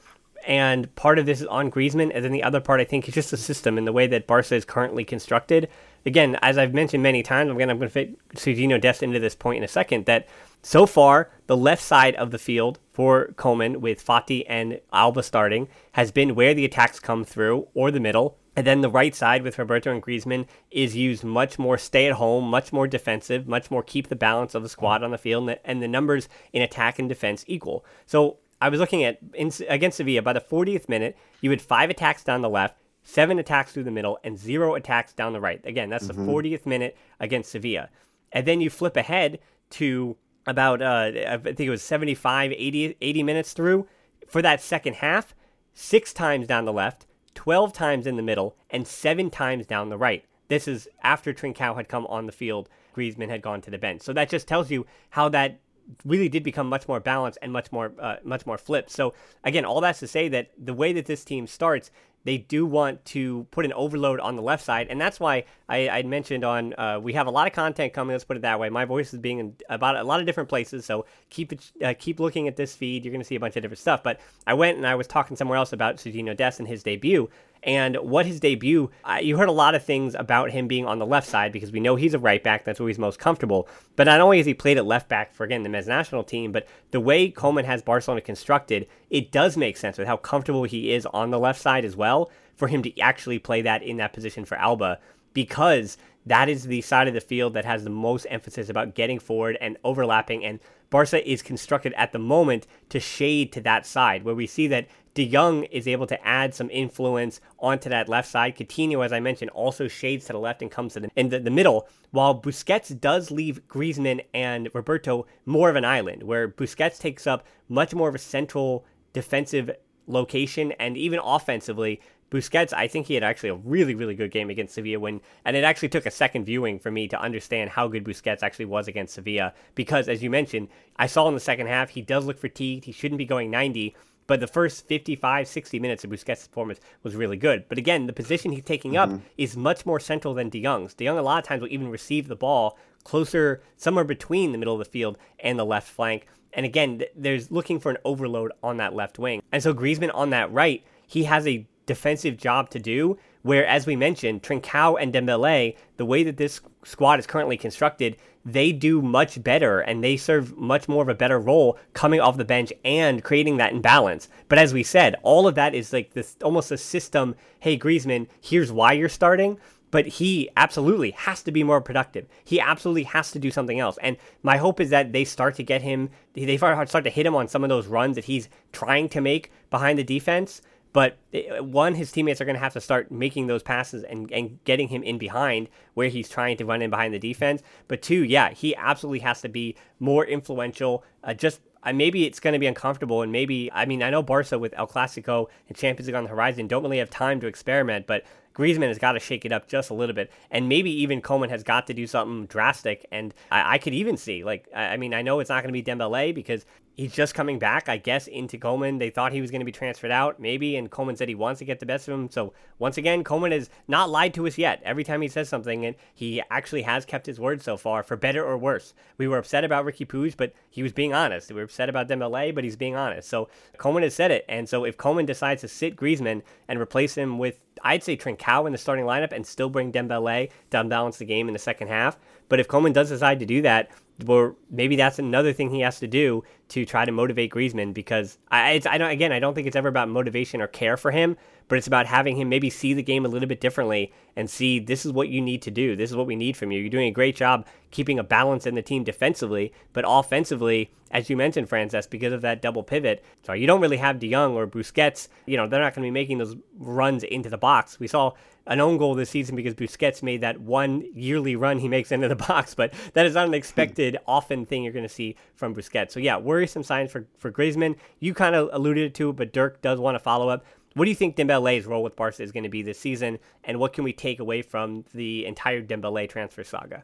and 0.45 0.93
part 0.95 1.19
of 1.19 1.25
this 1.25 1.41
is 1.41 1.47
on 1.47 1.71
Griezmann, 1.71 2.11
and 2.13 2.23
then 2.23 2.31
the 2.31 2.43
other 2.43 2.61
part 2.61 2.79
I 2.79 2.85
think 2.85 3.07
is 3.07 3.13
just 3.13 3.31
the 3.31 3.37
system 3.37 3.77
and 3.77 3.85
the 3.85 3.91
way 3.91 4.07
that 4.07 4.27
Barca 4.27 4.55
is 4.55 4.65
currently 4.65 5.03
constructed. 5.03 5.69
again, 6.05 6.37
as 6.41 6.57
I've 6.57 6.73
mentioned 6.73 7.03
many 7.03 7.21
times, 7.21 7.51
again 7.51 7.69
I'm 7.69 7.77
going 7.77 7.89
to 7.89 7.93
fit 7.93 8.29
Sergiño 8.35 8.79
Dest 8.79 9.03
into 9.03 9.19
this 9.19 9.35
point 9.35 9.57
in 9.57 9.63
a 9.63 9.67
second, 9.67 10.05
that 10.05 10.27
so 10.63 10.85
far, 10.85 11.29
the 11.47 11.57
left 11.57 11.83
side 11.83 12.15
of 12.15 12.31
the 12.31 12.37
field 12.37 12.79
for 12.91 13.27
Koeman 13.35 13.77
with 13.77 14.05
Fati 14.05 14.43
and 14.47 14.79
Alba 14.91 15.23
starting 15.23 15.67
has 15.93 16.11
been 16.11 16.35
where 16.35 16.53
the 16.53 16.65
attacks 16.65 16.99
come 16.99 17.23
through 17.23 17.67
or 17.73 17.91
the 17.91 17.99
middle. 17.99 18.37
And 18.57 18.65
then 18.65 18.81
the 18.81 18.89
right 18.89 19.13
side 19.13 19.43
with 19.43 19.59
Roberto 19.59 19.91
and 19.91 20.01
Griezmann 20.01 20.47
is 20.71 20.95
used 20.95 21.23
much 21.23 21.59
more 21.59 21.77
stay 21.77 22.07
at 22.07 22.13
home, 22.13 22.45
much 22.45 22.73
more 22.73 22.87
defensive, 22.87 23.47
much 23.47 23.69
more 23.69 23.83
keep 23.83 24.07
the 24.07 24.15
balance 24.15 24.55
of 24.55 24.63
the 24.63 24.69
squad 24.69 25.03
on 25.03 25.11
the 25.11 25.19
field, 25.19 25.55
and 25.63 25.79
the 25.79 25.87
numbers 25.87 26.27
in 26.51 26.63
attack 26.63 26.97
and 26.97 27.07
defense 27.07 27.45
equal. 27.47 27.85
So 28.07 28.39
I 28.59 28.69
was 28.69 28.79
looking 28.79 29.03
at 29.03 29.19
in, 29.35 29.51
against 29.69 29.97
Sevilla 29.97 30.23
by 30.23 30.33
the 30.33 30.41
40th 30.41 30.89
minute, 30.89 31.15
you 31.39 31.51
had 31.51 31.61
five 31.61 31.91
attacks 31.91 32.23
down 32.23 32.41
the 32.41 32.49
left, 32.49 32.79
seven 33.03 33.37
attacks 33.37 33.73
through 33.73 33.83
the 33.83 33.91
middle, 33.91 34.17
and 34.23 34.39
zero 34.39 34.73
attacks 34.73 35.13
down 35.13 35.33
the 35.33 35.39
right. 35.39 35.63
Again, 35.63 35.91
that's 35.91 36.07
mm-hmm. 36.07 36.25
the 36.25 36.31
40th 36.31 36.65
minute 36.65 36.97
against 37.19 37.51
Sevilla. 37.51 37.89
And 38.31 38.47
then 38.47 38.59
you 38.59 38.71
flip 38.71 38.97
ahead 38.97 39.37
to 39.69 40.17
about, 40.47 40.81
uh, 40.81 41.11
I 41.27 41.37
think 41.37 41.59
it 41.59 41.69
was 41.69 41.83
75, 41.83 42.51
80, 42.51 42.97
80 42.99 43.23
minutes 43.23 43.53
through 43.53 43.87
for 44.27 44.41
that 44.41 44.61
second 44.61 44.95
half, 44.95 45.35
six 45.75 46.11
times 46.11 46.47
down 46.47 46.65
the 46.65 46.73
left, 46.73 47.05
12 47.37 47.71
times 47.71 48.07
in 48.07 48.15
the 48.15 48.23
middle, 48.23 48.55
and 48.71 48.87
seven 48.87 49.29
times 49.29 49.67
down 49.67 49.89
the 49.89 49.97
right. 49.97 50.25
This 50.47 50.67
is 50.67 50.87
after 51.03 51.35
Trincao 51.35 51.75
had 51.75 51.87
come 51.87 52.07
on 52.07 52.25
the 52.25 52.31
field, 52.31 52.67
Griezmann 52.95 53.29
had 53.29 53.43
gone 53.43 53.61
to 53.61 53.69
the 53.69 53.77
bench. 53.77 54.01
So 54.01 54.11
that 54.13 54.27
just 54.27 54.47
tells 54.47 54.71
you 54.71 54.87
how 55.11 55.29
that 55.29 55.59
really 56.03 56.29
did 56.29 56.41
become 56.41 56.67
much 56.67 56.87
more 56.87 56.99
balanced 56.99 57.37
and 57.43 57.53
much 57.53 57.71
more 57.71 57.93
uh, 57.99 58.15
much 58.23 58.47
more 58.47 58.57
flipped. 58.57 58.89
So 58.89 59.13
again, 59.43 59.65
all 59.65 59.81
that's 59.81 59.99
to 59.99 60.07
say 60.07 60.27
that 60.29 60.49
the 60.57 60.73
way 60.73 60.93
that 60.93 61.05
this 61.05 61.23
team 61.23 61.45
starts, 61.45 61.91
they 62.27 62.37
do 62.37 62.65
want 62.65 63.05
to 63.05 63.47
put 63.51 63.63
an 63.63 63.71
overload 63.71 64.19
on 64.19 64.35
the 64.35 64.41
left 64.41 64.61
side, 64.61 64.87
and 64.89 64.99
that's 64.99 65.17
why 65.17 65.45
I, 65.69 65.87
I 65.87 66.03
mentioned 66.03 66.43
on 66.43 66.73
uh, 66.73 66.99
we 67.01 67.13
have 67.13 67.25
a 67.25 67.31
lot 67.31 67.47
of 67.47 67.53
content 67.53 67.93
coming. 67.93 68.13
Let's 68.13 68.25
put 68.25 68.35
it 68.35 68.41
that 68.41 68.59
way. 68.59 68.69
My 68.69 68.83
voice 68.83 69.13
is 69.13 69.19
being 69.21 69.39
in 69.39 69.55
about 69.69 69.95
a 69.95 70.03
lot 70.03 70.19
of 70.19 70.25
different 70.25 70.49
places, 70.49 70.83
so 70.83 71.05
keep 71.29 71.53
it, 71.53 71.71
uh, 71.81 71.93
keep 71.97 72.19
looking 72.19 72.49
at 72.49 72.57
this 72.57 72.75
feed. 72.75 73.05
You're 73.05 73.13
going 73.13 73.21
to 73.21 73.25
see 73.25 73.35
a 73.35 73.39
bunch 73.39 73.55
of 73.55 73.61
different 73.61 73.79
stuff. 73.79 74.03
But 74.03 74.19
I 74.45 74.55
went 74.55 74.75
and 74.75 74.85
I 74.85 74.95
was 74.95 75.07
talking 75.07 75.37
somewhere 75.37 75.57
else 75.57 75.71
about 75.71 75.95
Sergiño 75.95 76.35
Dest 76.35 76.59
and 76.59 76.67
his 76.67 76.83
debut, 76.83 77.29
and 77.67 77.97
what 77.97 78.25
his 78.25 78.39
debut, 78.39 78.89
uh, 79.03 79.19
you 79.21 79.35
heard 79.35 79.49
a 79.49 79.51
lot 79.51 79.75
of 79.75 79.83
things 79.83 80.15
about 80.15 80.51
him 80.51 80.69
being 80.69 80.85
on 80.85 80.99
the 80.99 81.05
left 81.05 81.27
side 81.27 81.51
because 81.51 81.69
we 81.69 81.81
know 81.81 81.97
he's 81.97 82.13
a 82.13 82.19
right 82.19 82.41
back. 82.41 82.63
That's 82.63 82.79
where 82.79 82.87
he's 82.87 82.97
most 82.97 83.19
comfortable. 83.19 83.67
But 83.97 84.05
not 84.05 84.21
only 84.21 84.37
has 84.37 84.45
he 84.45 84.53
played 84.53 84.77
at 84.77 84.85
left 84.85 85.09
back 85.09 85.33
for, 85.33 85.43
again, 85.43 85.63
the 85.63 85.69
men's 85.69 85.85
national 85.85 86.23
team, 86.23 86.53
but 86.53 86.65
the 86.91 87.01
way 87.01 87.29
Koeman 87.29 87.65
has 87.65 87.81
Barcelona 87.81 88.21
constructed, 88.21 88.87
it 89.09 89.33
does 89.33 89.57
make 89.57 89.75
sense 89.75 89.97
with 89.97 90.07
how 90.07 90.15
comfortable 90.15 90.63
he 90.63 90.93
is 90.93 91.05
on 91.07 91.29
the 91.29 91.39
left 91.39 91.61
side 91.61 91.83
as 91.83 91.97
well 91.97 92.31
for 92.55 92.69
him 92.69 92.81
to 92.83 92.99
actually 93.01 93.37
play 93.37 93.61
that 93.61 93.83
in 93.83 93.97
that 93.97 94.13
position 94.13 94.45
for 94.45 94.57
Alba 94.57 94.99
because 95.33 95.97
that 96.25 96.49
is 96.49 96.63
the 96.63 96.81
side 96.81 97.07
of 97.07 97.13
the 97.13 97.21
field 97.21 97.53
that 97.53 97.65
has 97.65 97.83
the 97.83 97.89
most 97.89 98.25
emphasis 98.29 98.69
about 98.69 98.95
getting 98.95 99.19
forward 99.19 99.57
and 99.61 99.77
overlapping. 99.83 100.43
And 100.43 100.59
Barca 100.89 101.29
is 101.29 101.41
constructed 101.41 101.93
at 101.93 102.11
the 102.11 102.19
moment 102.19 102.65
to 102.89 102.99
shade 102.99 103.51
to 103.53 103.61
that 103.61 103.85
side, 103.85 104.23
where 104.23 104.35
we 104.35 104.47
see 104.47 104.67
that 104.67 104.87
De 105.17 105.25
Jong 105.25 105.63
is 105.63 105.87
able 105.87 106.05
to 106.05 106.27
add 106.27 106.53
some 106.53 106.69
influence 106.69 107.41
onto 107.57 107.89
that 107.89 108.07
left 108.07 108.29
side. 108.29 108.55
Coutinho, 108.55 109.03
as 109.03 109.11
I 109.11 109.19
mentioned, 109.19 109.49
also 109.49 109.87
shades 109.87 110.27
to 110.27 110.33
the 110.33 110.37
left 110.37 110.61
and 110.61 110.69
comes 110.69 110.93
to 110.93 110.99
the, 110.99 111.09
in 111.15 111.29
the, 111.29 111.39
the 111.39 111.49
middle, 111.49 111.87
while 112.11 112.39
Busquets 112.39 112.99
does 113.01 113.31
leave 113.31 113.67
Griezmann 113.67 114.23
and 114.35 114.69
Roberto 114.75 115.25
more 115.43 115.71
of 115.71 115.75
an 115.75 115.85
island, 115.85 116.21
where 116.21 116.47
Busquets 116.47 116.99
takes 116.99 117.25
up 117.25 117.47
much 117.67 117.95
more 117.95 118.07
of 118.09 118.13
a 118.13 118.19
central 118.19 118.85
defensive 119.11 119.71
location 120.05 120.71
and 120.73 120.95
even 120.95 121.19
offensively 121.23 121.99
Busquets, 122.29 122.71
I 122.71 122.87
think 122.87 123.07
he 123.07 123.15
had 123.15 123.23
actually 123.23 123.49
a 123.49 123.55
really, 123.55 123.95
really 123.95 124.13
good 124.13 124.29
game 124.29 124.51
against 124.51 124.75
Sevilla 124.75 124.99
when, 124.99 125.21
and 125.45 125.55
it 125.55 125.63
actually 125.63 125.89
took 125.89 126.05
a 126.05 126.11
second 126.11 126.45
viewing 126.45 126.77
for 126.77 126.91
me 126.91 127.07
to 127.07 127.19
understand 127.19 127.71
how 127.71 127.87
good 127.87 128.03
Busquets 128.03 128.43
actually 128.43 128.65
was 128.65 128.87
against 128.87 129.15
Sevilla. 129.15 129.53
Because, 129.73 130.09
as 130.09 130.21
you 130.21 130.29
mentioned, 130.29 130.67
I 130.97 131.07
saw 131.07 131.27
in 131.27 131.33
the 131.33 131.39
second 131.39 131.67
half, 131.67 131.89
he 131.89 132.01
does 132.01 132.25
look 132.25 132.37
fatigued. 132.37 132.85
He 132.85 132.91
shouldn't 132.91 133.17
be 133.17 133.25
going 133.25 133.49
90, 133.49 133.95
but 134.27 134.39
the 134.39 134.47
first 134.47 134.87
55, 134.87 135.47
60 135.47 135.79
minutes 135.79 136.03
of 136.03 136.11
Busquets' 136.11 136.47
performance 136.47 136.79
was 137.03 137.15
really 137.15 137.37
good. 137.37 137.65
But 137.69 137.77
again, 137.77 138.05
the 138.05 138.13
position 138.13 138.51
he's 138.51 138.63
taking 138.63 138.93
mm-hmm. 138.93 139.15
up 139.15 139.21
is 139.37 139.57
much 139.57 139.85
more 139.85 139.99
central 139.99 140.33
than 140.33 140.49
De 140.49 140.61
Jong's. 140.61 140.93
De 140.93 141.05
Jong, 141.05 141.17
a 141.17 141.21
lot 141.21 141.39
of 141.39 141.45
times, 141.45 141.61
will 141.61 141.71
even 141.71 141.89
receive 141.89 142.27
the 142.27 142.35
ball 142.35 142.77
closer, 143.03 143.61
somewhere 143.77 144.03
between 144.03 144.51
the 144.51 144.57
middle 144.57 144.73
of 144.73 144.79
the 144.79 144.85
field 144.85 145.17
and 145.39 145.57
the 145.57 145.65
left 145.65 145.87
flank. 145.87 146.27
And 146.53 146.65
again, 146.65 147.03
there's 147.15 147.49
looking 147.51 147.79
for 147.79 147.89
an 147.89 147.97
overload 148.03 148.51
on 148.61 148.77
that 148.77 148.93
left 148.93 149.17
wing. 149.17 149.41
And 149.51 149.63
so 149.63 149.73
Griezmann 149.73 150.11
on 150.13 150.31
that 150.31 150.51
right, 150.51 150.83
he 151.05 151.23
has 151.23 151.47
a 151.47 151.65
defensive 151.85 152.35
job 152.37 152.69
to 152.71 152.79
do. 152.79 153.17
Where, 153.43 153.65
as 153.65 153.85
we 153.85 153.95
mentioned, 153.95 154.43
Trincao 154.43 155.01
and 155.01 155.13
Dembele, 155.13 155.77
the 155.95 156.05
way 156.05 156.23
that 156.23 156.35
this 156.35 156.59
squad 156.83 157.17
is 157.19 157.25
currently 157.25 157.55
constructed, 157.55 158.17
they 158.47 158.71
do 158.71 159.01
much 159.01 159.43
better 159.43 159.81
and 159.81 160.01
they 160.01 160.15
serve 160.15 160.57
much 160.57 160.87
more 160.87 161.03
of 161.03 161.09
a 161.09 161.15
better 161.15 161.37
role 161.37 161.77
coming 161.93 162.21
off 162.21 162.37
the 162.37 162.45
bench 162.45 162.71
and 162.85 163.23
creating 163.23 163.57
that 163.57 163.73
imbalance. 163.73 164.29
But 164.47 164.57
as 164.57 164.73
we 164.73 164.83
said, 164.83 165.15
all 165.21 165.47
of 165.47 165.55
that 165.55 165.75
is 165.75 165.91
like 165.91 166.13
this 166.13 166.37
almost 166.41 166.71
a 166.71 166.77
system. 166.77 167.35
Hey, 167.59 167.77
Griezmann, 167.77 168.27
here's 168.39 168.71
why 168.71 168.93
you're 168.93 169.09
starting 169.09 169.59
but 169.89 170.05
he 170.05 170.49
absolutely 170.57 171.11
has 171.11 171.41
to 171.43 171.51
be 171.51 171.63
more 171.63 171.79
productive. 171.79 172.27
He 172.43 172.59
absolutely 172.59 173.03
has 173.03 173.31
to 173.31 173.39
do 173.39 173.51
something 173.51 173.79
else. 173.79 173.97
And 174.01 174.17
my 174.43 174.57
hope 174.57 174.81
is 174.81 174.89
that 174.89 175.13
they 175.13 175.23
start 175.23 175.55
to 175.55 175.63
get 175.63 175.81
him, 175.81 176.09
they 176.33 176.57
start 176.57 176.91
to 176.91 177.09
hit 177.09 177.25
him 177.25 177.35
on 177.35 177.47
some 177.47 177.63
of 177.63 177.69
those 177.69 177.87
runs 177.87 178.15
that 178.15 178.25
he's 178.25 178.49
trying 178.73 179.07
to 179.09 179.21
make 179.21 179.49
behind 179.69 179.97
the 179.97 180.03
defense 180.03 180.61
but 180.93 181.17
eh, 181.33 181.59
one, 181.59 181.95
his 181.95 182.11
teammates 182.11 182.41
are 182.41 182.45
going 182.45 182.55
to 182.55 182.61
have 182.61 182.73
to 182.73 182.81
start 182.81 183.11
making 183.11 183.47
those 183.47 183.63
passes 183.63 184.03
and, 184.03 184.31
and 184.31 184.63
getting 184.63 184.87
him 184.87 185.03
in 185.03 185.17
behind 185.17 185.69
where 185.93 186.09
he's 186.09 186.29
trying 186.29 186.57
to 186.57 186.65
run 186.65 186.81
in 186.81 186.89
behind 186.89 187.13
the 187.13 187.19
defense. 187.19 187.61
But 187.87 188.01
two, 188.01 188.23
yeah, 188.23 188.51
he 188.51 188.75
absolutely 188.75 189.19
has 189.19 189.41
to 189.41 189.49
be 189.49 189.75
more 189.99 190.25
influential. 190.25 191.03
Uh, 191.23 191.33
just 191.33 191.61
uh, 191.83 191.93
maybe 191.93 192.25
it's 192.25 192.39
going 192.39 192.53
to 192.53 192.59
be 192.59 192.67
uncomfortable, 192.67 193.21
and 193.21 193.31
maybe 193.31 193.71
I 193.71 193.85
mean 193.85 194.03
I 194.03 194.09
know 194.09 194.23
Barca 194.23 194.57
with 194.57 194.73
El 194.77 194.87
Clasico 194.87 195.47
and 195.67 195.77
Champions 195.77 196.07
League 196.07 196.15
on 196.15 196.23
the 196.23 196.29
horizon 196.29 196.67
don't 196.67 196.83
really 196.83 196.97
have 196.97 197.09
time 197.09 197.39
to 197.41 197.47
experiment, 197.47 198.07
but 198.07 198.23
Griezmann 198.57 198.87
has 198.87 198.97
got 198.97 199.11
to 199.11 199.19
shake 199.19 199.45
it 199.45 199.51
up 199.51 199.67
just 199.67 199.91
a 199.91 199.93
little 199.93 200.15
bit, 200.15 200.31
and 200.49 200.67
maybe 200.67 200.91
even 200.91 201.21
Koeman 201.21 201.49
has 201.49 201.63
got 201.63 201.85
to 201.87 201.93
do 201.93 202.07
something 202.07 202.47
drastic. 202.47 203.05
And 203.11 203.33
I, 203.51 203.75
I 203.75 203.77
could 203.77 203.93
even 203.93 204.17
see, 204.17 204.43
like, 204.43 204.67
I, 204.75 204.93
I 204.93 204.97
mean, 204.97 205.13
I 205.13 205.21
know 205.21 205.39
it's 205.39 205.49
not 205.49 205.63
going 205.63 205.73
to 205.73 205.79
be 205.79 205.83
Dembele 205.83 206.33
because 206.33 206.65
he's 206.97 207.13
just 207.13 207.35
coming 207.35 207.59
back, 207.59 207.87
I 207.87 207.97
guess, 207.97 208.27
into 208.27 208.57
Koeman. 208.57 208.97
They 208.97 209.11
thought 209.11 209.31
he 209.31 209.39
was 209.39 209.51
going 209.51 209.61
to 209.61 209.65
be 209.65 209.71
transferred 209.71 210.11
out, 210.11 210.39
maybe, 210.39 210.75
and 210.75 210.89
Koeman 210.89 211.17
said 211.17 211.29
he 211.29 211.35
wants 211.35 211.59
to 211.59 211.65
get 211.65 211.79
the 211.79 211.85
best 211.85 212.07
of 212.07 212.15
him. 212.15 212.29
So 212.29 212.53
once 212.79 212.97
again, 212.97 213.23
Koeman 213.23 213.51
has 213.51 213.69
not 213.87 214.09
lied 214.09 214.33
to 214.33 214.47
us 214.47 214.57
yet. 214.57 214.81
Every 214.83 215.03
time 215.03 215.21
he 215.21 215.27
says 215.27 215.47
something, 215.47 215.85
and 215.85 215.95
he 216.13 216.41
actually 216.49 216.81
has 216.81 217.05
kept 217.05 217.27
his 217.27 217.39
word 217.39 217.61
so 217.61 217.77
far, 217.77 218.01
for 218.01 218.17
better 218.17 218.43
or 218.43 218.57
worse. 218.57 218.95
We 219.17 219.27
were 219.27 219.37
upset 219.37 219.63
about 219.63 219.85
Riqui 219.85 220.07
Puig, 220.07 220.35
but 220.35 220.53
he 220.69 220.83
was 220.83 220.91
being 220.91 221.13
honest. 221.13 221.49
We 221.49 221.55
were 221.55 221.63
upset 221.63 221.87
about 221.87 222.09
Dembele, 222.09 222.53
but 222.53 222.63
he's 222.63 222.75
being 222.75 222.95
honest. 222.95 223.29
So 223.29 223.47
Koeman 223.77 224.03
has 224.03 224.15
said 224.15 224.31
it, 224.31 224.43
and 224.49 224.67
so 224.67 224.83
if 224.83 224.97
Koeman 224.97 225.27
decides 225.27 225.61
to 225.61 225.67
sit 225.67 225.95
Griezmann 225.95 226.41
and 226.67 226.79
replace 226.79 227.15
him 227.15 227.37
with, 227.37 227.59
I'd 227.83 228.03
say 228.03 228.17
Trincao 228.17 228.65
in 228.65 228.71
the 228.71 228.77
starting 228.79 229.05
lineup 229.05 229.31
and 229.31 229.45
still 229.45 229.69
bring 229.69 229.91
Dembele 229.91 230.49
to 230.71 230.79
unbalance 230.79 231.17
the 231.17 231.25
game 231.25 231.47
in 231.47 231.53
the 231.53 231.59
second 231.59 231.89
half. 231.89 232.17
But 232.49 232.59
if 232.59 232.67
Koeman 232.67 232.93
does 232.93 233.09
decide 233.09 233.39
to 233.39 233.45
do 233.45 233.61
that, 233.61 233.91
or 234.25 234.55
maybe 234.71 234.95
that's 234.95 235.19
another 235.19 235.53
thing 235.53 235.69
he 235.69 235.81
has 235.81 235.99
to 235.99 236.07
do 236.07 236.43
to 236.69 236.85
try 236.85 237.05
to 237.05 237.11
motivate 237.11 237.51
Griezmann 237.51 237.93
because 237.93 238.37
I, 238.49 238.81
I 238.85 238.97
don't 238.97 239.11
again 239.11 239.31
I 239.31 239.39
don't 239.39 239.53
think 239.53 239.67
it's 239.67 239.75
ever 239.75 239.87
about 239.87 240.09
motivation 240.09 240.61
or 240.61 240.67
care 240.67 240.97
for 240.97 241.11
him, 241.11 241.37
but 241.67 241.77
it's 241.77 241.87
about 241.87 242.07
having 242.07 242.35
him 242.35 242.49
maybe 242.49 242.69
see 242.69 242.93
the 242.93 243.03
game 243.03 243.25
a 243.25 243.29
little 243.29 243.47
bit 243.47 243.61
differently 243.61 244.11
and 244.35 244.49
see 244.49 244.79
this 244.79 245.05
is 245.05 245.11
what 245.11 245.29
you 245.29 245.39
need 245.39 245.61
to 245.63 245.71
do. 245.71 245.95
This 245.95 246.09
is 246.09 246.15
what 246.15 246.25
we 246.25 246.35
need 246.35 246.57
from 246.57 246.71
you. 246.71 246.79
You're 246.79 246.89
doing 246.89 247.07
a 247.07 247.11
great 247.11 247.35
job 247.35 247.67
keeping 247.91 248.17
a 248.17 248.23
balance 248.23 248.65
in 248.65 248.75
the 248.75 248.81
team 248.81 249.03
defensively, 249.03 249.71
but 249.93 250.03
offensively, 250.07 250.91
as 251.11 251.29
you 251.29 251.37
mentioned, 251.37 251.69
Francesc, 251.69 252.09
because 252.09 252.33
of 252.33 252.41
that 252.41 252.61
double 252.61 252.83
pivot. 252.83 253.23
So 253.43 253.53
you 253.53 253.67
don't 253.67 253.81
really 253.81 253.97
have 253.97 254.19
De 254.19 254.31
Jong 254.31 254.55
or 254.55 254.65
Busquets. 254.65 255.27
You 255.45 255.57
know 255.57 255.67
they're 255.67 255.81
not 255.81 255.93
going 255.93 256.03
to 256.03 256.07
be 256.07 256.11
making 256.11 256.39
those 256.39 256.55
runs 256.77 257.23
into 257.23 257.49
the 257.49 257.57
box. 257.57 257.99
We 257.99 258.07
saw 258.07 258.33
an 258.67 258.79
own 258.79 258.97
goal 258.97 259.15
this 259.15 259.29
season 259.29 259.55
because 259.55 259.73
Busquets 259.73 260.21
made 260.21 260.41
that 260.41 260.59
one 260.59 261.03
yearly 261.13 261.55
run 261.55 261.79
he 261.79 261.87
makes 261.87 262.11
into 262.11 262.27
the 262.27 262.35
box, 262.47 262.75
but 262.75 262.93
that 263.13 263.25
is 263.25 263.33
not 263.33 263.47
an 263.47 263.53
expected 263.53 264.17
often 264.27 264.65
thing 264.65 264.83
you're 264.83 264.93
going 264.93 265.07
to 265.07 265.09
see 265.09 265.35
from 265.55 265.73
Busquets. 265.73 266.11
So 266.11 266.19
yeah, 266.19 266.37
worrisome 266.37 266.83
signs 266.83 267.11
for 267.11 267.25
for 267.37 267.51
Griezmann. 267.51 267.95
You 268.19 268.33
kind 268.33 268.55
of 268.55 268.69
alluded 268.71 269.15
to, 269.15 269.29
it, 269.29 269.35
but 269.35 269.53
Dirk 269.53 269.81
does 269.81 269.99
want 269.99 270.15
to 270.15 270.19
follow 270.19 270.49
up. 270.49 270.65
What 270.93 271.05
do 271.05 271.11
you 271.11 271.15
think 271.15 271.35
Dembele's 271.35 271.85
role 271.85 272.01
with 272.01 272.15
Barca 272.15 272.41
is 272.41 272.51
going 272.51 272.63
to 272.63 272.69
be 272.69 272.81
this 272.81 272.99
season, 272.99 273.37
and 273.63 273.79
what 273.79 273.93
can 273.93 274.03
we 274.03 274.13
take 274.13 274.39
away 274.39 274.63
from 274.63 275.05
the 275.13 275.45
entire 275.45 275.81
Dembele 275.81 276.27
transfer 276.27 276.63
saga? 276.63 277.03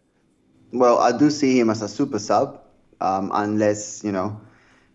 Well, 0.71 0.97
I 0.97 1.15
do 1.15 1.29
see 1.29 1.59
him 1.59 1.69
as 1.69 1.83
a 1.83 1.87
super 1.87 2.17
sub, 2.17 2.59
um, 2.99 3.29
unless 3.31 4.03
you 4.03 4.11
know 4.11 4.41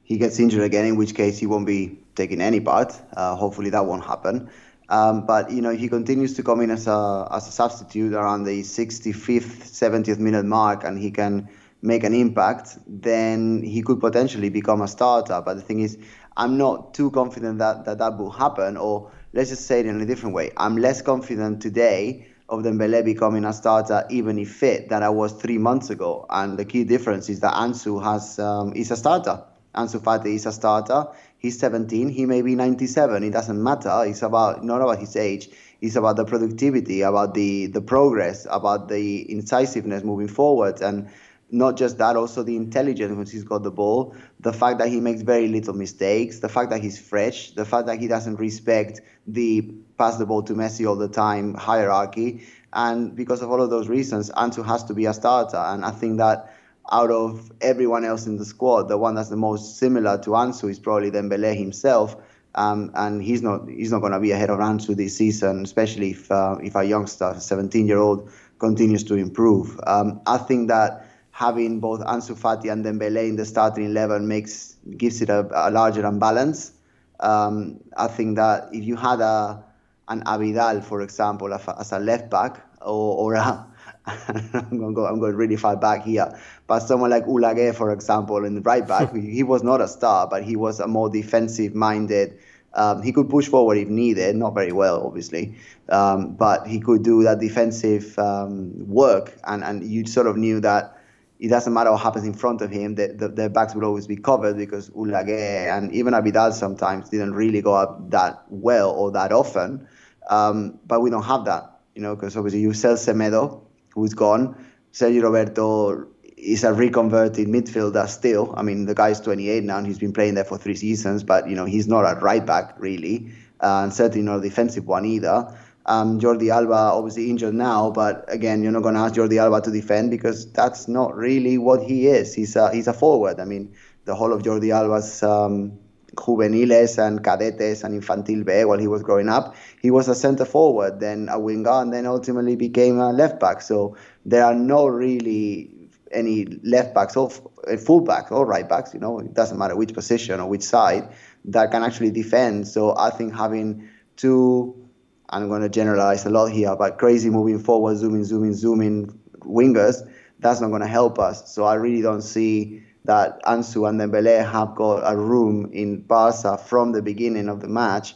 he 0.02 0.18
gets 0.18 0.40
injured 0.40 0.62
again, 0.62 0.85
in 0.85 0.96
which 0.96 1.14
case 1.14 1.38
he 1.38 1.46
won't 1.46 1.66
be 1.66 2.00
taking 2.16 2.40
any 2.40 2.58
part. 2.60 3.00
Uh, 3.12 3.37
hopefully, 3.37 3.71
that 3.71 3.87
won't 3.87 4.04
happen. 4.04 4.50
Um, 4.90 5.26
but 5.26 5.50
you 5.50 5.60
know 5.60 5.70
he 5.70 5.88
continues 5.88 6.34
to 6.34 6.42
come 6.42 6.60
in 6.62 6.70
as 6.70 6.86
a 6.86 7.28
as 7.30 7.46
a 7.46 7.52
substitute 7.52 8.14
around 8.14 8.44
the 8.44 8.62
65th, 8.62 9.68
70th 9.70 10.18
minute 10.18 10.46
mark, 10.46 10.84
and 10.84 10.98
he 10.98 11.10
can 11.10 11.48
make 11.82 12.04
an 12.04 12.14
impact. 12.14 12.78
Then 12.86 13.62
he 13.62 13.82
could 13.82 14.00
potentially 14.00 14.48
become 14.48 14.80
a 14.80 14.88
starter. 14.88 15.42
But 15.44 15.54
the 15.54 15.62
thing 15.62 15.80
is, 15.80 15.98
I'm 16.36 16.56
not 16.56 16.94
too 16.94 17.10
confident 17.10 17.58
that 17.58 17.84
that, 17.84 17.98
that 17.98 18.16
will 18.16 18.30
happen. 18.30 18.76
Or 18.76 19.10
let's 19.32 19.50
just 19.50 19.66
say 19.66 19.80
it 19.80 19.86
in 19.86 20.00
a 20.00 20.06
different 20.06 20.34
way. 20.34 20.52
I'm 20.56 20.76
less 20.76 21.02
confident 21.02 21.60
today 21.60 22.26
of 22.48 22.62
Dembele 22.62 23.04
becoming 23.04 23.44
a 23.44 23.52
starter, 23.52 24.06
even 24.08 24.38
if 24.38 24.50
fit, 24.54 24.88
than 24.88 25.02
I 25.02 25.10
was 25.10 25.32
three 25.32 25.58
months 25.58 25.90
ago. 25.90 26.24
And 26.30 26.58
the 26.58 26.64
key 26.64 26.84
difference 26.84 27.28
is 27.28 27.40
that 27.40 27.52
Ansu 27.52 28.02
has 28.02 28.38
um, 28.38 28.72
is 28.74 28.90
a 28.90 28.96
starter. 28.96 29.42
Ansu 29.74 30.00
Fati 30.00 30.34
is 30.34 30.46
a 30.46 30.52
starter. 30.52 31.08
He's 31.38 31.58
17. 31.58 32.08
He 32.08 32.26
may 32.26 32.42
be 32.42 32.54
97. 32.54 33.22
It 33.22 33.30
doesn't 33.30 33.62
matter. 33.62 34.04
It's 34.04 34.22
about 34.22 34.64
not 34.64 34.82
about 34.82 34.98
his 34.98 35.16
age. 35.16 35.48
It's 35.80 35.96
about 35.96 36.16
the 36.16 36.24
productivity, 36.24 37.02
about 37.02 37.34
the 37.34 37.66
the 37.66 37.80
progress, 37.80 38.46
about 38.50 38.88
the 38.88 39.30
incisiveness 39.30 40.02
moving 40.02 40.28
forward, 40.28 40.80
and 40.80 41.08
not 41.50 41.76
just 41.76 41.98
that, 41.98 42.16
also 42.16 42.42
the 42.42 42.56
intelligence 42.56 43.16
when 43.16 43.26
he's 43.26 43.44
got 43.44 43.62
the 43.62 43.70
ball, 43.70 44.14
the 44.40 44.52
fact 44.52 44.78
that 44.78 44.88
he 44.88 45.00
makes 45.00 45.22
very 45.22 45.48
little 45.48 45.74
mistakes, 45.74 46.40
the 46.40 46.48
fact 46.48 46.70
that 46.70 46.82
he's 46.82 46.98
fresh, 46.98 47.52
the 47.52 47.64
fact 47.64 47.86
that 47.86 47.98
he 47.98 48.08
doesn't 48.08 48.36
respect 48.36 49.00
the 49.26 49.62
pass 49.96 50.16
the 50.16 50.26
ball 50.26 50.42
to 50.42 50.54
Messi 50.54 50.86
all 50.86 50.96
the 50.96 51.08
time 51.08 51.54
hierarchy. 51.54 52.46
And 52.72 53.16
because 53.16 53.40
of 53.40 53.50
all 53.50 53.62
of 53.62 53.70
those 53.70 53.88
reasons, 53.88 54.30
Ansu 54.30 54.64
has 54.64 54.84
to 54.84 54.94
be 54.94 55.06
a 55.06 55.14
starter. 55.14 55.56
And 55.56 55.84
I 55.84 55.90
think 55.90 56.18
that 56.18 56.54
out 56.90 57.10
of 57.10 57.52
everyone 57.60 58.04
else 58.04 58.26
in 58.26 58.36
the 58.36 58.44
squad, 58.44 58.88
the 58.88 58.96
one 58.96 59.14
that's 59.14 59.28
the 59.28 59.36
most 59.36 59.78
similar 59.78 60.18
to 60.18 60.30
Ansu 60.30 60.70
is 60.70 60.78
probably 60.78 61.10
Dembele 61.10 61.56
himself. 61.56 62.16
Um, 62.54 62.90
and 62.94 63.22
he's 63.22 63.42
not 63.42 63.68
he's 63.68 63.92
not 63.92 64.00
going 64.00 64.12
to 64.12 64.20
be 64.20 64.32
ahead 64.32 64.50
of 64.50 64.58
Ansu 64.58 64.96
this 64.96 65.16
season, 65.16 65.62
especially 65.64 66.10
if 66.10 66.30
uh, 66.30 66.56
if 66.62 66.74
a 66.74 66.84
youngster, 66.84 67.36
17 67.38 67.86
year 67.86 67.98
old, 67.98 68.30
continues 68.58 69.04
to 69.04 69.14
improve. 69.14 69.78
Um, 69.86 70.20
I 70.26 70.38
think 70.38 70.68
that 70.68 71.06
having 71.30 71.78
both 71.78 72.00
Ansu 72.00 72.36
Fati 72.36 72.72
and 72.72 72.84
Dembele 72.84 73.28
in 73.28 73.36
the 73.36 73.44
starting 73.44 73.84
eleven 73.84 74.26
makes 74.26 74.76
gives 74.96 75.22
it 75.22 75.28
a, 75.28 75.46
a 75.54 75.70
larger 75.70 76.04
imbalance. 76.04 76.72
Um, 77.20 77.80
I 77.96 78.08
think 78.08 78.36
that 78.36 78.70
if 78.72 78.84
you 78.84 78.96
had 78.96 79.20
a 79.20 79.62
an 80.08 80.22
Abidal, 80.24 80.82
for 80.82 81.02
example, 81.02 81.52
as 81.52 81.92
a 81.92 81.98
left 81.98 82.30
back, 82.30 82.60
or, 82.80 83.16
or 83.18 83.34
a, 83.34 83.66
I'm 84.54 84.79
going, 84.79 84.94
go, 84.94 85.06
I'm 85.06 85.21
going 85.21 85.35
really 85.35 85.56
far 85.56 85.77
back 85.77 86.04
here, 86.04 86.38
but 86.67 86.81
someone 86.81 87.11
like 87.11 87.25
Oleguer, 87.27 87.75
for 87.75 87.92
example, 87.92 88.44
in 88.44 88.54
the 88.54 88.61
right 88.63 88.87
back, 88.87 89.15
he 89.17 89.42
was 89.42 89.63
not 89.63 89.81
a 89.81 89.88
star, 89.88 90.27
but 90.27 90.42
he 90.42 90.56
was 90.56 90.81
a 90.81 90.87
more 90.87 91.09
defensive 91.09 91.75
minded. 91.75 92.38
Um, 92.75 93.02
he 93.02 93.13
could 93.13 93.29
push 93.31 93.48
forward 93.48 93.79
if 93.79 93.88
needed, 93.88 94.37
not 94.37 94.54
very 94.54 94.73
well, 94.73 95.06
obviously, 95.06 95.56
um, 95.88 96.35
but 96.35 96.67
he 96.67 96.81
could 96.81 97.02
do 97.02 97.23
that 97.25 97.40
defensive 97.40 98.19
um, 98.19 98.87
work, 98.88 99.37
and, 99.44 99.65
and 99.65 99.85
you 99.85 100.06
sort 100.06 100.27
of 100.27 100.37
knew 100.37 100.61
that 100.61 100.98
it 101.40 101.48
doesn't 101.48 101.73
matter 101.73 101.90
what 101.92 102.00
happens 102.00 102.27
in 102.27 102.35
front 102.35 102.61
of 102.63 102.71
him, 102.71 102.96
the, 102.96 103.09
the, 103.09 103.29
their 103.29 103.48
backs 103.48 103.75
will 103.75 103.85
always 103.85 104.06
be 104.06 104.17
covered 104.17 104.56
because 104.56 104.90
Oleguer 104.90 105.69
and 105.77 105.92
even 105.92 106.13
Abidal 106.13 106.52
sometimes 106.52 107.09
didn't 107.11 107.33
really 107.33 107.63
go 107.63 107.75
up 107.75 108.11
that 108.11 108.42
well 108.48 108.90
or 108.90 109.13
that 109.13 109.31
often. 109.31 109.87
Um, 110.29 110.79
but 110.87 111.00
we 111.00 111.11
don't 111.11 111.23
have 111.23 111.44
that, 111.44 111.81
you 111.94 112.02
know, 112.02 112.17
because 112.17 112.37
obviously 112.37 112.61
you 112.61 112.73
sell 112.73 112.94
Semedo, 112.94 113.63
who's 113.99 114.15
gone. 114.15 114.57
Sergio 114.92 115.23
Roberto 115.23 116.07
is 116.37 116.65
a 116.65 116.73
reconverted 116.73 117.49
midfielder 117.49 118.09
still. 118.09 118.55
I 118.57 118.63
mean, 118.63 118.87
the 118.87 118.94
guy's 118.94 119.21
28 119.21 119.65
now 119.65 119.79
and 119.79 119.87
he's 119.87 119.99
been 119.99 120.13
playing 120.13 120.35
there 120.35 120.44
for 120.44 120.57
three 120.57 120.77
seasons, 120.77 121.25
but, 121.25 121.49
you 121.49 121.57
know, 121.57 121.65
he's 121.65 121.88
not 121.88 122.03
a 122.03 122.19
right 122.21 122.44
back 122.44 122.75
really, 122.79 123.33
and 123.61 123.92
certainly 123.92 124.23
not 124.23 124.38
a 124.38 124.42
defensive 124.42 124.87
one 124.87 125.05
either. 125.05 125.57
Um, 125.87 126.21
Jordi 126.21 126.51
Alba 126.51 126.75
obviously 126.75 127.31
injured 127.31 127.55
now, 127.55 127.90
but 127.90 128.25
again, 128.29 128.63
you're 128.63 128.73
not 128.73 128.83
going 128.83 128.94
to 128.94 129.01
ask 129.01 129.15
Jordi 129.15 129.40
Alba 129.40 129.63
to 129.63 129.71
defend 129.71 130.11
because 130.11 130.53
that's 130.53 130.87
not 130.87 131.17
really 131.17 131.57
what 131.57 131.83
he 131.83 132.07
is. 132.09 132.35
He's 132.35 132.57
a, 132.57 132.73
he's 132.75 132.88
a 132.88 132.92
forward. 132.92 133.40
I 133.40 133.46
mean, 133.46 133.75
the 134.05 134.15
whole 134.15 134.33
of 134.33 134.42
Jordi 134.42 134.73
Alba's 134.73 135.23
um, 135.23 135.79
juveniles 136.25 136.98
and 136.98 137.23
cadetes 137.23 137.85
and 137.85 138.00
infantil 138.00 138.44
B 138.44 138.64
while 138.64 138.79
he 138.79 138.88
was 138.88 139.02
growing 139.02 139.29
up, 139.29 139.54
he 139.81 139.90
was 139.90 140.08
a 140.08 140.14
center 140.14 140.44
forward, 140.44 141.00
then 141.00 141.29
a 141.31 141.38
winger, 141.38 141.71
and 141.71 141.92
then 141.92 142.06
ultimately 142.06 142.56
became 142.56 142.98
a 142.98 143.12
left 143.12 143.40
back. 143.40 143.62
So 143.62 143.96
there 144.25 144.44
are 144.44 144.54
no 144.54 144.87
really 144.87 145.71
any 146.10 146.46
left 146.62 146.94
backs 146.94 147.16
or 147.16 147.31
eh, 147.66 147.77
full 147.77 148.00
backs 148.00 148.31
or 148.31 148.46
right 148.46 148.69
backs. 148.69 148.94
You 148.94 149.00
know, 149.00 149.19
it 149.19 149.35
doesn't 149.35 149.58
matter 149.58 149.77
which 149.77 149.94
position 149.94 150.40
or 150.40 150.48
which 150.48 150.62
side 150.62 151.08
that 151.44 151.71
can 151.71 151.83
actually 151.83 152.10
defend. 152.10 152.69
So 152.69 152.96
I 152.96 153.10
think 153.10 153.35
having 153.35 153.88
two 154.16 154.88
I'm 155.31 155.48
going 155.48 155.62
to 155.62 155.69
generalize 155.69 156.25
a 156.25 156.31
lot 156.31 156.46
here, 156.46 156.75
but 156.75 156.98
crazy 156.98 157.29
moving 157.29 157.58
forward, 157.58 157.96
zooming, 157.98 158.25
zooming, 158.25 158.54
zooming 158.54 159.19
wingers, 159.40 160.08
that's 160.38 160.60
not 160.60 160.69
going 160.69 160.81
to 160.81 160.88
help 160.88 161.19
us. 161.19 161.52
So 161.52 161.64
I 161.64 161.75
really 161.75 162.00
don't 162.00 162.23
see 162.23 162.83
that 163.09 163.42
Ansu 163.44 163.88
and 163.88 163.98
Dembele 163.98 164.48
have 164.52 164.75
got 164.75 165.00
a 165.11 165.17
room 165.17 165.71
in 165.73 166.02
Barca 166.02 166.59
from 166.59 166.92
the 166.92 167.00
beginning 167.00 167.48
of 167.48 167.63
the 167.63 167.67
match, 167.67 168.15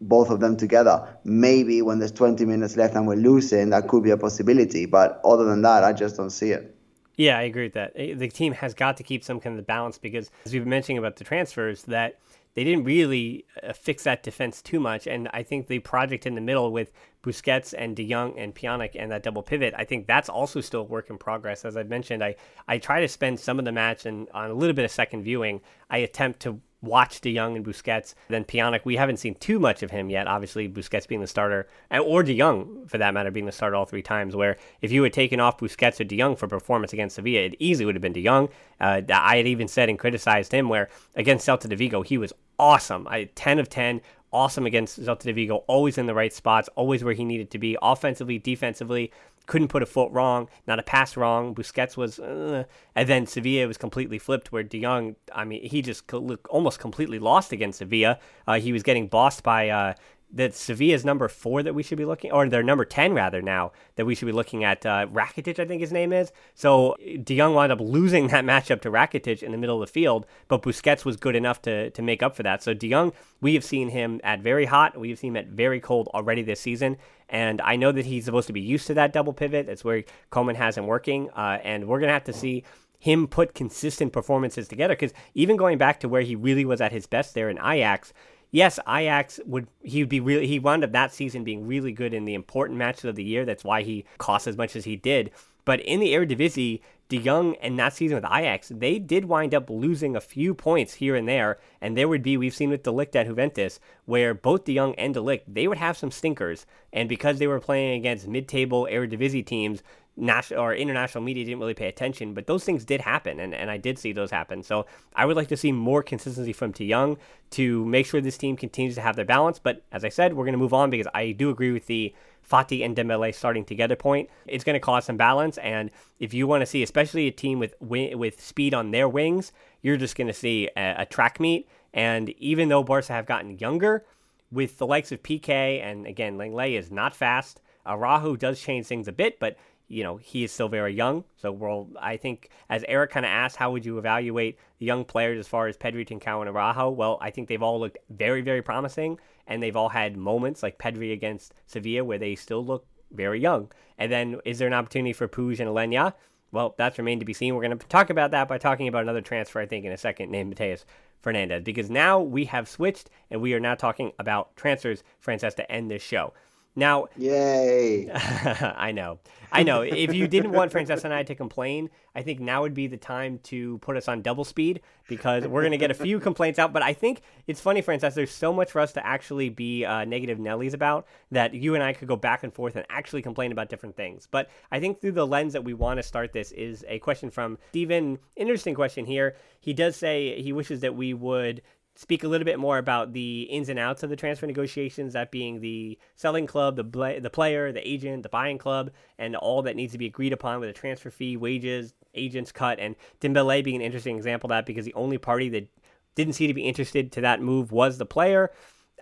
both 0.00 0.30
of 0.30 0.40
them 0.40 0.56
together. 0.56 1.06
Maybe 1.24 1.82
when 1.82 1.98
there's 1.98 2.10
20 2.10 2.46
minutes 2.46 2.74
left 2.74 2.94
and 2.94 3.06
we're 3.06 3.16
losing, 3.16 3.68
that 3.68 3.86
could 3.86 4.02
be 4.02 4.10
a 4.10 4.16
possibility. 4.16 4.86
But 4.86 5.20
other 5.26 5.44
than 5.44 5.60
that, 5.60 5.84
I 5.84 5.92
just 5.92 6.16
don't 6.16 6.30
see 6.30 6.52
it. 6.52 6.74
Yeah, 7.16 7.36
I 7.36 7.42
agree 7.42 7.64
with 7.64 7.74
that. 7.74 7.92
Eh, 7.94 8.14
the 8.14 8.28
team 8.28 8.54
has 8.54 8.72
got 8.72 8.96
to 8.96 9.02
keep 9.02 9.22
some 9.22 9.40
kind 9.40 9.58
of 9.58 9.66
balance 9.66 9.98
because, 9.98 10.30
as 10.46 10.54
we've 10.54 10.62
been 10.62 10.70
mentioning 10.70 10.96
about 10.96 11.16
the 11.16 11.24
transfers, 11.24 11.82
that– 11.82 12.18
they 12.54 12.64
didn't 12.64 12.84
really 12.84 13.44
uh, 13.62 13.72
fix 13.72 14.04
that 14.04 14.22
defense 14.22 14.60
too 14.60 14.80
much. 14.80 15.06
And 15.06 15.28
I 15.32 15.42
think 15.42 15.66
the 15.66 15.78
project 15.78 16.26
in 16.26 16.34
the 16.34 16.40
middle 16.40 16.72
with 16.72 16.90
Busquets 17.22 17.74
and 17.76 17.94
De 17.94 18.08
Jong 18.08 18.38
and 18.38 18.54
Pjanic 18.54 18.90
and 18.94 19.10
that 19.12 19.22
double 19.22 19.42
pivot, 19.42 19.74
I 19.76 19.84
think 19.84 20.06
that's 20.06 20.28
also 20.28 20.60
still 20.60 20.80
a 20.80 20.84
work 20.84 21.10
in 21.10 21.18
progress. 21.18 21.64
As 21.64 21.76
I 21.76 21.82
mentioned, 21.84 22.24
I, 22.24 22.36
I 22.66 22.78
try 22.78 23.00
to 23.00 23.08
spend 23.08 23.38
some 23.38 23.58
of 23.58 23.64
the 23.64 23.72
match 23.72 24.06
and 24.06 24.28
on 24.34 24.50
a 24.50 24.54
little 24.54 24.74
bit 24.74 24.84
of 24.84 24.90
second 24.90 25.22
viewing, 25.22 25.60
I 25.90 25.98
attempt 25.98 26.40
to 26.40 26.60
watch 26.82 27.20
De 27.20 27.34
Jong 27.34 27.56
and 27.56 27.64
Busquets. 27.64 28.14
Then 28.28 28.44
Pjanic, 28.44 28.84
we 28.84 28.96
haven't 28.96 29.18
seen 29.18 29.34
too 29.34 29.58
much 29.58 29.82
of 29.82 29.90
him 29.90 30.10
yet. 30.10 30.26
Obviously, 30.26 30.68
Busquets 30.68 31.06
being 31.06 31.20
the 31.20 31.26
starter, 31.26 31.68
or 31.90 32.22
De 32.22 32.36
Jong 32.36 32.86
for 32.86 32.98
that 32.98 33.14
matter, 33.14 33.30
being 33.30 33.46
the 33.46 33.52
starter 33.52 33.76
all 33.76 33.84
three 33.84 34.02
times. 34.02 34.34
Where 34.34 34.56
if 34.80 34.92
you 34.92 35.02
had 35.02 35.12
taken 35.12 35.40
off 35.40 35.58
Busquets 35.58 36.00
or 36.00 36.04
De 36.04 36.16
Jong 36.16 36.36
for 36.36 36.46
performance 36.48 36.92
against 36.92 37.16
Sevilla, 37.16 37.40
it 37.40 37.56
easily 37.58 37.86
would 37.86 37.94
have 37.94 38.02
been 38.02 38.12
De 38.12 38.24
Jong. 38.24 38.48
Uh, 38.80 39.02
I 39.12 39.36
had 39.36 39.46
even 39.46 39.68
said 39.68 39.88
and 39.88 39.98
criticized 39.98 40.52
him 40.52 40.68
where 40.68 40.88
against 41.14 41.46
Celta 41.46 41.68
de 41.68 41.76
Vigo 41.76 42.02
he 42.02 42.18
was 42.18 42.32
awesome. 42.58 43.06
I 43.08 43.24
10 43.34 43.58
of 43.58 43.68
10 43.68 44.00
awesome 44.32 44.66
against 44.66 45.00
Celta 45.00 45.24
de 45.24 45.32
Vigo, 45.32 45.64
always 45.66 45.98
in 45.98 46.06
the 46.06 46.14
right 46.14 46.32
spots, 46.32 46.68
always 46.76 47.02
where 47.02 47.14
he 47.14 47.24
needed 47.24 47.50
to 47.50 47.58
be, 47.58 47.76
offensively, 47.82 48.38
defensively 48.38 49.12
couldn't 49.46 49.68
put 49.68 49.82
a 49.82 49.86
foot 49.86 50.12
wrong, 50.12 50.48
not 50.66 50.78
a 50.78 50.82
pass 50.82 51.16
wrong. 51.16 51.54
Busquets 51.54 51.96
was, 51.96 52.18
uh, 52.18 52.64
and 52.94 53.08
then 53.08 53.26
Sevilla 53.26 53.66
was 53.66 53.76
completely 53.76 54.18
flipped. 54.18 54.52
Where 54.52 54.62
De 54.62 54.80
Jong, 54.80 55.16
I 55.34 55.44
mean, 55.44 55.62
he 55.64 55.82
just 55.82 56.04
almost 56.48 56.78
completely 56.78 57.18
lost 57.18 57.52
against 57.52 57.78
Sevilla. 57.78 58.18
Uh, 58.46 58.60
he 58.60 58.72
was 58.72 58.82
getting 58.82 59.08
bossed 59.08 59.42
by 59.42 59.68
uh, 59.68 59.94
that 60.32 60.54
Sevilla's 60.54 61.04
number 61.04 61.28
four 61.28 61.62
that 61.62 61.74
we 61.74 61.82
should 61.82 61.98
be 61.98 62.04
looking, 62.04 62.30
or 62.30 62.48
their 62.48 62.62
number 62.62 62.84
ten 62.84 63.12
rather 63.12 63.42
now 63.42 63.72
that 63.96 64.04
we 64.04 64.14
should 64.14 64.26
be 64.26 64.32
looking 64.32 64.62
at. 64.62 64.86
Uh, 64.86 65.06
Rakitic, 65.08 65.58
I 65.58 65.64
think 65.64 65.80
his 65.80 65.92
name 65.92 66.12
is. 66.12 66.32
So 66.54 66.96
De 67.22 67.36
Jong 67.36 67.54
wound 67.54 67.72
up 67.72 67.80
losing 67.80 68.28
that 68.28 68.44
matchup 68.52 68.80
to 68.82 68.90
Rakitic 68.90 69.42
in 69.42 69.52
the 69.52 69.58
middle 69.58 69.82
of 69.82 69.88
the 69.88 69.92
field, 69.92 70.26
but 70.48 70.62
Busquets 70.62 71.04
was 71.04 71.16
good 71.16 71.34
enough 71.34 71.60
to 71.62 71.90
to 71.90 72.02
make 72.02 72.22
up 72.22 72.36
for 72.36 72.42
that. 72.42 72.62
So 72.62 72.74
De 72.74 72.88
Jong, 72.88 73.12
we 73.40 73.54
have 73.54 73.64
seen 73.64 73.88
him 73.88 74.20
at 74.22 74.40
very 74.40 74.66
hot, 74.66 74.98
we 74.98 75.10
have 75.10 75.18
seen 75.18 75.32
him 75.32 75.36
at 75.36 75.48
very 75.48 75.80
cold 75.80 76.08
already 76.08 76.42
this 76.42 76.60
season, 76.60 76.96
and 77.30 77.60
I 77.62 77.76
know 77.76 77.92
that 77.92 78.06
he's 78.06 78.26
supposed 78.26 78.48
to 78.48 78.52
be 78.52 78.60
used 78.60 78.86
to 78.88 78.94
that 78.94 79.12
double 79.12 79.32
pivot. 79.32 79.66
That's 79.66 79.84
where 79.84 80.04
Koeman 80.30 80.56
has 80.56 80.76
him 80.76 80.86
working, 80.86 81.30
uh, 81.30 81.58
and 81.62 81.88
we're 81.88 82.00
gonna 82.00 82.12
have 82.12 82.24
to 82.24 82.32
see 82.32 82.64
him 82.98 83.26
put 83.26 83.54
consistent 83.54 84.12
performances 84.12 84.68
together 84.68 84.94
because 84.94 85.14
even 85.34 85.56
going 85.56 85.78
back 85.78 86.00
to 86.00 86.08
where 86.08 86.20
he 86.20 86.36
really 86.36 86.66
was 86.66 86.82
at 86.82 86.92
his 86.92 87.06
best 87.06 87.32
there 87.32 87.48
in 87.48 87.56
Ajax 87.56 88.12
yes, 88.50 88.78
Ajax 88.88 89.40
would 89.46 89.66
he 89.82 90.02
would 90.02 90.08
be 90.08 90.20
really 90.20 90.46
he 90.46 90.58
wound 90.58 90.84
up 90.84 90.92
that 90.92 91.12
season 91.12 91.44
being 91.44 91.66
really 91.66 91.92
good 91.92 92.14
in 92.14 92.24
the 92.24 92.34
important 92.34 92.78
matches 92.78 93.04
of 93.04 93.16
the 93.16 93.24
year. 93.24 93.44
That's 93.44 93.64
why 93.64 93.82
he 93.82 94.04
cost 94.18 94.46
as 94.46 94.56
much 94.56 94.76
as 94.76 94.84
he 94.84 94.96
did. 94.96 95.30
But 95.64 95.80
in 95.80 96.00
the 96.00 96.12
Eredivisie, 96.12 96.80
De 97.10 97.18
Jong 97.18 97.56
and 97.56 97.78
that 97.78 97.92
season 97.92 98.14
with 98.14 98.24
Ajax, 98.24 98.72
they 98.74 98.98
did 98.98 99.26
wind 99.26 99.52
up 99.52 99.68
losing 99.68 100.14
a 100.14 100.20
few 100.20 100.54
points 100.54 100.94
here 100.94 101.16
and 101.16 101.28
there. 101.28 101.58
And 101.80 101.96
there 101.96 102.08
would 102.08 102.22
be, 102.22 102.36
we've 102.36 102.54
seen 102.54 102.70
with 102.70 102.84
De 102.84 102.90
Ligt 102.90 103.16
at 103.16 103.26
Juventus, 103.26 103.80
where 104.06 104.32
both 104.32 104.64
De 104.64 104.76
Jong 104.76 104.94
and 104.94 105.12
De 105.12 105.20
Ligt, 105.20 105.42
they 105.46 105.66
would 105.66 105.78
have 105.78 105.98
some 105.98 106.12
stinkers. 106.12 106.66
And 106.92 107.08
because 107.08 107.38
they 107.38 107.48
were 107.48 107.60
playing 107.60 107.98
against 107.98 108.28
mid-table 108.28 108.88
Eredivisie 108.88 109.44
teams, 109.44 109.82
national 110.16 110.60
or 110.60 110.74
international 110.74 111.24
media 111.24 111.44
didn't 111.44 111.58
really 111.58 111.74
pay 111.74 111.88
attention, 111.88 112.32
but 112.32 112.46
those 112.46 112.62
things 112.62 112.84
did 112.84 113.00
happen, 113.00 113.40
and, 113.40 113.54
and 113.54 113.70
I 113.70 113.76
did 113.76 113.98
see 113.98 114.12
those 114.12 114.30
happen. 114.30 114.62
So 114.62 114.86
I 115.14 115.24
would 115.24 115.36
like 115.36 115.48
to 115.48 115.56
see 115.56 115.72
more 115.72 116.02
consistency 116.02 116.52
from 116.52 116.70
De 116.72 116.88
Jong 116.88 117.16
to 117.50 117.84
make 117.86 118.06
sure 118.06 118.20
this 118.20 118.38
team 118.38 118.56
continues 118.56 118.94
to 118.94 119.00
have 119.00 119.16
their 119.16 119.24
balance. 119.24 119.58
But 119.58 119.82
as 119.90 120.04
I 120.04 120.10
said, 120.10 120.34
we're 120.34 120.44
going 120.44 120.52
to 120.52 120.58
move 120.58 120.74
on 120.74 120.90
because 120.90 121.08
I 121.12 121.32
do 121.32 121.50
agree 121.50 121.72
with 121.72 121.86
the 121.86 122.14
Fati 122.50 122.82
and 122.84 122.96
Dembele 122.96 123.34
starting 123.34 123.64
together 123.64 123.96
point. 123.96 124.28
It's 124.46 124.64
going 124.64 124.74
to 124.74 124.80
cause 124.80 125.04
some 125.04 125.16
balance, 125.16 125.58
and 125.58 125.90
if 126.18 126.34
you 126.34 126.46
want 126.46 126.62
to 126.62 126.66
see, 126.66 126.82
especially 126.82 127.26
a 127.26 127.30
team 127.30 127.58
with 127.58 127.74
with 127.80 128.40
speed 128.40 128.74
on 128.74 128.90
their 128.90 129.08
wings, 129.08 129.52
you're 129.82 129.96
just 129.96 130.16
going 130.16 130.26
to 130.26 130.32
see 130.32 130.68
a, 130.76 130.96
a 130.98 131.06
track 131.06 131.38
meet. 131.38 131.68
And 131.92 132.30
even 132.38 132.68
though 132.68 132.84
Barca 132.84 133.12
have 133.12 133.26
gotten 133.26 133.58
younger, 133.58 134.04
with 134.50 134.78
the 134.78 134.86
likes 134.86 135.12
of 135.12 135.22
Piqué 135.22 135.82
and 135.82 136.06
again 136.06 136.36
Lenglet 136.36 136.78
is 136.78 136.90
not 136.90 137.14
fast. 137.14 137.60
Araujo 137.86 138.36
does 138.36 138.60
change 138.60 138.86
things 138.86 139.08
a 139.08 139.12
bit, 139.12 139.38
but 139.38 139.56
you 139.90 140.04
know, 140.04 140.16
he 140.16 140.44
is 140.44 140.52
still 140.52 140.68
very 140.68 140.94
young. 140.94 141.24
So 141.36 141.50
we'll, 141.50 141.88
I 142.00 142.16
think, 142.16 142.48
as 142.68 142.84
Eric 142.86 143.10
kind 143.10 143.26
of 143.26 143.30
asked, 143.30 143.56
how 143.56 143.72
would 143.72 143.84
you 143.84 143.98
evaluate 143.98 144.56
the 144.78 144.86
young 144.86 145.04
players 145.04 145.38
as 145.38 145.48
far 145.48 145.66
as 145.66 145.76
Pedri, 145.76 146.06
Trincao, 146.08 146.40
and 146.40 146.48
Araujo? 146.48 146.90
Well, 146.90 147.18
I 147.20 147.30
think 147.30 147.48
they've 147.48 147.62
all 147.62 147.80
looked 147.80 147.98
very, 148.08 148.40
very 148.40 148.62
promising, 148.62 149.18
and 149.48 149.60
they've 149.60 149.76
all 149.76 149.88
had 149.88 150.16
moments 150.16 150.62
like 150.62 150.78
Pedri 150.78 151.12
against 151.12 151.54
Sevilla 151.66 152.04
where 152.04 152.18
they 152.18 152.36
still 152.36 152.64
look 152.64 152.86
very 153.10 153.40
young. 153.40 153.70
And 153.98 154.12
then 154.12 154.38
is 154.44 154.58
there 154.60 154.68
an 154.68 154.74
opportunity 154.74 155.12
for 155.12 155.26
Puig 155.26 155.58
and 155.58 155.68
Aleñá? 155.68 156.14
Well, 156.52 156.76
that's 156.78 156.98
remained 156.98 157.20
to 157.20 157.26
be 157.26 157.32
seen. 157.32 157.54
We're 157.54 157.66
going 157.66 157.76
to 157.76 157.86
talk 157.88 158.10
about 158.10 158.30
that 158.30 158.48
by 158.48 158.58
talking 158.58 158.86
about 158.86 159.02
another 159.02 159.20
transfer, 159.20 159.60
I 159.60 159.66
think, 159.66 159.84
in 159.84 159.92
a 159.92 159.98
second, 159.98 160.30
named 160.30 160.54
Matheus 160.54 160.84
Fernandes, 161.24 161.64
because 161.64 161.90
now 161.90 162.20
we 162.20 162.44
have 162.44 162.68
switched 162.68 163.10
and 163.30 163.42
we 163.42 163.54
are 163.54 163.60
now 163.60 163.74
talking 163.74 164.12
about 164.18 164.56
transfers, 164.56 165.02
Francesc, 165.24 165.56
to 165.56 165.70
end 165.70 165.90
this 165.90 166.02
show. 166.02 166.32
Now, 166.76 167.08
yay! 167.16 168.10
I 168.14 168.92
know, 168.92 169.18
I 169.50 169.64
know. 169.64 169.82
if 169.82 170.14
you 170.14 170.28
didn't 170.28 170.52
want 170.52 170.70
Francesca 170.70 171.06
and 171.06 171.14
I 171.14 171.24
to 171.24 171.34
complain, 171.34 171.90
I 172.14 172.22
think 172.22 172.38
now 172.38 172.62
would 172.62 172.74
be 172.74 172.86
the 172.86 172.96
time 172.96 173.38
to 173.44 173.78
put 173.78 173.96
us 173.96 174.06
on 174.06 174.22
double 174.22 174.44
speed 174.44 174.80
because 175.08 175.46
we're 175.46 175.62
going 175.62 175.72
to 175.72 175.78
get 175.78 175.90
a 175.90 175.94
few 175.94 176.20
complaints 176.20 176.58
out. 176.60 176.72
But 176.72 176.82
I 176.82 176.92
think 176.92 177.22
it's 177.48 177.60
funny, 177.60 177.82
Francesca. 177.82 178.14
There's 178.14 178.30
so 178.30 178.52
much 178.52 178.70
for 178.70 178.80
us 178.80 178.92
to 178.92 179.04
actually 179.04 179.48
be 179.48 179.84
uh, 179.84 180.04
negative 180.04 180.38
Nellies 180.38 180.72
about 180.72 181.06
that 181.32 181.54
you 181.54 181.74
and 181.74 181.82
I 181.82 181.92
could 181.92 182.06
go 182.06 182.16
back 182.16 182.44
and 182.44 182.54
forth 182.54 182.76
and 182.76 182.86
actually 182.88 183.22
complain 183.22 183.50
about 183.50 183.68
different 183.68 183.96
things. 183.96 184.28
But 184.30 184.48
I 184.70 184.78
think 184.78 185.00
through 185.00 185.12
the 185.12 185.26
lens 185.26 185.52
that 185.54 185.64
we 185.64 185.74
want 185.74 185.98
to 185.98 186.02
start 186.04 186.32
this 186.32 186.52
is 186.52 186.84
a 186.88 187.00
question 187.00 187.30
from 187.30 187.58
Steven. 187.70 188.18
Interesting 188.36 188.76
question 188.76 189.04
here. 189.04 189.34
He 189.60 189.72
does 189.72 189.96
say 189.96 190.40
he 190.40 190.52
wishes 190.52 190.80
that 190.80 190.94
we 190.94 191.14
would 191.14 191.62
speak 191.94 192.24
a 192.24 192.28
little 192.28 192.44
bit 192.44 192.58
more 192.58 192.78
about 192.78 193.12
the 193.12 193.42
ins 193.42 193.68
and 193.68 193.78
outs 193.78 194.02
of 194.02 194.10
the 194.10 194.16
transfer 194.16 194.46
negotiations, 194.46 195.12
that 195.12 195.30
being 195.30 195.60
the 195.60 195.98
selling 196.16 196.46
club, 196.46 196.76
the 196.76 197.20
the 197.20 197.30
player, 197.30 197.72
the 197.72 197.86
agent, 197.86 198.22
the 198.22 198.28
buying 198.28 198.58
club, 198.58 198.90
and 199.18 199.36
all 199.36 199.62
that 199.62 199.76
needs 199.76 199.92
to 199.92 199.98
be 199.98 200.06
agreed 200.06 200.32
upon 200.32 200.60
with 200.60 200.68
a 200.68 200.72
transfer 200.72 201.10
fee, 201.10 201.36
wages, 201.36 201.94
agents 202.14 202.52
cut, 202.52 202.78
and 202.78 202.96
Dembele 203.20 203.62
being 203.62 203.76
an 203.76 203.82
interesting 203.82 204.16
example 204.16 204.48
of 204.48 204.50
that 204.50 204.66
because 204.66 204.84
the 204.84 204.94
only 204.94 205.18
party 205.18 205.48
that 205.50 205.68
didn't 206.14 206.34
seem 206.34 206.48
to 206.48 206.54
be 206.54 206.66
interested 206.66 207.12
to 207.12 207.20
that 207.20 207.40
move 207.40 207.72
was 207.72 207.98
the 207.98 208.06
player. 208.06 208.50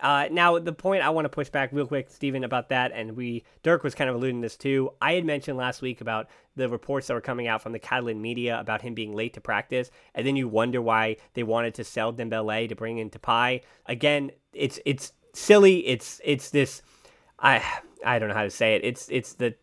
Uh, 0.01 0.27
now, 0.31 0.57
the 0.59 0.73
point 0.73 1.03
I 1.03 1.09
want 1.09 1.25
to 1.25 1.29
push 1.29 1.49
back 1.49 1.69
real 1.71 1.87
quick, 1.87 2.09
Stephen, 2.09 2.43
about 2.43 2.69
that, 2.69 2.91
and 2.93 3.15
we 3.15 3.43
Dirk 3.63 3.83
was 3.83 3.95
kind 3.95 4.09
of 4.09 4.15
alluding 4.15 4.41
to 4.41 4.45
this 4.45 4.57
too. 4.57 4.91
I 5.01 5.13
had 5.13 5.25
mentioned 5.25 5.57
last 5.57 5.81
week 5.81 6.01
about 6.01 6.29
the 6.55 6.69
reports 6.69 7.07
that 7.07 7.13
were 7.13 7.21
coming 7.21 7.47
out 7.47 7.61
from 7.61 7.71
the 7.71 7.79
Catalan 7.79 8.21
media 8.21 8.59
about 8.59 8.81
him 8.81 8.93
being 8.93 9.13
late 9.13 9.33
to 9.33 9.41
practice, 9.41 9.91
and 10.15 10.25
then 10.25 10.35
you 10.35 10.47
wonder 10.47 10.81
why 10.81 11.17
they 11.33 11.43
wanted 11.43 11.73
to 11.75 11.83
sell 11.83 12.13
Dembele 12.13 12.69
to 12.69 12.75
bring 12.75 12.97
in 12.97 13.09
Depay. 13.09 13.61
Again, 13.85 14.31
it's 14.53 14.79
it's 14.85 15.13
silly. 15.33 15.87
It's 15.87 16.21
it's 16.23 16.49
this. 16.49 16.81
I 17.39 17.63
I 18.05 18.19
don't 18.19 18.29
know 18.29 18.35
how 18.35 18.43
to 18.43 18.51
say 18.51 18.75
it. 18.75 18.83
It's 18.83 19.09
it's 19.09 19.33
the 19.33 19.55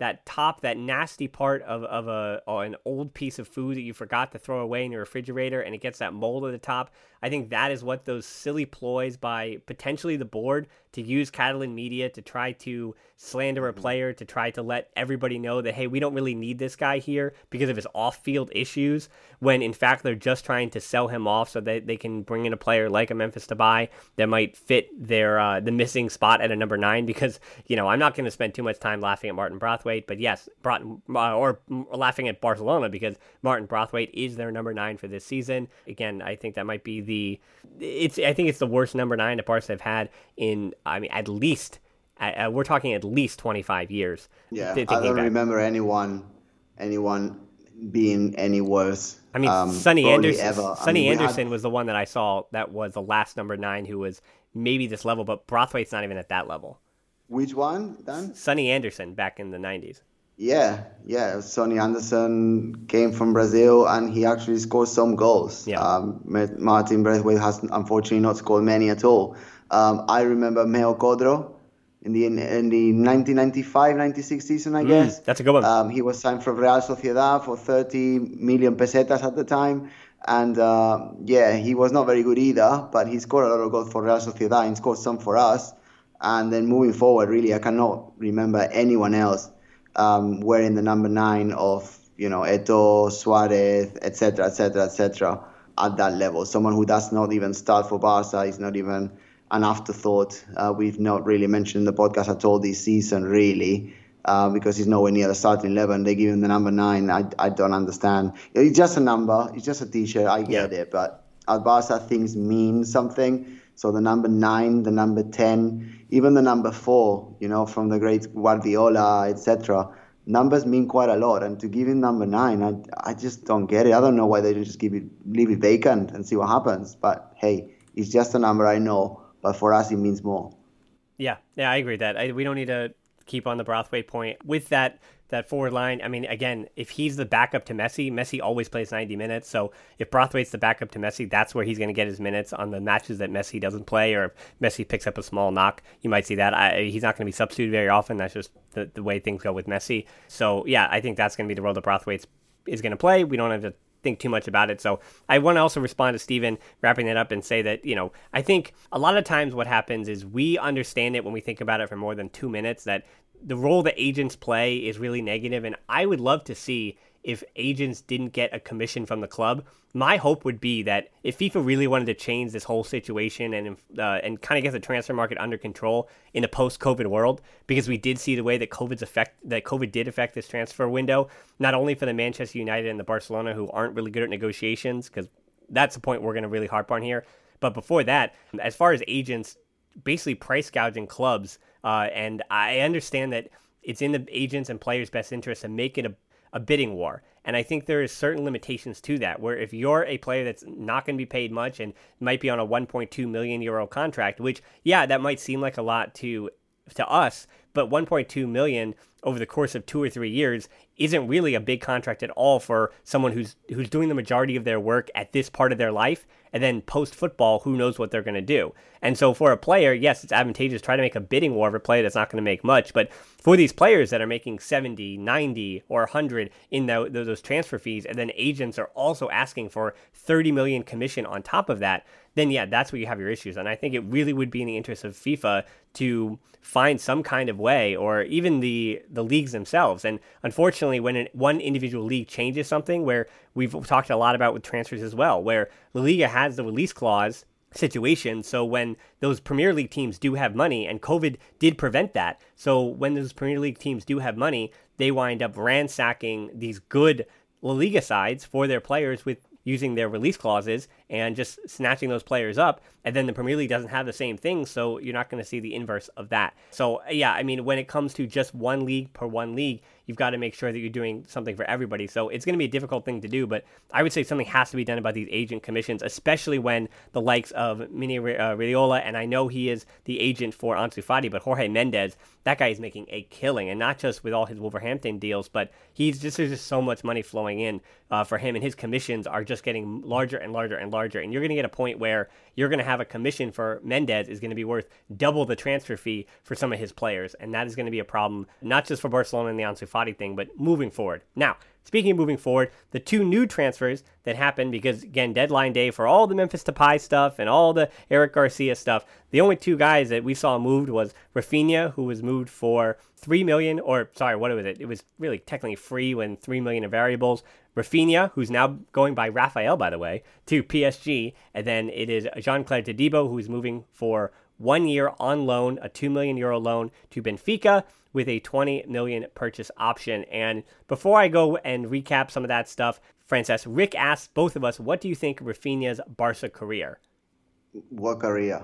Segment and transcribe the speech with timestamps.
[0.00, 3.94] that top, that nasty part of, of a an old piece of food that you
[3.94, 6.90] forgot to throw away in your refrigerator and it gets that mold at the top.
[7.22, 11.74] I think that is what those silly ploys by potentially the board to use Catalan
[11.74, 13.80] media to try to slander a mm-hmm.
[13.80, 16.98] player, to try to let everybody know that, hey, we don't really need this guy
[16.98, 21.08] here because of his off field issues, when in fact they're just trying to sell
[21.08, 24.28] him off so that they can bring in a player like a Memphis Depay that
[24.28, 27.04] might fit their uh, the missing spot at a number nine.
[27.04, 29.58] Because, you know, I'm not going to spend too much time laughing at Martin
[29.90, 34.72] Braithwaite, but yes, Broughton, uh, or laughing at Barcelona because Martin Braithwaite is their number
[34.72, 35.68] nine for this season.
[35.86, 37.40] Again, I think that might be the
[37.80, 41.10] it's I think it's the worst number nine that Barca have had in I mean
[41.10, 41.80] at least
[42.20, 44.28] uh, we're talking at least 25 years.
[44.50, 45.24] Yeah, I don't back.
[45.24, 46.24] remember anyone
[46.78, 47.40] anyone
[47.90, 49.18] being any worse.
[49.34, 50.44] I mean, um, Sonny Anderson.
[50.44, 50.76] Ever.
[50.78, 51.50] Sonny I mean, Anderson had...
[51.50, 54.20] was the one that I saw that was the last number nine who was
[54.54, 56.80] maybe this level, but Braithwaite's not even at that level.
[57.30, 58.34] Which one, Dan?
[58.34, 60.00] Sonny Anderson back in the 90s.
[60.36, 61.38] Yeah, yeah.
[61.38, 65.64] Sonny Anderson came from Brazil and he actually scored some goals.
[65.64, 65.80] Yeah.
[65.80, 69.36] Um, Martin Braithwaite has unfortunately not scored many at all.
[69.70, 71.52] Um, I remember Meho Kodro
[72.02, 75.20] in the in the 1995-96 season, I mm, guess.
[75.20, 75.64] That's a good one.
[75.64, 79.88] Um, he was signed from Real Sociedad for 30 million pesetas at the time.
[80.26, 83.70] And uh, yeah, he was not very good either, but he scored a lot of
[83.70, 85.74] goals for Real Sociedad and scored some for us.
[86.20, 89.50] And then moving forward, really, I cannot remember anyone else
[89.96, 95.44] um, wearing the number nine of you know Eto'o, Suarez, etc., etc., etc.
[95.78, 96.44] at that level.
[96.44, 99.10] Someone who does not even start for Barca is not even
[99.50, 100.44] an afterthought.
[100.56, 103.94] Uh, we've not really mentioned in the podcast at all this season, really.
[104.22, 106.04] Uh, because he's nowhere near the starting eleven.
[106.04, 107.08] They give him the number nine.
[107.08, 108.34] I, I don't understand.
[108.52, 109.50] It's just a number.
[109.54, 110.26] It's just a T-shirt.
[110.26, 110.80] I get yeah.
[110.80, 113.58] it, but at Barca things mean something.
[113.76, 117.98] So the number nine, the number ten, even the number four, you know, from the
[117.98, 119.88] great Guardiola, etc.
[120.26, 123.66] Numbers mean quite a lot, and to give him number nine, I, I just don't
[123.66, 123.92] get it.
[123.92, 126.94] I don't know why they just give it, leave it vacant and see what happens.
[126.94, 130.54] But hey, it's just a number I know, but for us it means more.
[131.16, 132.16] Yeah, yeah, I agree that.
[132.16, 132.94] I, we don't need to
[133.26, 134.98] keep on the Braithwaite point with that
[135.30, 136.00] that forward line.
[136.02, 139.48] I mean, again, if he's the backup to Messi, Messi always plays 90 minutes.
[139.48, 142.52] So if Braithwaite's the backup to Messi, that's where he's going to get his minutes
[142.52, 145.82] on the matches that Messi doesn't play, or if Messi picks up a small knock,
[146.02, 146.54] you might see that.
[146.54, 148.16] I, he's not going to be substituted very often.
[148.16, 150.06] That's just the, the way things go with Messi.
[150.28, 152.26] So yeah, I think that's going to be the role that Braithwaite
[152.66, 153.24] is going to play.
[153.24, 154.80] We don't have to think too much about it.
[154.80, 157.94] So I want to also respond to Steven, wrapping it up and say that, you
[157.94, 161.40] know, I think a lot of times what happens is we understand it when we
[161.40, 163.04] think about it for more than two minutes that
[163.44, 167.44] the role that agents play is really negative, and I would love to see if
[167.56, 169.64] agents didn't get a commission from the club.
[169.92, 173.76] My hope would be that if FIFA really wanted to change this whole situation and
[173.98, 177.88] uh, and kind of get the transfer market under control in a post-COVID world, because
[177.88, 181.28] we did see the way that COVID's effect that COVID did affect this transfer window,
[181.58, 185.08] not only for the Manchester United and the Barcelona who aren't really good at negotiations,
[185.08, 185.28] because
[185.68, 187.24] that's the point we're going to really harp on here.
[187.58, 189.56] But before that, as far as agents
[190.04, 193.48] basically price gouging clubs uh, and I understand that
[193.82, 196.14] it's in the agents and players' best interest to make it a,
[196.52, 197.22] a bidding war.
[197.44, 200.64] And I think there is certain limitations to that, where if you're a player that's
[200.66, 204.40] not going to be paid much and might be on a 1.2 million euro contract,
[204.40, 206.50] which yeah, that might seem like a lot to
[206.94, 211.54] to us, but 1.2 million over the course of two or three years isn't really
[211.54, 215.08] a big contract at all for someone who's who's doing the majority of their work
[215.14, 218.34] at this part of their life and then post football who knows what they're going
[218.34, 218.74] to do.
[219.02, 221.74] And so for a player yes it's advantageous try to make a bidding war of
[221.74, 224.58] a player that's not going to make much but for these players that are making
[224.58, 229.70] 70 90 or 100 in the, those transfer fees and then agents are also asking
[229.70, 232.04] for 30 million commission on top of that
[232.34, 233.56] then yeah, that's where you have your issues.
[233.56, 235.64] And I think it really would be in the interest of FIFA
[235.94, 240.04] to find some kind of way, or even the the leagues themselves.
[240.04, 244.54] And unfortunately, when an, one individual league changes something, where we've talked a lot about
[244.54, 248.42] with transfers as well, where La Liga has the release clause situation.
[248.42, 252.40] So when those Premier League teams do have money, and COVID did prevent that.
[252.56, 257.26] So when those Premier League teams do have money, they wind up ransacking these good
[257.62, 262.22] La Liga sides for their players with using their release clauses and just snatching those
[262.22, 262.80] players up.
[263.04, 265.48] And then the Premier League doesn't have the same thing, so you're not going to
[265.48, 266.54] see the inverse of that.
[266.70, 270.16] So, yeah, I mean, when it comes to just one league per one league, you've
[270.16, 272.06] got to make sure that you're doing something for everybody.
[272.06, 274.46] So it's going to be a difficult thing to do, but I would say something
[274.48, 278.56] has to be done about these agent commissions, especially when the likes of Mino uh,
[278.56, 282.58] Raiola, and I know he is the agent for Ansu Fati, but Jorge Mendes, that
[282.58, 286.18] guy is making a killing, and not just with all his Wolverhampton deals, but he's
[286.18, 287.80] just there's just so much money flowing in
[288.10, 291.32] uh, for him, and his commissions are just getting larger and larger and larger, and
[291.32, 294.28] you're going to get a point where you're going to have a commission for Mendes
[294.28, 297.54] is going to be worth double the transfer fee for some of his players, and
[297.54, 300.16] that is going to be a problem not just for Barcelona and the Ansu Fati
[300.16, 301.22] thing, but moving forward.
[301.34, 301.56] Now,
[301.90, 306.06] Speaking of moving forward, the two new transfers that happened because again deadline day for
[306.06, 309.04] all the Memphis Depay stuff and all the Eric Garcia stuff.
[309.32, 313.42] The only two guys that we saw moved was Rafinha, who was moved for three
[313.42, 314.80] million, or sorry, what was it?
[314.80, 317.42] It was really technically free when three million of variables.
[317.76, 322.28] Rafinha, who's now going by Raphael, by the way, to PSG, and then it is
[322.38, 324.30] Jean Clair Todibo, who's moving for
[324.60, 329.26] one year on loan, a 2 million euro loan to Benfica with a 20 million
[329.34, 330.24] purchase option.
[330.24, 334.64] And before I go and recap some of that stuff, Francesc, Rick asks both of
[334.64, 336.98] us, what do you think of Rafinha's Barca career?
[337.88, 338.62] What career?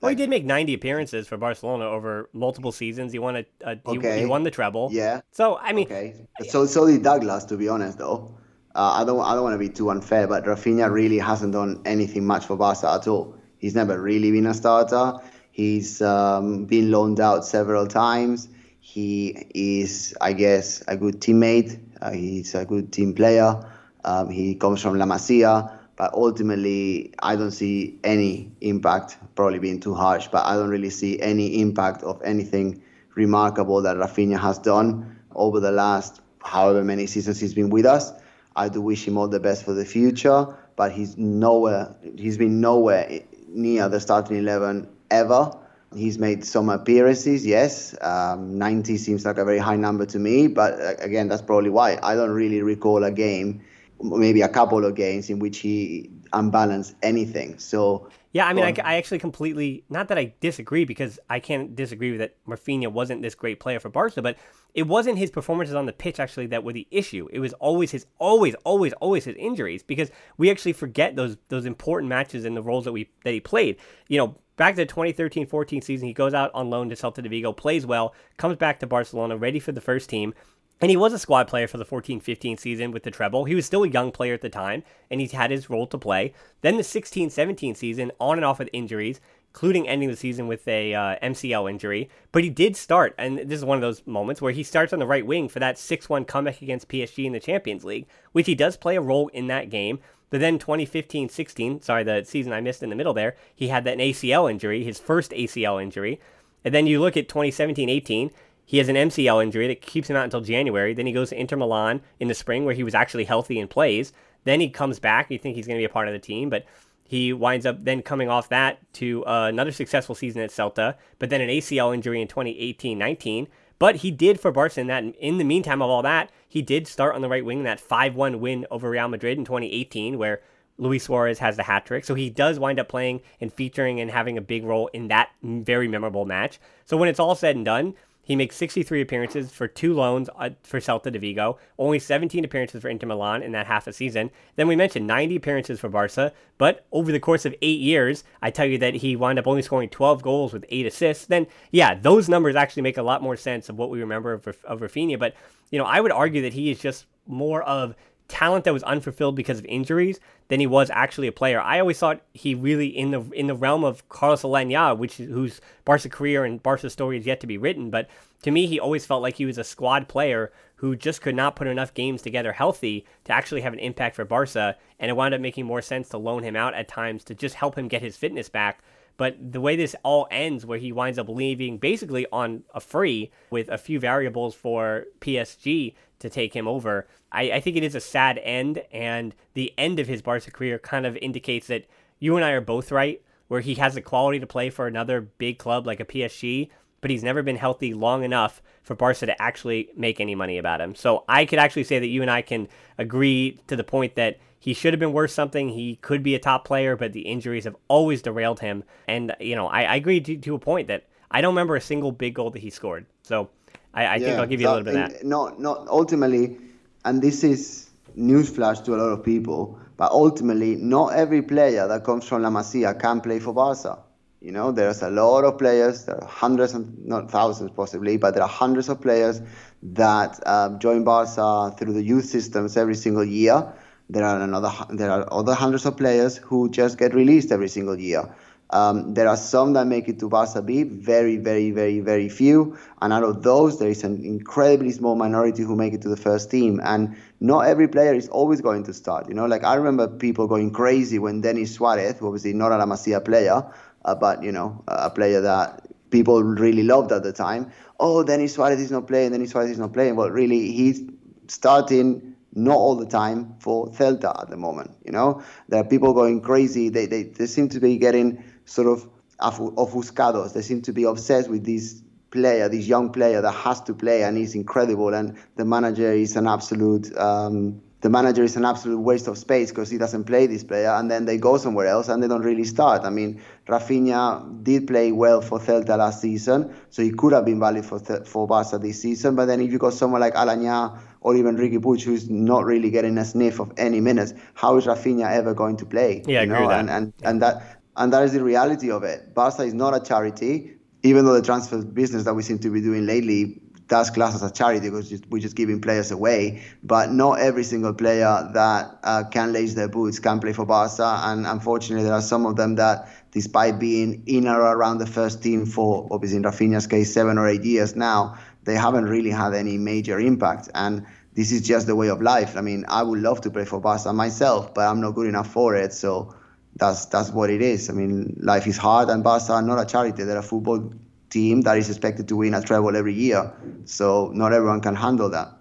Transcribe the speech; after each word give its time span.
Well, 0.00 0.10
he 0.10 0.14
did 0.14 0.28
make 0.28 0.44
90 0.44 0.74
appearances 0.74 1.26
for 1.26 1.36
Barcelona 1.38 1.86
over 1.86 2.28
multiple 2.32 2.70
seasons. 2.70 3.12
He 3.12 3.18
won 3.18 3.36
a, 3.36 3.46
a 3.62 3.80
okay. 3.86 4.16
he, 4.16 4.20
he, 4.20 4.26
won 4.26 4.42
the 4.42 4.50
treble. 4.50 4.90
Yeah. 4.92 5.22
So 5.32 5.56
I 5.56 5.72
mean, 5.72 5.86
okay. 5.86 6.14
So 6.48 6.66
so 6.66 6.86
did 6.86 7.02
Douglas, 7.02 7.44
to 7.46 7.56
be 7.56 7.68
honest, 7.68 7.98
though. 7.98 8.38
Uh, 8.74 9.00
I 9.00 9.04
don't 9.04 9.20
I 9.20 9.34
don't 9.34 9.42
want 9.42 9.54
to 9.54 9.58
be 9.58 9.70
too 9.70 9.88
unfair, 9.88 10.26
but 10.26 10.44
Rafinha 10.44 10.90
really 10.90 11.18
hasn't 11.18 11.54
done 11.54 11.80
anything 11.86 12.26
much 12.26 12.44
for 12.44 12.56
Barca 12.56 12.92
at 12.92 13.08
all. 13.08 13.36
He's 13.66 13.74
never 13.74 14.00
really 14.00 14.30
been 14.30 14.46
a 14.46 14.54
starter. 14.54 15.14
He's 15.50 16.00
um, 16.00 16.66
been 16.66 16.92
loaned 16.92 17.18
out 17.18 17.44
several 17.44 17.88
times. 17.88 18.48
He 18.78 19.30
is, 19.56 20.14
I 20.20 20.34
guess, 20.34 20.84
a 20.86 20.96
good 20.96 21.20
teammate. 21.20 21.76
Uh, 22.00 22.12
he's 22.12 22.54
a 22.54 22.64
good 22.64 22.92
team 22.92 23.12
player. 23.12 23.60
Um, 24.04 24.30
he 24.30 24.54
comes 24.54 24.80
from 24.80 24.96
La 25.00 25.04
Masia, 25.04 25.68
but 25.96 26.14
ultimately, 26.14 27.12
I 27.18 27.34
don't 27.34 27.50
see 27.50 27.98
any 28.04 28.52
impact. 28.60 29.18
Probably 29.34 29.58
being 29.58 29.80
too 29.80 29.94
harsh, 29.94 30.28
but 30.28 30.46
I 30.46 30.54
don't 30.54 30.70
really 30.70 30.90
see 30.90 31.18
any 31.18 31.60
impact 31.60 32.04
of 32.04 32.22
anything 32.22 32.80
remarkable 33.16 33.82
that 33.82 33.96
Rafinha 33.96 34.38
has 34.38 34.60
done 34.60 35.18
over 35.34 35.58
the 35.58 35.72
last 35.72 36.20
however 36.40 36.84
many 36.84 37.08
seasons 37.08 37.40
he's 37.40 37.54
been 37.54 37.70
with 37.70 37.84
us. 37.84 38.12
I 38.54 38.68
do 38.68 38.80
wish 38.80 39.08
him 39.08 39.18
all 39.18 39.26
the 39.26 39.40
best 39.40 39.64
for 39.64 39.72
the 39.72 39.84
future, 39.84 40.56
but 40.76 40.92
he's 40.92 41.18
nowhere. 41.18 41.96
He's 42.16 42.38
been 42.38 42.60
nowhere 42.60 43.22
near 43.48 43.88
the 43.88 44.00
starting 44.00 44.36
eleven 44.36 44.88
ever. 45.10 45.56
He's 45.94 46.18
made 46.18 46.44
some 46.44 46.68
appearances, 46.68 47.46
yes. 47.46 47.94
Um, 48.00 48.58
90 48.58 48.98
seems 48.98 49.24
like 49.24 49.38
a 49.38 49.44
very 49.44 49.58
high 49.58 49.76
number 49.76 50.04
to 50.06 50.18
me, 50.18 50.48
but 50.48 50.74
uh, 50.80 50.94
again, 50.98 51.28
that's 51.28 51.42
probably 51.42 51.70
why. 51.70 51.98
I 52.02 52.14
don't 52.14 52.32
really 52.32 52.60
recall 52.60 53.04
a 53.04 53.12
game, 53.12 53.62
maybe 54.02 54.42
a 54.42 54.48
couple 54.48 54.84
of 54.84 54.94
games, 54.94 55.30
in 55.30 55.38
which 55.38 55.58
he 55.58 56.10
unbalanced 56.32 56.96
anything. 57.02 57.58
So. 57.58 58.10
Yeah, 58.32 58.46
I 58.46 58.52
mean, 58.52 58.64
I, 58.64 58.74
I, 58.84 58.96
actually 58.96 59.20
completely, 59.20 59.84
not 59.88 60.08
that 60.08 60.18
I 60.18 60.34
disagree, 60.40 60.84
because 60.84 61.18
I 61.30 61.40
can't 61.40 61.74
disagree 61.74 62.10
with 62.10 62.20
that 62.20 62.34
Rafinha 62.46 62.88
wasn't 62.88 63.22
this 63.22 63.34
great 63.34 63.60
player 63.60 63.80
for 63.80 63.88
Barca, 63.88 64.20
but 64.20 64.36
it 64.76 64.86
wasn't 64.86 65.16
his 65.16 65.30
performances 65.30 65.74
on 65.74 65.86
the 65.86 65.92
pitch 65.92 66.20
actually 66.20 66.46
that 66.48 66.62
were 66.62 66.72
the 66.74 66.86
issue. 66.90 67.26
It 67.32 67.40
was 67.40 67.54
always 67.54 67.90
his, 67.92 68.04
always, 68.18 68.54
always, 68.62 68.92
always 68.94 69.24
his 69.24 69.34
injuries, 69.36 69.82
because 69.82 70.10
we 70.36 70.50
actually 70.50 70.74
forget 70.74 71.16
those 71.16 71.38
those 71.48 71.64
important 71.64 72.10
matches 72.10 72.44
and 72.44 72.54
the 72.54 72.62
roles 72.62 72.84
that 72.84 72.92
we 72.92 73.08
that 73.24 73.32
he 73.32 73.40
played. 73.40 73.78
You 74.08 74.18
know, 74.18 74.36
back 74.56 74.76
to 74.76 74.84
the 74.84 74.92
2013-14 74.92 75.82
season, 75.82 76.06
he 76.06 76.12
goes 76.12 76.34
out 76.34 76.50
on 76.52 76.68
loan 76.68 76.90
to 76.90 76.94
Celta 76.94 77.22
de 77.22 77.28
Vigo, 77.30 77.54
plays 77.54 77.86
well, 77.86 78.14
comes 78.36 78.56
back 78.56 78.78
to 78.80 78.86
Barcelona, 78.86 79.38
ready 79.38 79.58
for 79.58 79.72
the 79.72 79.80
first 79.80 80.10
team. 80.10 80.34
And 80.78 80.90
he 80.90 80.96
was 80.98 81.14
a 81.14 81.18
squad 81.18 81.48
player 81.48 81.66
for 81.66 81.78
the 81.78 81.86
14 81.86 82.20
15 82.20 82.58
season 82.58 82.90
with 82.90 83.02
the 83.02 83.10
treble. 83.10 83.46
He 83.46 83.54
was 83.54 83.64
still 83.64 83.82
a 83.82 83.88
young 83.88 84.12
player 84.12 84.34
at 84.34 84.42
the 84.42 84.50
time, 84.50 84.82
and 85.10 85.22
he 85.22 85.26
had 85.28 85.50
his 85.50 85.70
role 85.70 85.86
to 85.86 85.96
play. 85.96 86.34
Then 86.60 86.76
the 86.76 86.84
16 86.84 87.30
17 87.30 87.74
season, 87.74 88.12
on 88.20 88.36
and 88.36 88.44
off 88.44 88.58
with 88.58 88.68
injuries, 88.74 89.22
including 89.56 89.88
ending 89.88 90.10
the 90.10 90.16
season 90.16 90.46
with 90.46 90.68
a 90.68 90.92
uh, 90.92 91.16
MCL 91.22 91.70
injury. 91.70 92.10
But 92.30 92.44
he 92.44 92.50
did 92.50 92.76
start, 92.76 93.14
and 93.16 93.38
this 93.38 93.58
is 93.58 93.64
one 93.64 93.78
of 93.78 93.80
those 93.80 94.06
moments 94.06 94.42
where 94.42 94.52
he 94.52 94.62
starts 94.62 94.92
on 94.92 94.98
the 94.98 95.06
right 95.06 95.26
wing 95.26 95.48
for 95.48 95.60
that 95.60 95.78
6 95.78 96.10
1 96.10 96.26
comeback 96.26 96.60
against 96.60 96.90
PSG 96.90 97.24
in 97.24 97.32
the 97.32 97.40
Champions 97.40 97.82
League, 97.82 98.06
which 98.32 98.46
he 98.46 98.54
does 98.54 98.76
play 98.76 98.96
a 98.96 99.00
role 99.00 99.28
in 99.28 99.46
that 99.46 99.70
game. 99.70 99.98
But 100.28 100.40
then 100.40 100.58
2015 100.58 101.30
16, 101.30 101.80
sorry, 101.80 102.04
the 102.04 102.22
season 102.22 102.52
I 102.52 102.60
missed 102.60 102.82
in 102.82 102.90
the 102.90 102.96
middle 102.96 103.14
there, 103.14 103.34
he 103.54 103.68
had 103.68 103.84
that 103.84 103.96
ACL 103.96 104.50
injury, 104.50 104.84
his 104.84 105.00
first 105.00 105.30
ACL 105.30 105.82
injury. 105.82 106.20
And 106.62 106.74
then 106.74 106.86
you 106.86 107.00
look 107.00 107.16
at 107.16 107.26
2017 107.26 107.88
18, 107.88 108.30
he 108.66 108.76
has 108.76 108.90
an 108.90 108.96
MCL 108.96 109.42
injury 109.42 109.68
that 109.68 109.80
keeps 109.80 110.10
him 110.10 110.16
out 110.16 110.24
until 110.24 110.42
January. 110.42 110.92
Then 110.92 111.06
he 111.06 111.12
goes 111.12 111.30
to 111.30 111.40
Inter 111.40 111.56
Milan 111.56 112.02
in 112.20 112.28
the 112.28 112.34
spring 112.34 112.66
where 112.66 112.74
he 112.74 112.84
was 112.84 112.94
actually 112.94 113.24
healthy 113.24 113.58
and 113.58 113.70
plays. 113.70 114.12
Then 114.44 114.60
he 114.60 114.68
comes 114.68 114.98
back. 114.98 115.30
You 115.30 115.38
think 115.38 115.56
he's 115.56 115.66
going 115.66 115.78
to 115.78 115.80
be 115.80 115.86
a 115.86 115.88
part 115.88 116.08
of 116.08 116.12
the 116.12 116.20
team, 116.20 116.50
but 116.50 116.66
he 117.06 117.32
winds 117.32 117.64
up 117.66 117.84
then 117.84 118.02
coming 118.02 118.28
off 118.28 118.48
that 118.48 118.80
to 118.94 119.24
uh, 119.26 119.46
another 119.48 119.72
successful 119.72 120.14
season 120.14 120.42
at 120.42 120.50
Celta, 120.50 120.96
but 121.18 121.30
then 121.30 121.40
an 121.40 121.48
ACL 121.48 121.94
injury 121.94 122.20
in 122.20 122.28
2018 122.28 122.98
19. 122.98 123.48
But 123.78 123.96
he 123.96 124.10
did 124.10 124.40
for 124.40 124.50
Barca 124.50 124.80
in 124.80 124.86
that. 124.86 125.04
In 125.16 125.38
the 125.38 125.44
meantime 125.44 125.82
of 125.82 125.90
all 125.90 126.02
that, 126.02 126.30
he 126.48 126.62
did 126.62 126.86
start 126.86 127.14
on 127.14 127.20
the 127.20 127.28
right 127.28 127.44
wing 127.44 127.58
in 127.58 127.64
that 127.64 127.80
5-1 127.80 128.38
win 128.38 128.66
over 128.70 128.90
Real 128.90 129.08
Madrid 129.08 129.36
in 129.36 129.44
2018, 129.44 130.18
where 130.18 130.40
Luis 130.78 131.04
Suarez 131.04 131.38
has 131.38 131.56
the 131.56 131.62
hat 131.62 131.86
trick. 131.86 132.04
So 132.04 132.14
he 132.14 132.30
does 132.30 132.58
wind 132.58 132.80
up 132.80 132.88
playing 132.88 133.20
and 133.40 133.52
featuring 133.52 134.00
and 134.00 134.10
having 134.10 134.36
a 134.36 134.42
big 134.42 134.64
role 134.64 134.88
in 134.88 135.08
that 135.08 135.30
very 135.42 135.88
memorable 135.88 136.24
match. 136.24 136.58
So 136.84 136.96
when 136.96 137.08
it's 137.08 137.20
all 137.20 137.34
said 137.34 137.56
and 137.56 137.64
done, 137.64 137.94
he 138.26 138.34
makes 138.34 138.56
63 138.56 139.00
appearances 139.00 139.52
for 139.52 139.68
two 139.68 139.94
loans 139.94 140.28
uh, 140.36 140.50
for 140.64 140.80
Celta 140.80 141.12
de 141.12 141.18
Vigo, 141.18 141.58
only 141.78 142.00
17 142.00 142.44
appearances 142.44 142.82
for 142.82 142.88
Inter 142.88 143.06
Milan 143.06 143.40
in 143.40 143.52
that 143.52 143.68
half 143.68 143.86
a 143.86 143.92
season. 143.92 144.32
Then 144.56 144.66
we 144.66 144.74
mentioned 144.74 145.06
90 145.06 145.36
appearances 145.36 145.78
for 145.78 145.88
Barca, 145.88 146.32
but 146.58 146.84
over 146.90 147.12
the 147.12 147.20
course 147.20 147.44
of 147.44 147.54
eight 147.62 147.78
years, 147.78 148.24
I 148.42 148.50
tell 148.50 148.66
you 148.66 148.78
that 148.78 148.94
he 148.94 149.14
wound 149.14 149.38
up 149.38 149.46
only 149.46 149.62
scoring 149.62 149.88
12 149.88 150.22
goals 150.22 150.52
with 150.52 150.64
eight 150.70 150.86
assists. 150.86 151.26
Then, 151.26 151.46
yeah, 151.70 151.94
those 151.94 152.28
numbers 152.28 152.56
actually 152.56 152.82
make 152.82 152.96
a 152.96 153.02
lot 153.02 153.22
more 153.22 153.36
sense 153.36 153.68
of 153.68 153.78
what 153.78 153.90
we 153.90 154.00
remember 154.00 154.32
of, 154.32 154.48
of 154.64 154.80
Rafinha. 154.80 155.20
But, 155.20 155.36
you 155.70 155.78
know, 155.78 155.84
I 155.84 156.00
would 156.00 156.12
argue 156.12 156.42
that 156.42 156.52
he 156.52 156.72
is 156.72 156.80
just 156.80 157.06
more 157.28 157.62
of 157.62 157.94
talent 158.28 158.64
that 158.64 158.72
was 158.72 158.82
unfulfilled 158.82 159.36
because 159.36 159.58
of 159.58 159.64
injuries 159.66 160.18
than 160.48 160.60
he 160.60 160.66
was 160.66 160.90
actually 160.90 161.26
a 161.26 161.32
player. 161.32 161.60
I 161.60 161.80
always 161.80 161.98
thought 161.98 162.22
he 162.32 162.54
really 162.54 162.86
in 162.86 163.10
the 163.10 163.20
in 163.32 163.46
the 163.46 163.54
realm 163.54 163.84
of 163.84 164.08
Carlos 164.08 164.42
Aleñá, 164.42 164.96
which 164.96 165.20
is, 165.20 165.30
whose 165.30 165.60
Barca 165.84 166.08
career 166.08 166.44
and 166.44 166.62
Barca 166.62 166.90
story 166.90 167.18
is 167.18 167.26
yet 167.26 167.40
to 167.40 167.46
be 167.46 167.58
written, 167.58 167.90
but 167.90 168.08
to 168.42 168.50
me 168.50 168.66
he 168.66 168.80
always 168.80 169.06
felt 169.06 169.22
like 169.22 169.36
he 169.36 169.46
was 169.46 169.58
a 169.58 169.64
squad 169.64 170.08
player 170.08 170.52
who 170.76 170.94
just 170.94 171.22
could 171.22 171.34
not 171.34 171.56
put 171.56 171.66
enough 171.66 171.94
games 171.94 172.20
together 172.22 172.52
healthy 172.52 173.06
to 173.24 173.32
actually 173.32 173.62
have 173.62 173.72
an 173.72 173.78
impact 173.78 174.16
for 174.16 174.24
Barca, 174.24 174.76
and 174.98 175.10
it 175.10 175.16
wound 175.16 175.34
up 175.34 175.40
making 175.40 175.64
more 175.64 175.82
sense 175.82 176.08
to 176.10 176.18
loan 176.18 176.42
him 176.42 176.56
out 176.56 176.74
at 176.74 176.88
times 176.88 177.24
to 177.24 177.34
just 177.34 177.54
help 177.54 177.76
him 177.76 177.88
get 177.88 178.02
his 178.02 178.16
fitness 178.16 178.48
back. 178.48 178.82
But 179.16 179.52
the 179.52 179.62
way 179.62 179.76
this 179.76 179.96
all 180.02 180.28
ends, 180.30 180.66
where 180.66 180.78
he 180.78 180.92
winds 180.92 181.18
up 181.18 181.28
leaving 181.28 181.78
basically 181.78 182.26
on 182.30 182.64
a 182.74 182.80
free 182.80 183.30
with 183.50 183.68
a 183.70 183.78
few 183.78 183.98
variables 183.98 184.54
for 184.54 185.06
PSG 185.20 185.94
to 186.18 186.28
take 186.28 186.54
him 186.54 186.68
over, 186.68 187.06
I, 187.36 187.42
I 187.56 187.60
think 187.60 187.76
it 187.76 187.84
is 187.84 187.94
a 187.94 188.00
sad 188.00 188.40
end. 188.42 188.82
And 188.90 189.34
the 189.54 189.72
end 189.76 190.00
of 190.00 190.08
his 190.08 190.22
Barca 190.22 190.50
career 190.50 190.78
kind 190.78 191.06
of 191.06 191.16
indicates 191.18 191.66
that 191.68 191.86
you 192.18 192.36
and 192.36 192.44
I 192.44 192.50
are 192.52 192.60
both 192.60 192.90
right, 192.90 193.20
where 193.48 193.60
he 193.60 193.74
has 193.74 193.94
the 193.94 194.00
quality 194.00 194.40
to 194.40 194.46
play 194.46 194.70
for 194.70 194.86
another 194.86 195.20
big 195.20 195.58
club 195.58 195.86
like 195.86 196.00
a 196.00 196.04
PSG, 196.04 196.70
but 197.00 197.10
he's 197.10 197.22
never 197.22 197.42
been 197.42 197.56
healthy 197.56 197.94
long 197.94 198.24
enough 198.24 198.62
for 198.82 198.94
Barca 198.94 199.26
to 199.26 199.42
actually 199.42 199.90
make 199.96 200.18
any 200.18 200.34
money 200.34 200.58
about 200.58 200.80
him. 200.80 200.94
So 200.94 201.24
I 201.28 201.44
could 201.44 201.58
actually 201.58 201.84
say 201.84 201.98
that 201.98 202.06
you 202.06 202.22
and 202.22 202.30
I 202.30 202.42
can 202.42 202.68
agree 202.98 203.60
to 203.66 203.76
the 203.76 203.84
point 203.84 204.14
that 204.14 204.38
he 204.58 204.72
should 204.74 204.92
have 204.92 205.00
been 205.00 205.12
worth 205.12 205.30
something. 205.30 205.68
He 205.68 205.96
could 205.96 206.22
be 206.22 206.34
a 206.34 206.38
top 206.38 206.64
player, 206.64 206.96
but 206.96 207.12
the 207.12 207.20
injuries 207.20 207.64
have 207.64 207.76
always 207.88 208.22
derailed 208.22 208.60
him. 208.60 208.82
And, 209.06 209.36
you 209.38 209.54
know, 209.54 209.68
I, 209.68 209.82
I 209.82 209.96
agree 209.96 210.20
to, 210.20 210.36
to, 210.38 210.54
a 210.54 210.58
point 210.58 210.88
that 210.88 211.04
I 211.30 211.40
don't 211.40 211.52
remember 211.52 211.76
a 211.76 211.80
single 211.80 212.10
big 212.10 212.34
goal 212.34 212.50
that 212.50 212.60
he 212.60 212.70
scored. 212.70 213.06
So 213.22 213.50
I, 213.92 214.06
I 214.06 214.16
yeah, 214.16 214.26
think 214.26 214.38
I'll 214.38 214.46
give 214.46 214.60
you 214.60 214.68
a 214.68 214.70
little 214.70 214.84
bit 214.84 214.96
of 214.96 215.10
that. 215.10 215.24
Not, 215.24 215.60
not 215.60 215.86
ultimately, 215.88 216.58
and 217.06 217.22
this 217.22 217.44
is 217.44 217.88
newsflash 218.18 218.84
to 218.84 218.94
a 218.94 218.98
lot 218.98 219.12
of 219.12 219.24
people, 219.24 219.78
but 219.96 220.10
ultimately, 220.10 220.74
not 220.74 221.14
every 221.14 221.40
player 221.40 221.86
that 221.86 222.02
comes 222.02 222.26
from 222.26 222.42
La 222.42 222.50
Masia 222.50 222.98
can 222.98 223.20
play 223.20 223.38
for 223.38 223.54
Barca. 223.54 224.00
You 224.40 224.50
know, 224.50 224.72
there's 224.72 225.02
a 225.02 225.10
lot 225.10 225.44
of 225.44 225.56
players, 225.56 226.04
there 226.04 226.20
are 226.20 226.26
hundreds 226.26 226.74
and 226.74 227.06
not 227.06 227.30
thousands 227.30 227.70
possibly, 227.70 228.16
but 228.16 228.34
there 228.34 228.42
are 228.42 228.48
hundreds 228.48 228.88
of 228.88 229.00
players 229.00 229.40
that 229.82 230.44
um, 230.46 230.80
join 230.80 231.04
Barca 231.04 231.74
through 231.78 231.92
the 231.92 232.02
youth 232.02 232.24
systems 232.24 232.76
every 232.76 232.96
single 232.96 233.24
year. 233.24 233.72
There 234.10 234.24
are 234.24 234.40
another, 234.40 234.72
there 234.90 235.10
are 235.10 235.26
other 235.32 235.54
hundreds 235.54 235.86
of 235.86 235.96
players 235.96 236.36
who 236.38 236.70
just 236.70 236.98
get 236.98 237.14
released 237.14 237.52
every 237.52 237.68
single 237.68 237.98
year. 237.98 238.34
Um, 238.70 239.14
there 239.14 239.28
are 239.28 239.36
some 239.36 239.74
that 239.74 239.86
make 239.86 240.08
it 240.08 240.18
to 240.20 240.28
Barca 240.28 240.60
B, 240.60 240.82
very, 240.82 241.36
very, 241.36 241.70
very, 241.70 242.00
very 242.00 242.28
few. 242.28 242.76
And 243.00 243.12
out 243.12 243.22
of 243.22 243.42
those, 243.42 243.78
there 243.78 243.88
is 243.88 244.02
an 244.02 244.24
incredibly 244.24 244.90
small 244.90 245.14
minority 245.14 245.62
who 245.62 245.76
make 245.76 245.92
it 245.92 246.02
to 246.02 246.08
the 246.08 246.16
first 246.16 246.50
team. 246.50 246.80
And 246.82 247.16
not 247.40 247.60
every 247.60 247.86
player 247.86 248.14
is 248.14 248.28
always 248.28 248.60
going 248.60 248.82
to 248.84 248.92
start. 248.92 249.28
You 249.28 249.34
know, 249.34 249.46
like 249.46 249.64
I 249.64 249.74
remember 249.74 250.08
people 250.08 250.46
going 250.48 250.72
crazy 250.72 251.18
when 251.18 251.40
Denis 251.40 251.74
Suarez, 251.74 252.18
who 252.18 252.26
obviously 252.26 252.52
not 252.54 252.72
a 252.72 252.76
La 252.76 252.86
Masia 252.86 253.24
player, 253.24 253.64
uh, 254.04 254.14
but 254.14 254.42
you 254.42 254.52
know, 254.52 254.82
a 254.88 255.10
player 255.10 255.40
that 255.40 255.86
people 256.10 256.42
really 256.42 256.82
loved 256.82 257.12
at 257.12 257.22
the 257.22 257.32
time. 257.32 257.70
Oh, 258.00 258.24
Denis 258.24 258.54
Suarez 258.54 258.80
is 258.80 258.90
not 258.90 259.06
playing. 259.06 259.32
Denis 259.32 259.50
Suarez 259.50 259.70
is 259.70 259.78
not 259.78 259.92
playing. 259.92 260.16
Well, 260.16 260.30
really, 260.30 260.72
he's 260.72 261.02
starting 261.48 262.34
not 262.54 262.76
all 262.76 262.96
the 262.96 263.06
time 263.06 263.54
for 263.60 263.88
Celta 263.88 264.40
at 264.40 264.48
the 264.48 264.56
moment. 264.56 264.90
You 265.04 265.12
know, 265.12 265.42
there 265.68 265.80
are 265.80 265.84
people 265.84 266.14
going 266.14 266.40
crazy. 266.40 266.88
They 266.88 267.06
they, 267.06 267.24
they 267.24 267.46
seem 267.46 267.68
to 267.68 267.80
be 267.80 267.98
getting 267.98 268.42
sort 268.66 268.88
of 268.88 269.08
ofuscados. 269.40 270.52
They 270.52 270.62
seem 270.62 270.82
to 270.82 270.92
be 270.92 271.04
obsessed 271.04 271.48
with 271.48 271.64
this 271.64 272.02
player, 272.30 272.68
this 272.68 272.86
young 272.86 273.10
player 273.10 273.40
that 273.40 273.52
has 273.52 273.80
to 273.82 273.94
play 273.94 274.22
and 274.22 274.36
is 274.36 274.54
incredible. 274.54 275.14
And 275.14 275.36
the 275.56 275.64
manager 275.64 276.12
is 276.12 276.36
an 276.36 276.46
absolute. 276.46 277.16
Um, 277.16 277.80
the 278.02 278.10
manager 278.10 278.44
is 278.44 278.56
an 278.56 278.64
absolute 278.64 279.00
waste 279.00 279.26
of 279.26 279.38
space 279.38 279.70
because 279.70 279.90
he 279.90 279.98
doesn't 279.98 280.24
play 280.24 280.46
this 280.46 280.62
player, 280.62 280.90
and 280.90 281.10
then 281.10 281.24
they 281.24 281.38
go 281.38 281.56
somewhere 281.56 281.86
else 281.86 282.08
and 282.08 282.22
they 282.22 282.28
don't 282.28 282.42
really 282.42 282.62
start. 282.62 283.04
I 283.04 283.10
mean, 283.10 283.40
Rafinha 283.66 284.62
did 284.62 284.86
play 284.86 285.12
well 285.12 285.40
for 285.40 285.58
Celta 285.58 285.96
last 285.96 286.20
season, 286.20 286.72
so 286.90 287.02
he 287.02 287.10
could 287.10 287.32
have 287.32 287.46
been 287.46 287.58
valid 287.58 287.84
for 287.84 287.98
for 287.98 288.46
Barca 288.46 288.78
this 288.78 289.00
season. 289.00 289.34
But 289.34 289.46
then 289.46 289.60
if 289.60 289.72
you 289.72 289.78
got 289.78 289.94
someone 289.94 290.20
like 290.20 290.34
Aleñá 290.34 290.98
or 291.22 291.34
even 291.34 291.56
Riqui 291.56 291.78
Puig, 291.78 292.02
who's 292.02 292.30
not 292.30 292.64
really 292.64 292.90
getting 292.90 293.18
a 293.18 293.24
sniff 293.24 293.58
of 293.58 293.72
any 293.76 294.00
minutes, 294.00 294.34
how 294.54 294.76
is 294.76 294.84
Rafinha 294.86 295.28
ever 295.28 295.54
going 295.54 295.78
to 295.78 295.86
play? 295.86 296.22
Yeah, 296.26 296.42
you 296.42 296.48
know? 296.48 296.70
and 296.70 296.90
and 296.90 297.12
and 297.24 297.42
that 297.42 297.75
and 297.96 298.12
that 298.12 298.24
is 298.24 298.32
the 298.32 298.42
reality 298.42 298.90
of 298.90 299.02
it. 299.02 299.34
Barca 299.34 299.62
is 299.62 299.74
not 299.74 299.94
a 299.94 300.00
charity, 300.00 300.76
even 301.02 301.24
though 301.24 301.34
the 301.34 301.42
transfer 301.42 301.82
business 301.82 302.24
that 302.24 302.34
we 302.34 302.42
seem 302.42 302.58
to 302.60 302.70
be 302.70 302.80
doing 302.80 303.06
lately 303.06 303.60
does 303.88 304.10
class 304.10 304.34
as 304.34 304.42
a 304.42 304.50
charity 304.50 304.90
because 304.90 305.22
we're 305.28 305.40
just 305.40 305.54
giving 305.54 305.80
players 305.80 306.10
away. 306.10 306.62
But 306.82 307.12
not 307.12 307.38
every 307.38 307.64
single 307.64 307.94
player 307.94 308.50
that 308.52 308.98
uh, 309.04 309.24
can 309.30 309.52
lace 309.52 309.74
their 309.74 309.88
boots 309.88 310.18
can 310.18 310.40
play 310.40 310.52
for 310.52 310.66
Barca. 310.66 311.20
And 311.22 311.46
unfortunately, 311.46 312.04
there 312.04 312.14
are 312.14 312.22
some 312.22 312.46
of 312.46 312.56
them 312.56 312.74
that, 312.76 313.08
despite 313.30 313.78
being 313.78 314.24
in 314.26 314.48
or 314.48 314.60
around 314.60 314.98
the 314.98 315.06
first 315.06 315.42
team 315.42 315.66
for, 315.66 316.08
obviously 316.10 316.38
in 316.38 316.42
Rafinha's 316.42 316.86
case, 316.86 317.14
seven 317.14 317.38
or 317.38 317.48
eight 317.48 317.62
years 317.62 317.94
now, 317.94 318.36
they 318.64 318.74
haven't 318.74 319.04
really 319.04 319.30
had 319.30 319.54
any 319.54 319.78
major 319.78 320.18
impact. 320.18 320.68
And 320.74 321.06
this 321.34 321.52
is 321.52 321.62
just 321.62 321.86
the 321.86 321.94
way 321.94 322.08
of 322.08 322.20
life. 322.20 322.56
I 322.56 322.62
mean, 322.62 322.84
I 322.88 323.02
would 323.04 323.20
love 323.20 323.40
to 323.42 323.50
play 323.50 323.64
for 323.64 323.80
Barca 323.80 324.12
myself, 324.12 324.74
but 324.74 324.82
I'm 324.82 325.00
not 325.00 325.12
good 325.12 325.28
enough 325.28 325.52
for 325.52 325.76
it. 325.76 325.92
So 325.92 326.34
that's 326.76 327.06
that's 327.06 327.30
what 327.30 327.50
it 327.50 327.62
is. 327.62 327.90
I 327.90 327.92
mean, 327.92 328.36
life 328.40 328.66
is 328.66 328.76
hard, 328.76 329.08
and 329.08 329.24
Barca 329.24 329.52
are 329.52 329.62
not 329.62 329.80
a 329.80 329.84
charity; 329.84 330.24
they're 330.24 330.38
a 330.38 330.42
football 330.42 330.92
team 331.30 331.62
that 331.62 331.76
is 331.78 331.88
expected 331.88 332.28
to 332.28 332.36
win 332.36 332.54
a 332.54 332.62
treble 332.62 332.96
every 332.96 333.14
year. 333.14 333.52
So 333.84 334.30
not 334.34 334.52
everyone 334.52 334.80
can 334.80 334.94
handle 334.94 335.28
that. 335.30 335.52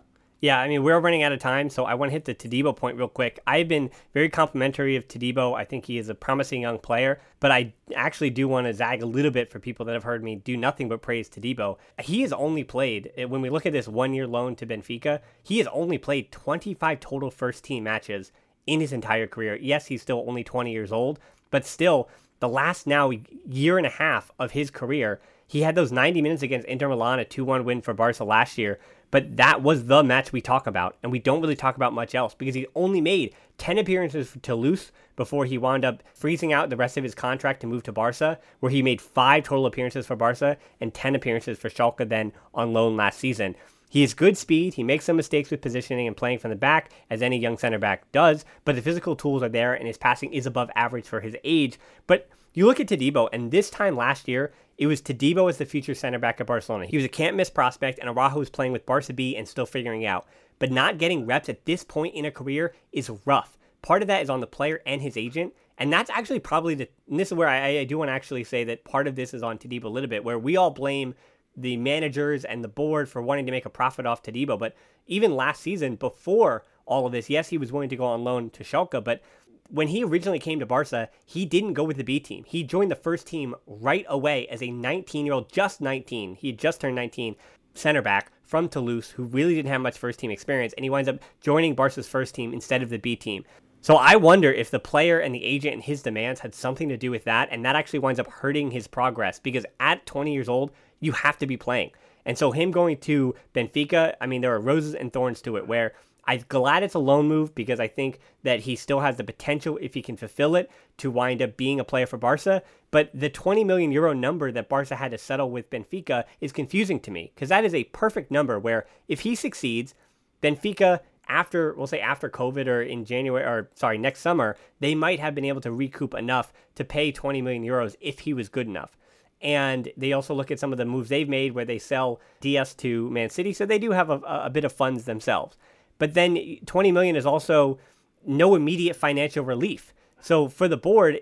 Yeah, 0.41 0.59
I 0.59 0.67
mean, 0.67 0.83
we're 0.83 0.99
running 0.99 1.23
out 1.23 1.31
of 1.31 1.39
time, 1.39 1.71
so 1.71 1.85
I 1.85 1.95
want 1.95 2.09
to 2.09 2.13
hit 2.13 2.25
the 2.25 2.35
Todibo 2.35 2.75
point 2.75 2.97
real 2.97 3.07
quick. 3.07 3.39
I've 3.47 3.67
been 3.67 3.89
very 4.13 4.29
complimentary 4.29 4.95
of 4.95 5.07
Todibo. 5.07 5.55
I 5.55 5.63
think 5.63 5.85
he 5.85 5.97
is 5.97 6.07
a 6.07 6.13
promising 6.13 6.61
young 6.61 6.77
player, 6.77 7.19
but 7.39 7.51
I 7.51 7.73
actually 7.95 8.29
do 8.29 8.47
want 8.47 8.67
to 8.67 8.73
zag 8.73 9.01
a 9.01 9.07
little 9.07 9.31
bit 9.31 9.49
for 9.49 9.59
people 9.59 9.87
that 9.87 9.93
have 9.93 10.03
heard 10.03 10.23
me 10.23 10.35
do 10.35 10.55
nothing 10.55 10.87
but 10.87 11.01
praise 11.01 11.29
Todibo. 11.29 11.77
He 11.99 12.21
has 12.21 12.31
only 12.31 12.63
played, 12.63 13.11
eh, 13.17 13.23
when 13.23 13.41
we 13.41 13.49
look 13.49 13.65
at 13.65 13.71
this 13.71 13.87
one 13.87 14.13
year 14.13 14.27
loan 14.27 14.55
to 14.57 14.67
Benfica, 14.67 15.21
he 15.41 15.57
has 15.57 15.67
only 15.67 15.97
played 15.97 16.31
25 16.31 16.99
total 16.99 17.31
first 17.31 17.63
team 17.63 17.85
matches 17.85 18.31
in 18.67 18.79
his 18.79 18.93
entire 18.93 19.27
career. 19.27 19.57
Yes, 19.61 19.87
he's 19.87 20.01
still 20.01 20.23
only 20.27 20.43
20 20.43 20.71
years 20.71 20.91
old, 20.91 21.19
but 21.51 21.65
still, 21.65 22.09
the 22.39 22.49
last 22.49 22.85
now 22.85 23.11
year 23.47 23.77
and 23.77 23.87
a 23.87 23.91
half 23.91 24.31
of 24.37 24.51
his 24.51 24.69
career, 24.69 25.19
he 25.47 25.61
had 25.61 25.75
those 25.75 25.91
90 25.91 26.21
minutes 26.21 26.43
against 26.43 26.67
Inter 26.67 26.89
Milan, 26.89 27.19
a 27.19 27.25
2 27.25 27.45
1 27.45 27.63
win 27.63 27.81
for 27.81 27.93
Barca 27.93 28.23
last 28.23 28.57
year. 28.57 28.79
But 29.11 29.37
that 29.37 29.61
was 29.61 29.85
the 29.85 30.03
match 30.03 30.33
we 30.33 30.41
talk 30.41 30.67
about, 30.67 30.97
and 31.01 31.11
we 31.11 31.19
don't 31.19 31.39
really 31.39 31.55
talk 31.55 31.75
about 31.75 31.93
much 31.93 32.15
else 32.15 32.33
because 32.33 32.55
he 32.55 32.67
only 32.75 32.99
made 32.99 33.33
10 33.57 33.77
appearances 33.77 34.29
for 34.29 34.39
Toulouse 34.39 34.91
before 35.15 35.45
he 35.45 35.57
wound 35.57 35.85
up 35.85 36.03
freezing 36.13 36.51
out 36.51 36.69
the 36.69 36.75
rest 36.75 36.97
of 36.97 37.03
his 37.03 37.15
contract 37.15 37.61
to 37.61 37.67
move 37.67 37.83
to 37.83 37.93
Barca, 37.93 38.39
where 38.59 38.71
he 38.71 38.81
made 38.81 38.99
five 38.99 39.43
total 39.43 39.65
appearances 39.65 40.05
for 40.05 40.15
Barca 40.15 40.57
and 40.81 40.93
10 40.93 41.15
appearances 41.15 41.57
for 41.57 41.69
Schalke 41.69 42.09
then 42.09 42.33
on 42.53 42.73
loan 42.73 42.97
last 42.97 43.19
season. 43.19 43.55
He 43.89 44.01
has 44.01 44.13
good 44.13 44.37
speed. 44.37 44.73
He 44.73 44.83
makes 44.83 45.05
some 45.05 45.15
mistakes 45.15 45.51
with 45.51 45.61
positioning 45.61 46.07
and 46.07 46.17
playing 46.17 46.39
from 46.39 46.49
the 46.49 46.55
back, 46.55 46.91
as 47.09 47.21
any 47.21 47.37
young 47.37 47.57
center 47.57 47.79
back 47.79 48.11
does, 48.11 48.45
but 48.63 48.75
the 48.75 48.81
physical 48.81 49.15
tools 49.15 49.43
are 49.43 49.49
there 49.49 49.73
and 49.73 49.87
his 49.87 49.97
passing 49.97 50.33
is 50.33 50.45
above 50.45 50.69
average 50.75 51.07
for 51.07 51.21
his 51.21 51.35
age. 51.43 51.79
But 52.07 52.27
you 52.53 52.65
look 52.65 52.79
at 52.79 52.87
Todibo, 52.87 53.29
and 53.31 53.51
this 53.51 53.69
time 53.69 53.95
last 53.95 54.27
year, 54.27 54.53
it 54.77 54.87
was 54.87 55.01
Todibo 55.01 55.49
as 55.49 55.57
the 55.57 55.65
future 55.65 55.95
center 55.95 56.19
back 56.19 56.41
at 56.41 56.47
Barcelona. 56.47 56.85
He 56.85 56.97
was 56.97 57.05
a 57.05 57.09
can't 57.09 57.35
miss 57.35 57.49
prospect, 57.49 57.99
and 57.99 58.09
Araujo 58.09 58.39
was 58.39 58.49
playing 58.49 58.71
with 58.71 58.85
Barca 58.85 59.13
B 59.13 59.35
and 59.35 59.47
still 59.47 59.65
figuring 59.65 60.05
out. 60.05 60.25
But 60.57 60.71
not 60.71 60.97
getting 60.97 61.25
reps 61.25 61.49
at 61.49 61.65
this 61.65 61.83
point 61.83 62.15
in 62.15 62.25
a 62.25 62.31
career 62.31 62.73
is 62.91 63.11
rough. 63.25 63.57
Part 63.81 64.01
of 64.01 64.07
that 64.07 64.23
is 64.23 64.29
on 64.29 64.39
the 64.39 64.47
player 64.47 64.81
and 64.85 65.01
his 65.01 65.17
agent. 65.17 65.53
And 65.77 65.91
that's 65.91 66.09
actually 66.09 66.39
probably 66.39 66.75
the. 66.75 66.87
This 67.07 67.27
is 67.27 67.33
where 67.33 67.49
I, 67.49 67.79
I 67.79 67.83
do 67.83 67.97
want 67.97 68.07
to 68.07 68.13
actually 68.13 68.45
say 68.45 68.63
that 68.63 68.85
part 68.85 69.07
of 69.07 69.15
this 69.15 69.33
is 69.33 69.43
on 69.43 69.57
Todibo 69.57 69.85
a 69.85 69.89
little 69.89 70.09
bit, 70.09 70.23
where 70.23 70.39
we 70.39 70.55
all 70.55 70.71
blame 70.71 71.13
the 71.55 71.77
managers 71.77 72.45
and 72.45 72.63
the 72.63 72.67
board 72.67 73.09
for 73.09 73.21
wanting 73.21 73.45
to 73.45 73.51
make 73.51 73.65
a 73.65 73.69
profit 73.69 74.05
off 74.05 74.23
Todibo. 74.23 74.57
But 74.57 74.75
even 75.07 75.35
last 75.35 75.61
season, 75.61 75.95
before 75.95 76.63
all 76.85 77.05
of 77.05 77.11
this, 77.11 77.29
yes, 77.29 77.49
he 77.49 77.57
was 77.57 77.71
willing 77.71 77.89
to 77.89 77.95
go 77.95 78.05
on 78.05 78.23
loan 78.23 78.49
to 78.51 78.63
Schalke, 78.63 79.03
but 79.03 79.21
when 79.69 79.87
he 79.87 80.03
originally 80.03 80.39
came 80.39 80.59
to 80.59 80.65
Barca, 80.65 81.09
he 81.25 81.45
didn't 81.45 81.73
go 81.73 81.83
with 81.83 81.97
the 81.97 82.03
B 82.03 82.19
team. 82.19 82.43
He 82.45 82.63
joined 82.63 82.91
the 82.91 82.95
first 82.95 83.25
team 83.25 83.55
right 83.65 84.05
away 84.07 84.47
as 84.47 84.61
a 84.61 84.69
19 84.69 85.25
year 85.25 85.33
old, 85.33 85.51
just 85.51 85.81
19. 85.81 86.35
He 86.35 86.47
had 86.47 86.59
just 86.59 86.81
turned 86.81 86.95
19, 86.95 87.35
center 87.73 88.01
back 88.01 88.31
from 88.43 88.69
Toulouse, 88.69 89.09
who 89.09 89.23
really 89.23 89.55
didn't 89.55 89.71
have 89.71 89.81
much 89.81 89.97
first 89.97 90.19
team 90.19 90.31
experience, 90.31 90.73
and 90.73 90.83
he 90.83 90.89
winds 90.89 91.09
up 91.09 91.19
joining 91.41 91.75
Barca's 91.75 92.07
first 92.07 92.35
team 92.35 92.53
instead 92.53 92.83
of 92.83 92.89
the 92.89 92.99
B 92.99 93.15
team. 93.15 93.43
So 93.81 93.97
I 93.97 94.15
wonder 94.15 94.51
if 94.51 94.71
the 94.71 94.79
player 94.79 95.19
and 95.19 95.33
the 95.33 95.43
agent 95.43 95.75
and 95.75 95.83
his 95.83 96.01
demands 96.01 96.39
had 96.39 96.55
something 96.55 96.89
to 96.89 96.97
do 96.97 97.11
with 97.11 97.23
that, 97.25 97.49
and 97.51 97.63
that 97.65 97.75
actually 97.75 97.99
winds 97.99 98.19
up 98.19 98.27
hurting 98.27 98.71
his 98.71 98.87
progress 98.87 99.39
because 99.39 99.65
at 99.79 100.05
20 100.05 100.33
years 100.33 100.49
old, 100.49 100.71
you 100.99 101.11
have 101.11 101.37
to 101.39 101.47
be 101.47 101.57
playing. 101.57 101.91
And 102.25 102.37
so 102.37 102.51
him 102.51 102.71
going 102.71 102.97
to 103.01 103.35
Benfica, 103.53 104.15
I 104.19 104.25
mean, 104.25 104.41
there 104.41 104.53
are 104.55 104.59
roses 104.59 104.95
and 104.95 105.13
thorns 105.13 105.41
to 105.43 105.57
it 105.57 105.67
where 105.67 105.93
I'm 106.27 106.43
glad 106.49 106.81
it's 106.81 106.95
a 106.95 106.99
loan 106.99 107.27
move 107.27 107.53
because 107.53 107.79
I 107.79 107.87
think 107.87 108.19
that 108.43 108.61
he 108.61 108.75
still 108.75 109.01
has 109.01 109.17
the 109.17 109.23
potential, 109.23 109.77
if 109.79 109.93
he 109.93 110.01
can 110.01 110.17
fulfill 110.17 110.55
it, 110.55 110.71
to 110.97 111.11
wind 111.11 111.41
up 111.41 111.55
being 111.55 111.79
a 111.79 111.83
player 111.83 112.07
for 112.07 112.17
Barca. 112.17 112.63
But 112.89 113.11
the 113.13 113.29
20 113.29 113.63
million 113.63 113.91
euro 113.91 114.13
number 114.13 114.51
that 114.51 114.69
Barca 114.69 114.95
had 114.95 115.11
to 115.11 115.17
settle 115.17 115.51
with 115.51 115.69
Benfica 115.69 116.23
is 116.41 116.51
confusing 116.51 116.99
to 117.01 117.11
me 117.11 117.31
because 117.35 117.49
that 117.49 117.65
is 117.65 117.75
a 117.75 117.83
perfect 117.85 118.31
number 118.31 118.57
where 118.59 118.87
if 119.07 119.21
he 119.21 119.35
succeeds, 119.35 119.93
Benfica 120.41 121.01
after 121.27 121.73
we'll 121.73 121.87
say 121.87 121.99
after 121.99 122.29
COVID 122.29 122.67
or 122.67 122.81
in 122.81 123.03
January 123.05 123.43
or 123.43 123.69
sorry 123.75 123.97
next 123.97 124.21
summer, 124.21 124.55
they 124.79 124.95
might 124.95 125.19
have 125.19 125.35
been 125.35 125.45
able 125.45 125.61
to 125.61 125.71
recoup 125.71 126.13
enough 126.13 126.53
to 126.75 126.83
pay 126.83 127.11
20 127.11 127.41
million 127.41 127.63
euros 127.63 127.95
if 127.99 128.19
he 128.19 128.33
was 128.33 128.49
good 128.49 128.67
enough. 128.67 128.97
And 129.41 129.91
they 129.97 130.13
also 130.13 130.33
look 130.33 130.49
at 130.49 130.59
some 130.59 130.71
of 130.71 130.77
the 130.77 130.85
moves 130.85 131.09
they've 131.09 131.29
made 131.29 131.53
where 131.53 131.65
they 131.65 131.77
sell 131.77 132.19
Dias 132.39 132.73
to 132.75 133.09
Man 133.11 133.29
City, 133.29 133.53
so 133.53 133.65
they 133.65 133.77
do 133.77 133.91
have 133.91 134.09
a, 134.09 134.19
a 134.21 134.49
bit 134.49 134.65
of 134.65 134.71
funds 134.71 135.05
themselves. 135.05 135.57
But 135.97 136.13
then 136.13 136.57
20 136.65 136.91
million 136.91 137.15
is 137.15 137.25
also 137.25 137.77
no 138.25 138.55
immediate 138.55 138.95
financial 138.95 139.45
relief. 139.45 139.93
So 140.21 140.47
for 140.47 140.67
the 140.67 140.77
board, 140.77 141.19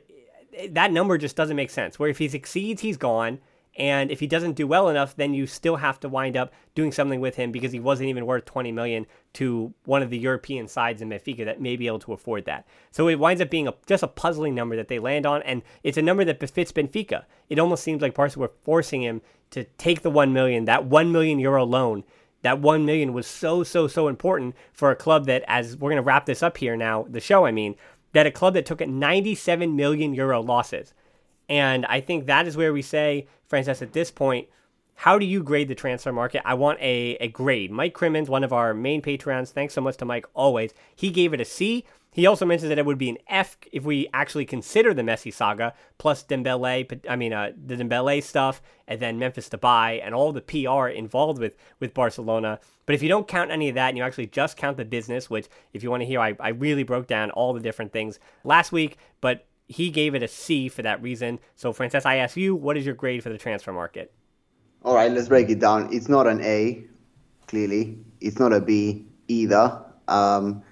that 0.69 0.91
number 0.91 1.17
just 1.17 1.35
doesn't 1.35 1.55
make 1.55 1.69
sense. 1.69 1.99
Where 1.99 2.09
if 2.09 2.19
he 2.19 2.27
succeeds, 2.27 2.81
he's 2.81 2.97
gone. 2.97 3.39
And 3.75 4.11
if 4.11 4.19
he 4.19 4.27
doesn't 4.27 4.53
do 4.53 4.67
well 4.67 4.89
enough, 4.89 5.15
then 5.15 5.33
you 5.33 5.47
still 5.47 5.77
have 5.77 5.99
to 6.01 6.09
wind 6.09 6.37
up 6.37 6.53
doing 6.75 6.91
something 6.91 7.19
with 7.19 7.35
him 7.35 7.51
because 7.51 7.71
he 7.71 7.79
wasn't 7.79 8.09
even 8.09 8.25
worth 8.25 8.45
20 8.45 8.71
million 8.71 9.07
to 9.33 9.73
one 9.85 10.03
of 10.03 10.11
the 10.11 10.17
European 10.17 10.67
sides 10.67 11.01
in 11.01 11.09
Benfica 11.09 11.43
that 11.45 11.59
may 11.59 11.75
be 11.75 11.87
able 11.87 11.99
to 11.99 12.13
afford 12.13 12.45
that. 12.45 12.67
So 12.91 13.07
it 13.07 13.17
winds 13.17 13.41
up 13.41 13.49
being 13.49 13.67
a, 13.67 13.73
just 13.87 14.03
a 14.03 14.07
puzzling 14.07 14.53
number 14.53 14.75
that 14.75 14.89
they 14.89 14.99
land 14.99 15.25
on, 15.25 15.41
and 15.41 15.63
it's 15.81 15.97
a 15.97 16.03
number 16.03 16.23
that 16.25 16.39
befits 16.39 16.71
Benfica. 16.71 17.23
It 17.49 17.57
almost 17.57 17.83
seems 17.83 18.01
like 18.01 18.13
Barca 18.13 18.39
were 18.39 18.51
forcing 18.63 19.01
him 19.01 19.21
to 19.51 19.63
take 19.77 20.01
the 20.01 20.11
1 20.11 20.33
million, 20.33 20.65
that 20.65 20.85
1 20.85 21.11
million 21.11 21.39
euro 21.39 21.63
loan. 21.63 22.03
That 22.43 22.59
1 22.59 22.85
million 22.85 23.13
was 23.13 23.25
so, 23.25 23.63
so, 23.63 23.87
so 23.87 24.07
important 24.09 24.55
for 24.73 24.91
a 24.91 24.97
club 24.97 25.27
that, 25.27 25.43
as 25.47 25.77
we're 25.77 25.89
going 25.89 26.01
to 26.01 26.05
wrap 26.05 26.25
this 26.25 26.43
up 26.43 26.57
here 26.57 26.75
now, 26.75 27.07
the 27.09 27.21
show, 27.21 27.45
I 27.45 27.51
mean, 27.51 27.75
that 28.11 28.27
a 28.27 28.31
club 28.31 28.53
that 28.53 28.65
took 28.65 28.85
97 28.85 29.75
million 29.75 30.13
euro 30.13 30.41
losses. 30.41 30.93
And 31.49 31.85
I 31.85 32.01
think 32.01 32.25
that 32.25 32.47
is 32.47 32.57
where 32.57 32.73
we 32.73 32.81
say, 32.81 33.27
Francesc, 33.49 33.81
at 33.81 33.93
this 33.93 34.11
point, 34.11 34.47
how 34.95 35.19
do 35.19 35.25
you 35.25 35.43
grade 35.43 35.67
the 35.67 35.75
transfer 35.75 36.11
market? 36.11 36.41
I 36.45 36.53
want 36.53 36.79
a, 36.79 37.17
a 37.19 37.27
grade. 37.27 37.71
Mike 37.71 37.93
Crimmins, 37.93 38.29
one 38.29 38.43
of 38.43 38.53
our 38.53 38.73
main 38.73 39.01
Patreons, 39.01 39.49
thanks 39.49 39.73
so 39.73 39.81
much 39.81 39.97
to 39.97 40.05
Mike 40.05 40.25
always. 40.33 40.73
He 40.95 41.09
gave 41.09 41.33
it 41.33 41.41
a 41.41 41.45
C. 41.45 41.85
He 42.13 42.27
also 42.27 42.45
mentions 42.45 42.69
that 42.69 42.77
it 42.77 42.85
would 42.85 42.99
be 42.99 43.09
an 43.09 43.17
F 43.27 43.57
if 43.71 43.83
we 43.83 44.07
actually 44.13 44.45
consider 44.45 44.93
the 44.93 45.01
Messi 45.01 45.33
saga 45.33 45.73
plus 45.97 46.23
Dembele, 46.23 47.01
I 47.09 47.15
mean 47.15 47.33
uh, 47.33 47.53
the 47.65 47.75
Dembele 47.75 48.21
stuff, 48.21 48.61
and 48.87 48.99
then 48.99 49.17
Memphis 49.17 49.49
Depay 49.49 49.99
and 50.03 50.13
all 50.13 50.31
the 50.31 50.41
PR 50.41 50.89
involved 50.89 51.39
with 51.39 51.57
with 51.79 51.95
Barcelona. 51.95 52.59
But 52.85 52.93
if 52.93 53.01
you 53.01 53.09
don't 53.09 53.27
count 53.27 53.49
any 53.49 53.69
of 53.69 53.75
that 53.75 53.89
and 53.89 53.97
you 53.97 54.03
actually 54.03 54.27
just 54.27 54.57
count 54.57 54.77
the 54.77 54.85
business, 54.85 55.27
which 55.27 55.47
if 55.73 55.81
you 55.81 55.89
want 55.89 56.01
to 56.01 56.05
hear, 56.05 56.19
I, 56.19 56.35
I 56.39 56.49
really 56.49 56.83
broke 56.83 57.07
down 57.07 57.31
all 57.31 57.51
the 57.51 57.59
different 57.59 57.91
things 57.91 58.19
last 58.43 58.71
week. 58.71 58.97
But 59.19 59.47
he 59.67 59.89
gave 59.89 60.15
it 60.15 60.23
a 60.23 60.27
C 60.27 60.69
for 60.69 60.81
that 60.81 61.01
reason. 61.01 61.39
So 61.55 61.73
Francesc, 61.73 62.05
I 62.05 62.17
ask 62.17 62.37
you, 62.37 62.55
what 62.55 62.77
is 62.77 62.85
your 62.85 62.95
grade 62.95 63.23
for 63.23 63.29
the 63.29 63.37
transfer 63.37 63.73
market? 63.73 64.13
All 64.83 64.95
right, 64.95 65.11
let's 65.11 65.27
break 65.27 65.49
it 65.49 65.59
down. 65.59 65.93
It's 65.93 66.09
not 66.09 66.27
an 66.27 66.41
A, 66.41 66.85
clearly. 67.47 67.99
It's 68.19 68.39
not 68.39 68.51
a 68.51 68.59
B 68.59 69.05
either. 69.27 69.83
Um, 70.07 70.63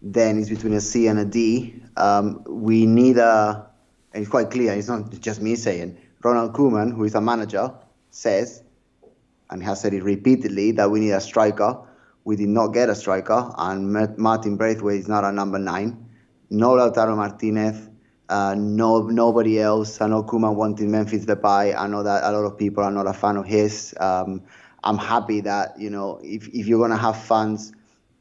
then 0.00 0.38
it's 0.38 0.48
between 0.48 0.74
a 0.74 0.80
C 0.80 1.08
and 1.08 1.18
a 1.18 1.24
D. 1.24 1.82
Um, 1.96 2.44
we 2.48 2.86
need 2.86 3.18
a, 3.18 3.68
and 4.12 4.22
it's 4.22 4.30
quite 4.30 4.50
clear, 4.50 4.72
it's 4.72 4.88
not 4.88 5.10
just 5.20 5.42
me 5.42 5.56
saying, 5.56 5.98
Ronald 6.22 6.54
Koeman, 6.54 6.94
who 6.94 7.04
is 7.04 7.14
a 7.14 7.20
manager, 7.20 7.72
says, 8.10 8.62
and 9.50 9.62
has 9.62 9.80
said 9.80 9.94
it 9.94 10.02
repeatedly, 10.02 10.72
that 10.72 10.90
we 10.90 11.00
need 11.00 11.10
a 11.10 11.20
striker. 11.20 11.78
We 12.24 12.36
did 12.36 12.48
not 12.48 12.68
get 12.68 12.88
a 12.88 12.94
striker, 12.94 13.52
and 13.58 14.16
Martin 14.16 14.56
Braithwaite 14.56 15.00
is 15.00 15.08
not 15.08 15.24
a 15.24 15.32
number 15.32 15.58
nine. 15.58 16.08
No 16.50 16.70
Lautaro 16.70 17.16
Martinez, 17.16 17.88
uh, 18.28 18.54
no 18.56 19.02
nobody 19.02 19.60
else. 19.60 20.00
I 20.00 20.08
know 20.08 20.22
Koeman 20.22 20.54
wanted 20.54 20.88
Memphis 20.88 21.24
Depay. 21.24 21.76
I 21.76 21.86
know 21.86 22.02
that 22.02 22.24
a 22.24 22.32
lot 22.32 22.44
of 22.44 22.58
people 22.58 22.82
are 22.82 22.90
not 22.90 23.06
a 23.06 23.12
fan 23.12 23.36
of 23.36 23.46
his. 23.46 23.94
Um, 23.98 24.42
I'm 24.82 24.98
happy 24.98 25.40
that 25.42 25.78
you 25.78 25.90
know 25.90 26.20
if 26.22 26.48
if 26.48 26.66
you're 26.66 26.80
gonna 26.80 26.96
have 26.96 27.22
funds 27.22 27.72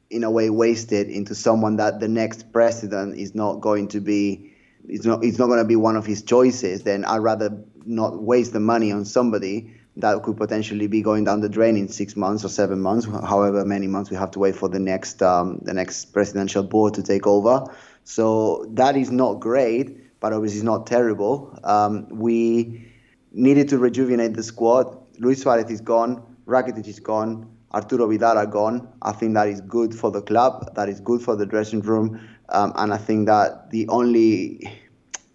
in 0.09 0.23
a 0.23 0.31
way 0.31 0.49
wasted 0.49 1.09
into 1.09 1.33
someone 1.35 1.77
that 1.77 1.99
the 1.99 2.07
next 2.07 2.51
president 2.51 3.17
is 3.17 3.33
not 3.33 3.61
going 3.61 3.87
to 3.89 3.99
be 3.99 4.51
it's 4.87 5.05
not 5.05 5.23
it's 5.23 5.39
not 5.39 5.47
to 5.47 5.65
be 5.65 5.75
one 5.75 5.95
of 5.95 6.05
his 6.05 6.21
choices 6.21 6.83
then 6.83 7.03
i'd 7.05 7.17
rather 7.17 7.57
not 7.85 8.21
waste 8.21 8.53
the 8.53 8.59
money 8.59 8.91
on 8.91 9.03
somebody 9.03 9.73
that 9.97 10.21
could 10.23 10.37
potentially 10.37 10.87
be 10.87 11.01
going 11.01 11.23
down 11.23 11.39
the 11.39 11.49
drain 11.49 11.77
in 11.77 11.87
six 11.87 12.15
months 12.15 12.43
or 12.45 12.49
seven 12.49 12.79
months 12.79 13.05
however 13.05 13.65
many 13.65 13.87
months 13.87 14.09
we 14.09 14.15
have 14.15 14.29
to 14.31 14.39
wait 14.39 14.55
for 14.55 14.69
the 14.69 14.79
next 14.79 15.21
um, 15.23 15.59
the 15.63 15.73
next 15.73 16.05
presidential 16.05 16.63
board 16.63 16.93
to 16.93 17.01
take 17.01 17.25
over 17.25 17.65
so 18.05 18.65
that 18.69 18.95
is 18.95 19.11
not 19.11 19.41
great 19.41 20.19
but 20.21 20.31
obviously 20.31 20.59
it's 20.59 20.63
not 20.63 20.87
terrible 20.87 21.59
um, 21.65 22.07
we 22.09 22.89
needed 23.33 23.67
to 23.67 23.77
rejuvenate 23.77 24.33
the 24.33 24.43
squad 24.43 24.97
luis 25.19 25.41
suarez 25.41 25.69
is 25.69 25.81
gone 25.81 26.23
rakitic 26.47 26.87
is 26.87 26.99
gone 26.99 27.51
Arturo 27.75 28.07
Vidal 28.07 28.37
are 28.37 28.45
gone. 28.45 28.87
I 29.01 29.11
think 29.11 29.33
that 29.33 29.49
is 29.49 29.59
good 29.59 29.93
for 29.93 30.09
the 30.09 30.21
club. 30.21 30.73
That 30.75 30.87
is 30.87 31.01
good 31.01 31.21
for 31.21 31.35
the 31.35 31.45
dressing 31.45 31.81
room. 31.81 32.25
Um, 32.49 32.71
and 32.77 32.93
I 32.93 32.97
think 32.97 33.27
that 33.27 33.69
the 33.69 33.85
only, 33.89 34.61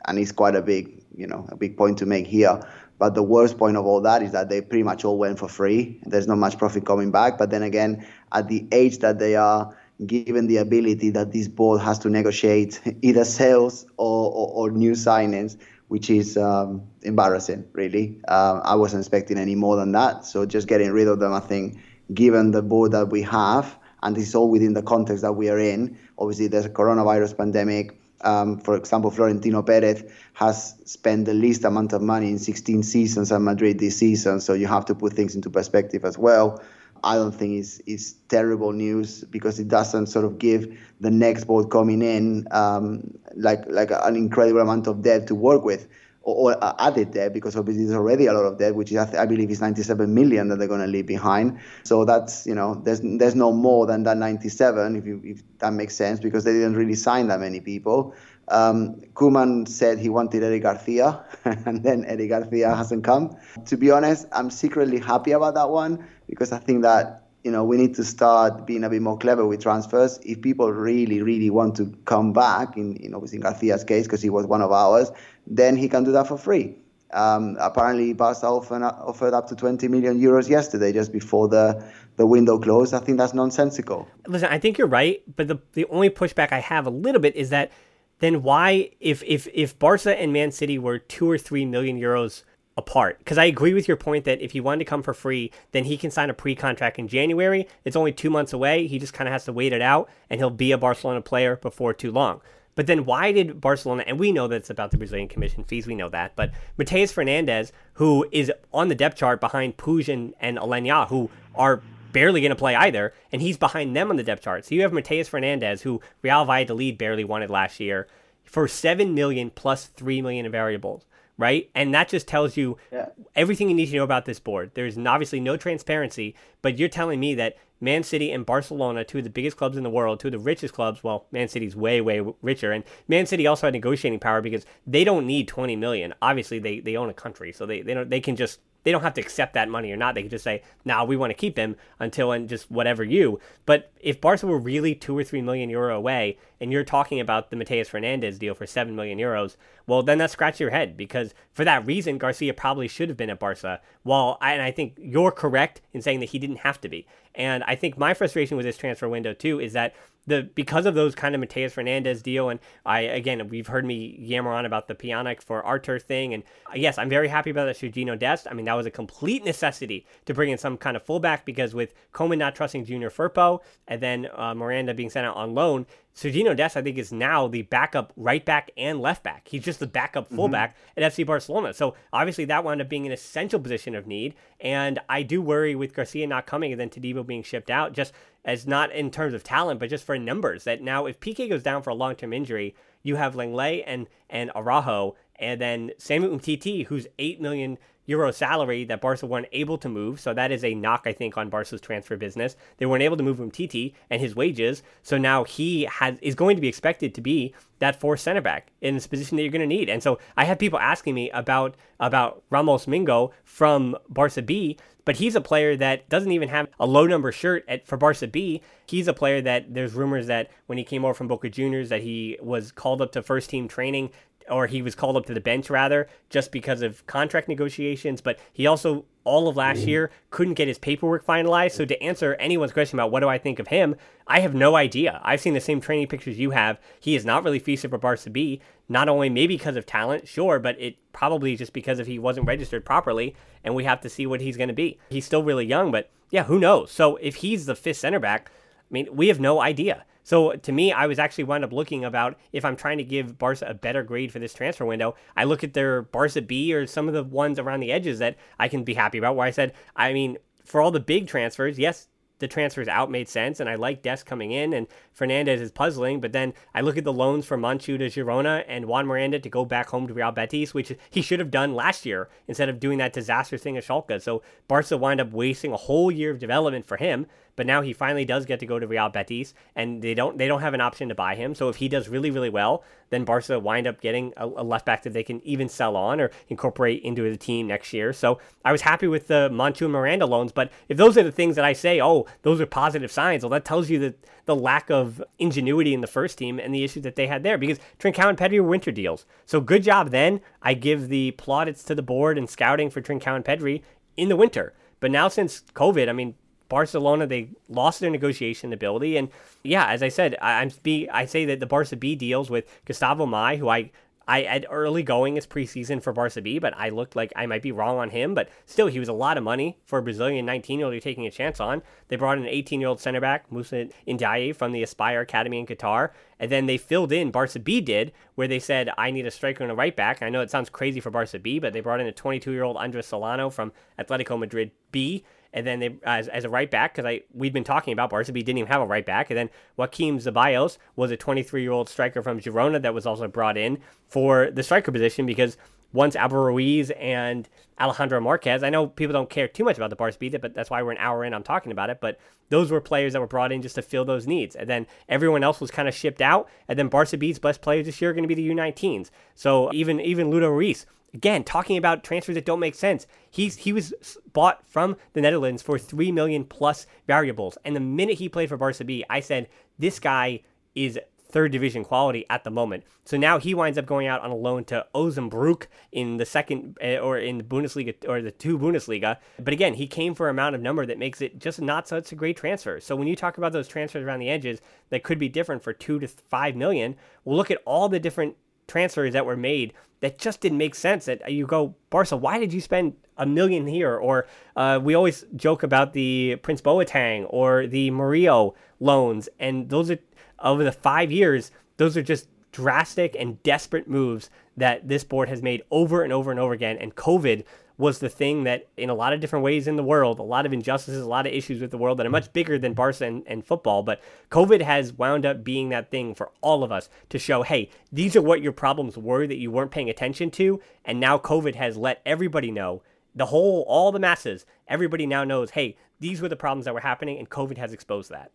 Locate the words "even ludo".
360.01-360.49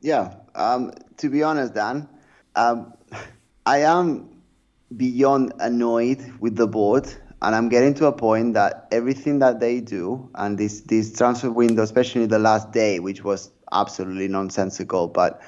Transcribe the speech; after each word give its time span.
Yeah. 0.00 0.34
Um, 0.54 0.92
to 1.16 1.28
be 1.28 1.42
honest, 1.42 1.74
Dan, 1.74 2.08
um, 2.56 2.92
I 3.66 3.78
am 3.78 4.42
beyond 4.96 5.52
annoyed 5.60 6.32
with 6.40 6.56
the 6.56 6.66
board 6.66 7.08
and 7.42 7.56
I'm 7.56 7.68
getting 7.68 7.92
to 7.94 8.06
a 8.06 8.12
point 8.12 8.54
that 8.54 8.86
everything 8.92 9.40
that 9.40 9.58
they 9.58 9.80
do 9.80 10.30
and 10.36 10.56
this 10.56 10.82
this 10.82 11.16
transfer 11.16 11.50
window, 11.50 11.82
especially 11.82 12.26
the 12.26 12.38
last 12.38 12.70
day, 12.70 13.00
which 13.00 13.24
was 13.24 13.50
absolutely 13.72 14.28
nonsensical, 14.28 15.08
but 15.08 15.42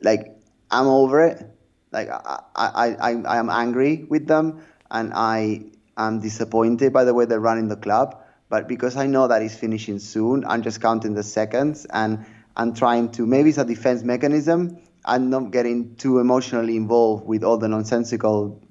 like 0.00 0.34
I'm 0.70 0.86
over 0.86 1.24
it. 1.26 1.44
Like 1.92 2.08
I 2.08 2.40
I, 2.54 2.96
I, 2.98 3.10
I 3.22 3.36
am 3.36 3.50
angry 3.50 4.06
with 4.08 4.26
them 4.26 4.62
and 4.90 5.12
I 5.14 5.66
am 5.98 6.20
disappointed 6.20 6.92
by 6.94 7.04
the 7.04 7.12
way 7.12 7.26
they're 7.26 7.38
running 7.38 7.68
the 7.68 7.76
club. 7.76 8.22
But 8.48 8.66
because 8.66 8.96
I 8.96 9.06
know 9.06 9.28
that 9.28 9.42
it's 9.42 9.56
finishing 9.56 9.98
soon, 9.98 10.44
I'm 10.46 10.62
just 10.62 10.80
counting 10.80 11.14
the 11.14 11.22
seconds 11.22 11.86
and 11.90 12.24
I'm 12.56 12.72
trying 12.72 13.10
to 13.12 13.26
maybe 13.26 13.50
it's 13.50 13.58
a 13.58 13.64
defense 13.64 14.02
mechanism. 14.02 14.78
I'm 15.04 15.28
not 15.28 15.50
getting 15.50 15.96
too 15.96 16.18
emotionally 16.18 16.76
involved 16.76 17.26
with 17.26 17.44
all 17.44 17.58
the 17.58 17.68
nonsensical 17.68 18.62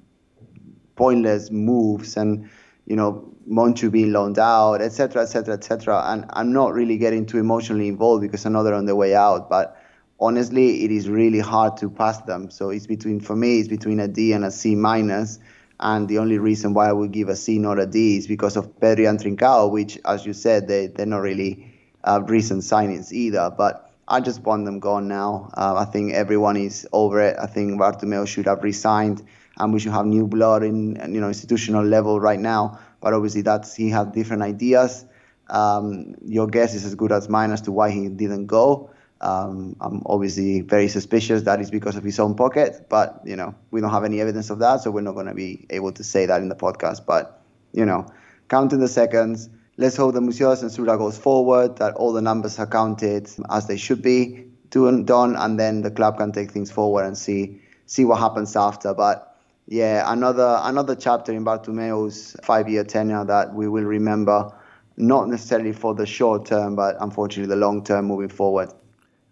pointless 0.96 1.50
moves 1.50 2.16
and 2.16 2.48
you 2.86 2.96
know 2.96 3.36
Monchu 3.48 3.90
being 3.90 4.12
loaned 4.12 4.38
out, 4.38 4.80
etc., 4.80 5.22
etc., 5.22 5.54
etc. 5.54 6.02
And 6.06 6.24
I'm 6.30 6.52
not 6.52 6.72
really 6.72 6.98
getting 6.98 7.26
too 7.26 7.38
emotionally 7.38 7.88
involved 7.88 8.22
because 8.22 8.44
I 8.46 8.50
know 8.50 8.62
they're 8.62 8.74
on 8.74 8.86
the 8.86 8.96
way 8.96 9.14
out. 9.14 9.48
But 9.48 9.80
honestly, 10.18 10.84
it 10.84 10.90
is 10.90 11.08
really 11.08 11.38
hard 11.38 11.76
to 11.78 11.90
pass 11.90 12.20
them. 12.22 12.50
So 12.50 12.70
it's 12.70 12.86
between 12.86 13.20
for 13.20 13.36
me, 13.36 13.60
it's 13.60 13.68
between 13.68 14.00
a 14.00 14.08
D 14.08 14.32
and 14.32 14.44
a 14.44 14.50
C 14.50 14.74
minus. 14.74 15.38
And 15.78 16.08
the 16.08 16.18
only 16.18 16.38
reason 16.38 16.72
why 16.72 16.88
I 16.88 16.92
would 16.92 17.12
give 17.12 17.28
a 17.28 17.36
C, 17.36 17.58
not 17.58 17.78
a 17.78 17.86
D, 17.86 18.16
is 18.16 18.26
because 18.26 18.56
of 18.56 18.80
Pedri 18.80 19.08
and 19.08 19.18
Trincao, 19.20 19.70
which, 19.70 19.98
as 20.06 20.24
you 20.24 20.32
said, 20.32 20.68
they 20.68 20.86
they're 20.86 21.06
not 21.06 21.20
really 21.20 21.74
uh, 22.02 22.22
recent 22.24 22.62
signings 22.62 23.12
either. 23.12 23.52
But 23.56 23.92
I 24.08 24.20
just 24.20 24.40
want 24.42 24.64
them 24.64 24.80
gone 24.80 25.06
now. 25.06 25.50
Uh, 25.54 25.74
I 25.76 25.84
think 25.84 26.14
everyone 26.14 26.56
is 26.56 26.86
over 26.92 27.20
it. 27.20 27.36
I 27.38 27.46
think 27.46 27.78
Bartomeu 27.78 28.26
should 28.26 28.46
have 28.46 28.62
resigned 28.62 29.22
and 29.58 29.72
we 29.72 29.80
should 29.80 29.92
have 29.92 30.06
new 30.06 30.26
blood 30.26 30.62
in 30.62 30.96
you 31.14 31.20
know 31.20 31.28
institutional 31.28 31.84
level 31.84 32.20
right 32.20 32.40
now. 32.40 32.78
But 33.00 33.14
obviously, 33.14 33.42
that's 33.42 33.74
he 33.74 33.90
had 33.90 34.12
different 34.12 34.42
ideas. 34.42 35.04
Um, 35.48 36.16
your 36.24 36.48
guess 36.48 36.74
is 36.74 36.84
as 36.84 36.94
good 36.94 37.12
as 37.12 37.28
mine 37.28 37.52
as 37.52 37.60
to 37.62 37.72
why 37.72 37.90
he 37.90 38.08
didn't 38.08 38.46
go. 38.46 38.90
Um, 39.20 39.76
I'm 39.80 40.02
obviously 40.04 40.60
very 40.60 40.88
suspicious 40.88 41.42
that 41.42 41.60
is 41.60 41.70
because 41.70 41.96
of 41.96 42.04
his 42.04 42.18
own 42.18 42.34
pocket, 42.34 42.86
but 42.88 43.22
you 43.24 43.36
know 43.36 43.54
we 43.70 43.80
don't 43.80 43.90
have 43.90 44.04
any 44.04 44.20
evidence 44.20 44.50
of 44.50 44.58
that, 44.58 44.82
so 44.82 44.90
we're 44.90 45.00
not 45.00 45.12
going 45.12 45.26
to 45.26 45.34
be 45.34 45.66
able 45.70 45.92
to 45.92 46.04
say 46.04 46.26
that 46.26 46.42
in 46.42 46.48
the 46.48 46.56
podcast. 46.56 47.06
But 47.06 47.42
you 47.72 47.86
know, 47.86 48.06
counting 48.48 48.80
the 48.80 48.88
seconds. 48.88 49.48
Let's 49.78 49.96
hope 49.96 50.14
the 50.14 50.20
moción 50.20 50.58
de 50.58 50.66
censura 50.66 50.96
goes 50.96 51.18
forward, 51.18 51.76
that 51.76 51.96
all 51.96 52.14
the 52.14 52.22
numbers 52.22 52.58
are 52.58 52.66
counted 52.66 53.28
as 53.50 53.66
they 53.66 53.76
should 53.76 54.00
be 54.00 54.46
done, 54.70 55.36
and 55.36 55.60
then 55.60 55.82
the 55.82 55.90
club 55.90 56.16
can 56.18 56.32
take 56.32 56.50
things 56.50 56.70
forward 56.70 57.04
and 57.04 57.16
see 57.16 57.60
see 57.86 58.04
what 58.04 58.18
happens 58.18 58.56
after. 58.56 58.94
But 58.94 59.25
yeah, 59.66 60.04
another 60.12 60.60
another 60.62 60.94
chapter 60.94 61.32
in 61.32 61.44
Bartomeu's 61.44 62.36
five-year 62.42 62.84
tenure 62.84 63.24
that 63.24 63.54
we 63.54 63.68
will 63.68 63.84
remember, 63.84 64.52
not 64.96 65.28
necessarily 65.28 65.72
for 65.72 65.94
the 65.94 66.06
short 66.06 66.46
term, 66.46 66.76
but 66.76 66.96
unfortunately 67.00 67.48
the 67.48 67.60
long 67.60 67.82
term 67.82 68.06
moving 68.06 68.28
forward. 68.28 68.70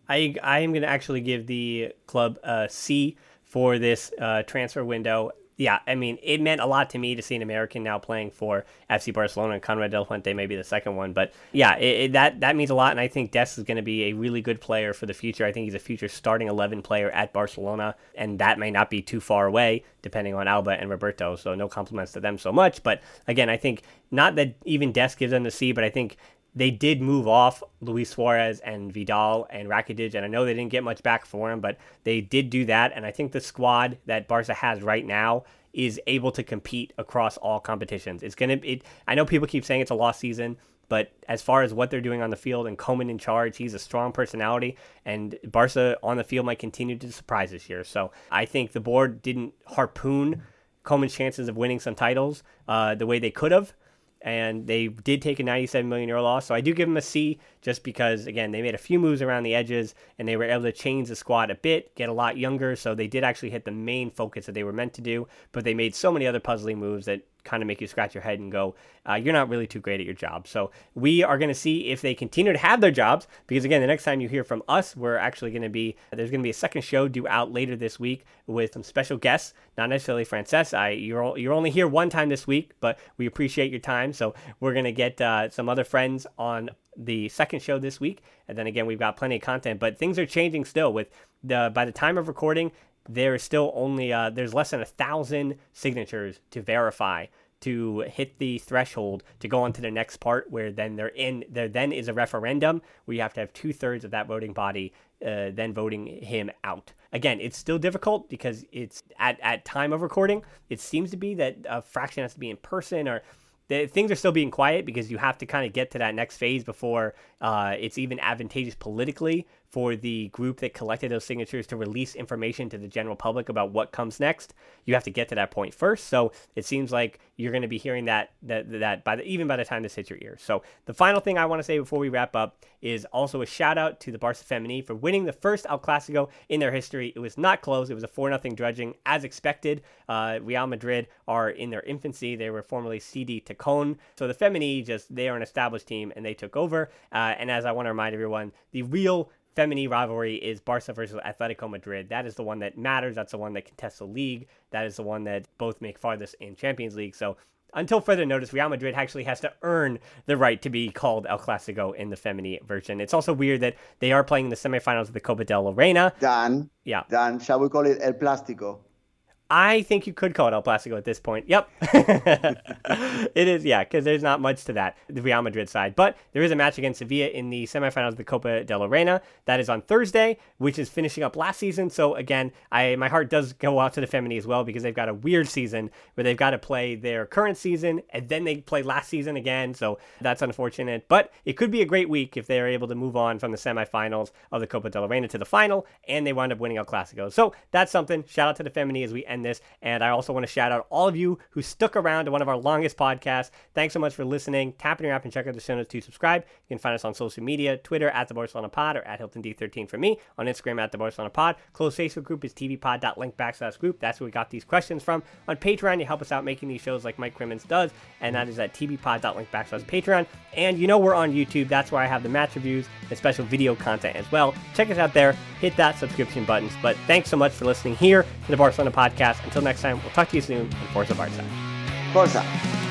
I 0.08 0.34
I 0.42 0.60
am 0.60 0.72
going 0.72 0.82
to 0.82 0.88
actually 0.88 1.20
give 1.20 1.46
the 1.46 1.92
club 2.06 2.38
a 2.42 2.68
C 2.68 3.16
for 3.44 3.78
this 3.78 4.12
uh, 4.20 4.42
transfer 4.42 4.84
window 4.84 5.30
yeah, 5.56 5.78
I 5.86 5.94
mean, 5.94 6.18
it 6.22 6.40
meant 6.40 6.60
a 6.60 6.66
lot 6.66 6.90
to 6.90 6.98
me 6.98 7.14
to 7.14 7.22
see 7.22 7.36
an 7.36 7.42
American 7.42 7.84
now 7.84 7.98
playing 7.98 8.32
for 8.32 8.64
FC 8.90 9.14
Barcelona 9.14 9.54
and 9.54 9.62
Konrad 9.62 9.92
de 9.92 9.98
la 9.98 10.04
Fuente, 10.04 10.34
maybe 10.34 10.56
the 10.56 10.64
second 10.64 10.96
one. 10.96 11.12
But 11.12 11.32
yeah, 11.52 11.76
it, 11.76 12.00
it, 12.00 12.12
that 12.12 12.40
that 12.40 12.56
means 12.56 12.70
a 12.70 12.74
lot, 12.74 12.90
and 12.90 13.00
I 13.00 13.06
think 13.06 13.30
Dest 13.30 13.58
is 13.58 13.64
going 13.64 13.76
to 13.76 13.82
be 13.82 14.04
a 14.04 14.12
really 14.14 14.40
good 14.40 14.60
player 14.60 14.92
for 14.92 15.06
the 15.06 15.14
future. 15.14 15.44
I 15.44 15.52
think 15.52 15.64
he's 15.64 15.74
a 15.74 15.78
future 15.78 16.08
starting 16.08 16.48
eleven 16.48 16.82
player 16.82 17.10
at 17.10 17.32
Barcelona, 17.32 17.94
and 18.16 18.38
that 18.40 18.58
may 18.58 18.70
not 18.70 18.90
be 18.90 19.00
too 19.00 19.20
far 19.20 19.46
away, 19.46 19.84
depending 20.02 20.34
on 20.34 20.48
Alba 20.48 20.72
and 20.72 20.90
Roberto. 20.90 21.36
So 21.36 21.54
no 21.54 21.68
compliments 21.68 22.12
to 22.12 22.20
them 22.20 22.36
so 22.36 22.50
much, 22.52 22.82
but 22.82 23.00
again, 23.28 23.48
I 23.48 23.56
think 23.56 23.82
not 24.10 24.34
that 24.36 24.54
even 24.64 24.92
Dest 24.92 25.18
gives 25.18 25.30
them 25.30 25.44
the 25.44 25.50
C, 25.50 25.72
but 25.72 25.84
I 25.84 25.90
think 25.90 26.16
they 26.54 26.70
did 26.70 27.02
move 27.02 27.26
off 27.26 27.62
Luis 27.80 28.10
Suarez 28.10 28.60
and 28.60 28.92
Vidal 28.92 29.46
and 29.50 29.68
Rakitic, 29.68 30.14
and 30.14 30.24
I 30.24 30.28
know 30.28 30.44
they 30.44 30.54
didn't 30.54 30.70
get 30.70 30.84
much 30.84 31.02
back 31.02 31.26
for 31.26 31.50
him, 31.50 31.60
but 31.60 31.78
they 32.04 32.20
did 32.20 32.50
do 32.50 32.64
that. 32.66 32.92
And 32.94 33.04
I 33.04 33.10
think 33.10 33.32
the 33.32 33.40
squad 33.40 33.98
that 34.06 34.28
Barca 34.28 34.54
has 34.54 34.82
right 34.82 35.04
now 35.04 35.44
is 35.72 36.00
able 36.06 36.30
to 36.32 36.42
compete 36.42 36.92
across 36.98 37.36
all 37.38 37.58
competitions. 37.58 38.22
It's 38.22 38.34
gonna. 38.34 38.60
It, 38.62 38.82
I 39.08 39.14
know 39.14 39.24
people 39.24 39.48
keep 39.48 39.64
saying 39.64 39.80
it's 39.80 39.90
a 39.90 39.96
lost 39.96 40.20
season, 40.20 40.56
but 40.88 41.12
as 41.28 41.42
far 41.42 41.62
as 41.62 41.74
what 41.74 41.90
they're 41.90 42.00
doing 42.00 42.22
on 42.22 42.30
the 42.30 42.36
field 42.36 42.68
and 42.68 42.78
Koeman 42.78 43.10
in 43.10 43.18
charge, 43.18 43.56
he's 43.56 43.74
a 43.74 43.78
strong 43.78 44.12
personality, 44.12 44.76
and 45.04 45.36
Barca 45.44 45.96
on 46.02 46.16
the 46.16 46.24
field 46.24 46.46
might 46.46 46.60
continue 46.60 46.96
to 46.96 47.10
surprise 47.10 47.50
this 47.50 47.68
year. 47.68 47.82
So 47.82 48.12
I 48.30 48.44
think 48.44 48.72
the 48.72 48.80
board 48.80 49.22
didn't 49.22 49.54
harpoon 49.66 50.42
Koeman's 50.84 51.14
chances 51.14 51.48
of 51.48 51.56
winning 51.56 51.80
some 51.80 51.94
titles 51.94 52.44
uh, 52.68 52.94
the 52.94 53.06
way 53.06 53.18
they 53.18 53.30
could 53.30 53.50
have 53.50 53.72
and 54.24 54.66
they 54.66 54.88
did 54.88 55.20
take 55.20 55.38
a 55.38 55.42
97 55.42 55.86
million 55.86 56.08
euro 56.08 56.22
loss. 56.22 56.46
So 56.46 56.54
I 56.54 56.62
do 56.62 56.72
give 56.72 56.88
them 56.88 56.96
a 56.96 57.02
C 57.02 57.38
just 57.60 57.84
because, 57.84 58.26
again, 58.26 58.52
they 58.52 58.62
made 58.62 58.74
a 58.74 58.78
few 58.78 58.98
moves 58.98 59.20
around 59.20 59.42
the 59.42 59.54
edges 59.54 59.94
and 60.18 60.26
they 60.26 60.36
were 60.36 60.44
able 60.44 60.62
to 60.62 60.72
change 60.72 61.08
the 61.08 61.14
squad 61.14 61.50
a 61.50 61.54
bit, 61.54 61.94
get 61.94 62.08
a 62.08 62.12
lot 62.12 62.38
younger. 62.38 62.74
So 62.74 62.94
they 62.94 63.06
did 63.06 63.22
actually 63.22 63.50
hit 63.50 63.66
the 63.66 63.70
main 63.70 64.10
focus 64.10 64.46
that 64.46 64.52
they 64.52 64.64
were 64.64 64.72
meant 64.72 64.94
to 64.94 65.02
do, 65.02 65.28
but 65.52 65.62
they 65.64 65.74
made 65.74 65.94
so 65.94 66.10
many 66.10 66.26
other 66.26 66.40
puzzling 66.40 66.78
moves 66.78 67.04
that 67.04 67.20
kind 67.44 67.62
of 67.62 67.66
make 67.66 67.80
you 67.80 67.86
scratch 67.86 68.14
your 68.14 68.22
head 68.22 68.38
and 68.38 68.50
go, 68.50 68.74
uh, 69.08 69.14
you're 69.14 69.32
not 69.32 69.48
really 69.48 69.66
too 69.66 69.80
great 69.80 70.00
at 70.00 70.06
your 70.06 70.14
job. 70.14 70.48
So 70.48 70.70
we 70.94 71.22
are 71.22 71.38
going 71.38 71.48
to 71.48 71.54
see 71.54 71.88
if 71.88 72.00
they 72.00 72.14
continue 72.14 72.52
to 72.52 72.58
have 72.58 72.80
their 72.80 72.90
jobs 72.90 73.28
because 73.46 73.64
again, 73.64 73.80
the 73.80 73.86
next 73.86 74.04
time 74.04 74.20
you 74.20 74.28
hear 74.28 74.44
from 74.44 74.62
us, 74.68 74.96
we're 74.96 75.16
actually 75.16 75.50
going 75.50 75.62
to 75.62 75.68
be 75.68 75.96
there's 76.10 76.30
going 76.30 76.40
to 76.40 76.44
be 76.44 76.50
a 76.50 76.54
second 76.54 76.82
show 76.82 77.06
due 77.06 77.28
out 77.28 77.52
later 77.52 77.76
this 77.76 78.00
week 78.00 78.24
with 78.46 78.72
some 78.72 78.82
special 78.82 79.18
guests, 79.18 79.54
not 79.76 79.90
necessarily 79.90 80.24
Francesc. 80.24 80.74
I 80.74 80.90
you're 80.90 81.36
you're 81.36 81.52
only 81.52 81.70
here 81.70 81.86
one 81.86 82.10
time 82.10 82.28
this 82.28 82.46
week, 82.46 82.72
but 82.80 82.98
we 83.18 83.26
appreciate 83.26 83.70
your 83.70 83.80
time. 83.80 84.12
So 84.12 84.34
we're 84.60 84.72
going 84.72 84.84
to 84.84 84.92
get 84.92 85.20
uh, 85.20 85.50
some 85.50 85.68
other 85.68 85.84
friends 85.84 86.26
on 86.38 86.70
the 86.96 87.28
second 87.28 87.60
show 87.60 87.78
this 87.78 88.00
week, 88.00 88.22
and 88.48 88.56
then 88.56 88.66
again 88.66 88.86
we've 88.86 88.98
got 88.98 89.16
plenty 89.16 89.36
of 89.36 89.42
content. 89.42 89.80
But 89.80 89.98
things 89.98 90.18
are 90.18 90.26
changing 90.26 90.64
still. 90.64 90.92
With 90.92 91.08
the 91.42 91.70
by 91.74 91.84
the 91.84 91.92
time 91.92 92.16
of 92.16 92.28
recording, 92.28 92.72
there 93.08 93.34
is 93.34 93.42
still 93.42 93.72
only 93.74 94.12
uh, 94.12 94.30
there's 94.30 94.54
less 94.54 94.70
than 94.70 94.80
a 94.80 94.86
thousand 94.86 95.56
signatures 95.72 96.40
to 96.50 96.62
verify 96.62 97.26
to 97.60 98.00
hit 98.00 98.38
the 98.38 98.58
threshold 98.58 99.22
to 99.40 99.48
go 99.48 99.62
on 99.62 99.72
to 99.72 99.80
the 99.80 99.90
next 99.90 100.18
part 100.18 100.50
where 100.50 100.70
then 100.70 100.96
they're 100.96 101.08
in 101.08 101.44
there 101.48 101.68
then 101.68 101.92
is 101.92 102.08
a 102.08 102.12
referendum. 102.12 102.82
Where 103.04 103.14
you 103.14 103.22
have 103.22 103.34
to 103.34 103.40
have 103.40 103.52
two-thirds 103.52 104.04
of 104.04 104.10
that 104.10 104.26
voting 104.26 104.52
body 104.52 104.92
uh, 105.24 105.50
then 105.52 105.72
voting 105.72 106.06
him 106.06 106.50
out. 106.62 106.92
Again 107.12 107.40
it's 107.40 107.56
still 107.56 107.78
difficult 107.78 108.28
because 108.28 108.64
it's 108.72 109.02
at, 109.18 109.38
at 109.40 109.64
time 109.64 109.92
of 109.92 110.02
recording. 110.02 110.42
It 110.68 110.80
seems 110.80 111.10
to 111.12 111.16
be 111.16 111.34
that 111.36 111.58
a 111.68 111.80
fraction 111.82 112.22
has 112.22 112.34
to 112.34 112.40
be 112.40 112.50
in 112.50 112.56
person 112.58 113.08
or 113.08 113.22
the, 113.68 113.86
things 113.86 114.10
are 114.10 114.14
still 114.14 114.32
being 114.32 114.50
quiet 114.50 114.84
because 114.84 115.10
you 115.10 115.18
have 115.18 115.38
to 115.38 115.46
kind 115.46 115.66
of 115.66 115.72
get 115.72 115.90
to 115.92 115.98
that 115.98 116.14
next 116.14 116.36
phase 116.36 116.64
before 116.64 117.14
uh, 117.40 117.74
it's 117.78 117.98
even 117.98 118.20
advantageous 118.20 118.74
politically 118.74 119.46
for 119.74 119.96
the 119.96 120.28
group 120.28 120.60
that 120.60 120.74
collected 120.74 121.10
those 121.10 121.24
signatures 121.24 121.66
to 121.66 121.76
release 121.76 122.14
information 122.14 122.68
to 122.68 122.78
the 122.78 122.86
general 122.86 123.16
public 123.16 123.48
about 123.48 123.72
what 123.72 123.90
comes 123.90 124.20
next. 124.20 124.54
You 124.84 124.94
have 124.94 125.04
to 125.04 125.10
get 125.10 125.28
to 125.30 125.34
that 125.34 125.50
point 125.50 125.74
first. 125.74 126.08
So 126.08 126.32
it 126.54 126.64
seems 126.64 126.92
like 126.92 127.18
you're 127.36 127.52
going 127.52 127.62
to 127.62 127.68
be 127.68 127.78
hearing 127.78 128.04
that 128.04 128.30
that 128.42 128.70
that 128.80 129.04
by 129.04 129.16
the, 129.16 129.24
even 129.24 129.46
by 129.46 129.56
the 129.56 129.64
time 129.64 129.82
this 129.82 129.94
hits 129.94 130.10
your 130.10 130.18
ears. 130.22 130.40
So 130.42 130.62
the 130.86 130.94
final 130.94 131.20
thing 131.20 131.38
I 131.38 131.46
want 131.46 131.60
to 131.60 131.64
say 131.64 131.78
before 131.78 131.98
we 131.98 132.08
wrap 132.08 132.36
up 132.36 132.64
is 132.80 133.04
also 133.06 133.42
a 133.42 133.46
shout 133.46 133.78
out 133.78 133.98
to 134.00 134.12
the 134.12 134.18
Barca 134.18 134.44
Femení 134.44 134.84
for 134.84 134.94
winning 134.94 135.24
the 135.24 135.32
first 135.32 135.66
El 135.68 135.78
Clasico 135.78 136.28
in 136.48 136.60
their 136.60 136.70
history. 136.70 137.12
It 137.16 137.18
was 137.18 137.36
not 137.36 137.62
close. 137.62 137.90
It 137.90 137.94
was 137.94 138.04
a 138.04 138.08
four 138.08 138.30
nothing 138.30 138.54
dredging 138.54 138.94
as 139.06 139.24
expected. 139.24 139.82
Uh, 140.08 140.38
Real 140.42 140.66
Madrid 140.66 141.08
are 141.26 141.50
in 141.50 141.70
their 141.70 141.82
infancy. 141.82 142.36
They 142.36 142.50
were 142.50 142.62
formerly 142.62 143.00
CD 143.00 143.40
Tacon. 143.40 143.96
So 144.18 144.28
the 144.28 144.34
Femení 144.34 144.84
just 144.84 145.14
they 145.14 145.28
are 145.28 145.36
an 145.36 145.42
established 145.42 145.86
team 145.86 146.12
and 146.14 146.24
they 146.24 146.34
took 146.34 146.56
over. 146.56 146.90
Uh, 147.12 147.34
and 147.38 147.50
as 147.50 147.64
I 147.64 147.72
want 147.72 147.86
to 147.86 147.90
remind 147.90 148.14
everyone, 148.14 148.52
the 148.72 148.82
real 148.82 149.30
Femení 149.56 149.88
rivalry 149.88 150.36
is 150.36 150.60
Barca 150.60 150.92
versus 150.92 151.20
Atletico 151.24 151.70
Madrid. 151.70 152.08
That 152.08 152.26
is 152.26 152.34
the 152.34 152.42
one 152.42 152.58
that 152.60 152.76
matters. 152.76 153.14
That's 153.14 153.32
the 153.32 153.38
one 153.38 153.52
that 153.54 153.66
contests 153.66 153.98
the 153.98 154.06
league. 154.06 154.48
That 154.70 154.86
is 154.86 154.96
the 154.96 155.02
one 155.02 155.24
that 155.24 155.46
both 155.58 155.80
make 155.80 155.98
farthest 155.98 156.34
in 156.40 156.56
Champions 156.56 156.96
League. 156.96 157.14
So 157.14 157.36
until 157.74 158.00
further 158.00 158.24
notice, 158.24 158.52
Real 158.52 158.68
Madrid 158.68 158.94
actually 158.94 159.24
has 159.24 159.40
to 159.40 159.52
earn 159.62 159.98
the 160.26 160.36
right 160.36 160.60
to 160.62 160.70
be 160.70 160.90
called 160.90 161.26
El 161.28 161.38
Clasico 161.38 161.94
in 161.94 162.08
the 162.08 162.16
Femení 162.16 162.62
version. 162.64 163.00
It's 163.00 163.14
also 163.14 163.32
weird 163.32 163.60
that 163.60 163.76
they 163.98 164.12
are 164.12 164.24
playing 164.24 164.48
the 164.48 164.56
semifinals 164.56 165.08
of 165.08 165.12
the 165.12 165.20
Copa 165.20 165.44
del 165.44 165.72
Reina. 165.72 166.12
Dan. 166.20 166.70
Yeah. 166.84 167.02
Dan, 167.08 167.38
shall 167.38 167.60
we 167.60 167.68
call 167.68 167.86
it 167.86 167.98
El 168.00 168.14
Plástico? 168.14 168.78
I 169.50 169.82
think 169.82 170.06
you 170.06 170.14
could 170.14 170.34
call 170.34 170.48
it 170.48 170.54
El 170.54 170.62
Plástico 170.62 170.96
at 170.96 171.04
this 171.04 171.20
point. 171.20 171.48
Yep. 171.48 171.68
it 171.82 173.48
is, 173.48 173.64
yeah, 173.64 173.84
because 173.84 174.04
there's 174.04 174.22
not 174.22 174.40
much 174.40 174.64
to 174.64 174.72
that, 174.72 174.96
the 175.08 175.20
Real 175.20 175.42
Madrid 175.42 175.68
side. 175.68 175.94
But 175.94 176.16
there 176.32 176.42
is 176.42 176.50
a 176.50 176.56
match 176.56 176.78
against 176.78 176.98
Sevilla 176.98 177.28
in 177.28 177.50
the 177.50 177.64
semifinals 177.64 178.08
of 178.08 178.16
the 178.16 178.24
Copa 178.24 178.64
de 178.64 178.78
la 178.78 178.86
Reina. 178.86 179.20
That 179.44 179.60
is 179.60 179.68
on 179.68 179.82
Thursday, 179.82 180.38
which 180.56 180.78
is 180.78 180.88
finishing 180.88 181.22
up 181.22 181.36
last 181.36 181.58
season. 181.58 181.90
So 181.90 182.14
again, 182.14 182.52
I 182.72 182.96
my 182.96 183.08
heart 183.08 183.28
does 183.28 183.52
go 183.52 183.80
out 183.80 183.92
to 183.94 184.00
the 184.00 184.06
Femení 184.06 184.38
as 184.38 184.46
well 184.46 184.64
because 184.64 184.82
they've 184.82 184.94
got 184.94 185.10
a 185.10 185.14
weird 185.14 185.48
season 185.48 185.90
where 186.14 186.24
they've 186.24 186.36
got 186.36 186.50
to 186.50 186.58
play 186.58 186.94
their 186.94 187.26
current 187.26 187.58
season 187.58 188.00
and 188.10 188.28
then 188.28 188.44
they 188.44 188.56
play 188.56 188.82
last 188.82 189.10
season 189.10 189.36
again. 189.36 189.74
So 189.74 189.98
that's 190.22 190.40
unfortunate. 190.40 191.06
But 191.08 191.32
it 191.44 191.52
could 191.52 191.70
be 191.70 191.82
a 191.82 191.86
great 191.86 192.08
week 192.08 192.38
if 192.38 192.46
they're 192.46 192.68
able 192.68 192.88
to 192.88 192.94
move 192.94 193.14
on 193.14 193.38
from 193.38 193.50
the 193.50 193.58
semifinals 193.58 194.30
of 194.50 194.62
the 194.62 194.66
Copa 194.66 194.88
de 194.88 195.00
la 195.00 195.06
Reina 195.06 195.28
to 195.28 195.38
the 195.38 195.44
final 195.44 195.86
and 196.08 196.26
they 196.26 196.32
wind 196.32 196.50
up 196.50 196.58
winning 196.58 196.78
El 196.78 196.86
Clasico. 196.86 197.30
So 197.30 197.52
that's 197.72 197.92
something. 197.92 198.24
Shout 198.26 198.48
out 198.48 198.56
to 198.56 198.62
the 198.62 198.70
Femení 198.70 199.04
as 199.04 199.12
we 199.12 199.24
end 199.26 199.33
this. 199.42 199.60
And 199.82 200.02
I 200.02 200.10
also 200.10 200.32
want 200.32 200.44
to 200.44 200.52
shout 200.52 200.72
out 200.72 200.86
all 200.90 201.08
of 201.08 201.16
you 201.16 201.38
who 201.50 201.62
stuck 201.62 201.96
around 201.96 202.26
to 202.26 202.30
one 202.30 202.42
of 202.42 202.48
our 202.48 202.56
longest 202.56 202.96
podcasts. 202.96 203.50
Thanks 203.74 203.94
so 203.94 204.00
much 204.00 204.14
for 204.14 204.24
listening. 204.24 204.72
Tap 204.74 205.00
in 205.00 205.06
your 205.06 205.14
app 205.14 205.24
and 205.24 205.32
check 205.32 205.46
out 205.46 205.54
the 205.54 205.60
show 205.60 205.76
notes 205.76 205.90
to 205.90 206.00
subscribe. 206.00 206.42
You 206.42 206.76
can 206.76 206.78
find 206.78 206.94
us 206.94 207.04
on 207.04 207.14
social 207.14 207.42
media 207.42 207.76
Twitter 207.76 208.10
at 208.10 208.28
the 208.28 208.34
Barcelona 208.34 208.68
Pod 208.68 208.96
or 208.96 209.02
at 209.02 209.18
Hilton 209.18 209.42
D13 209.42 209.88
for 209.88 209.98
me, 209.98 210.18
on 210.38 210.46
Instagram 210.46 210.80
at 210.80 210.92
the 210.92 210.98
Barcelona 210.98 211.30
Pod. 211.30 211.56
Close 211.72 211.96
Facebook 211.96 212.24
group 212.24 212.44
is 212.44 212.52
tvpod.link 212.54 213.36
backslash 213.36 213.78
group. 213.78 214.00
That's 214.00 214.20
where 214.20 214.26
we 214.26 214.30
got 214.30 214.50
these 214.50 214.64
questions 214.64 215.02
from. 215.02 215.22
On 215.48 215.56
Patreon, 215.56 215.98
you 216.00 216.06
help 216.06 216.22
us 216.22 216.32
out 216.32 216.44
making 216.44 216.68
these 216.68 216.80
shows 216.80 217.04
like 217.04 217.18
Mike 217.18 217.34
Crimmins 217.34 217.64
does, 217.64 217.90
and 218.20 218.34
that 218.34 218.48
is 218.48 218.58
at 218.58 218.74
tvpod.link 218.74 219.50
backslash 219.50 219.84
Patreon. 219.84 220.26
And 220.54 220.78
you 220.78 220.86
know 220.86 220.98
we're 220.98 221.14
on 221.14 221.32
YouTube. 221.32 221.68
That's 221.68 221.92
where 221.92 222.02
I 222.02 222.06
have 222.06 222.22
the 222.22 222.28
match 222.28 222.54
reviews 222.54 222.86
and 223.08 223.18
special 223.18 223.44
video 223.44 223.74
content 223.74 224.16
as 224.16 224.30
well. 224.30 224.54
Check 224.74 224.90
us 224.90 224.98
out 224.98 225.14
there. 225.14 225.32
Hit 225.60 225.76
that 225.76 225.98
subscription 225.98 226.44
buttons. 226.44 226.72
But 226.82 226.96
thanks 227.06 227.28
so 227.28 227.36
much 227.36 227.52
for 227.52 227.64
listening 227.64 227.96
here 227.96 228.22
to 228.22 228.50
the 228.50 228.56
Barcelona 228.56 228.90
Podcast. 229.24 229.44
Until 229.44 229.62
next 229.62 229.82
time, 229.82 230.00
we'll 230.02 230.12
talk 230.12 230.28
to 230.28 230.36
you 230.36 230.42
soon. 230.42 230.60
And 230.60 230.88
Forza 230.92 231.14
Barca. 231.14 231.44
Forza. 232.12 232.83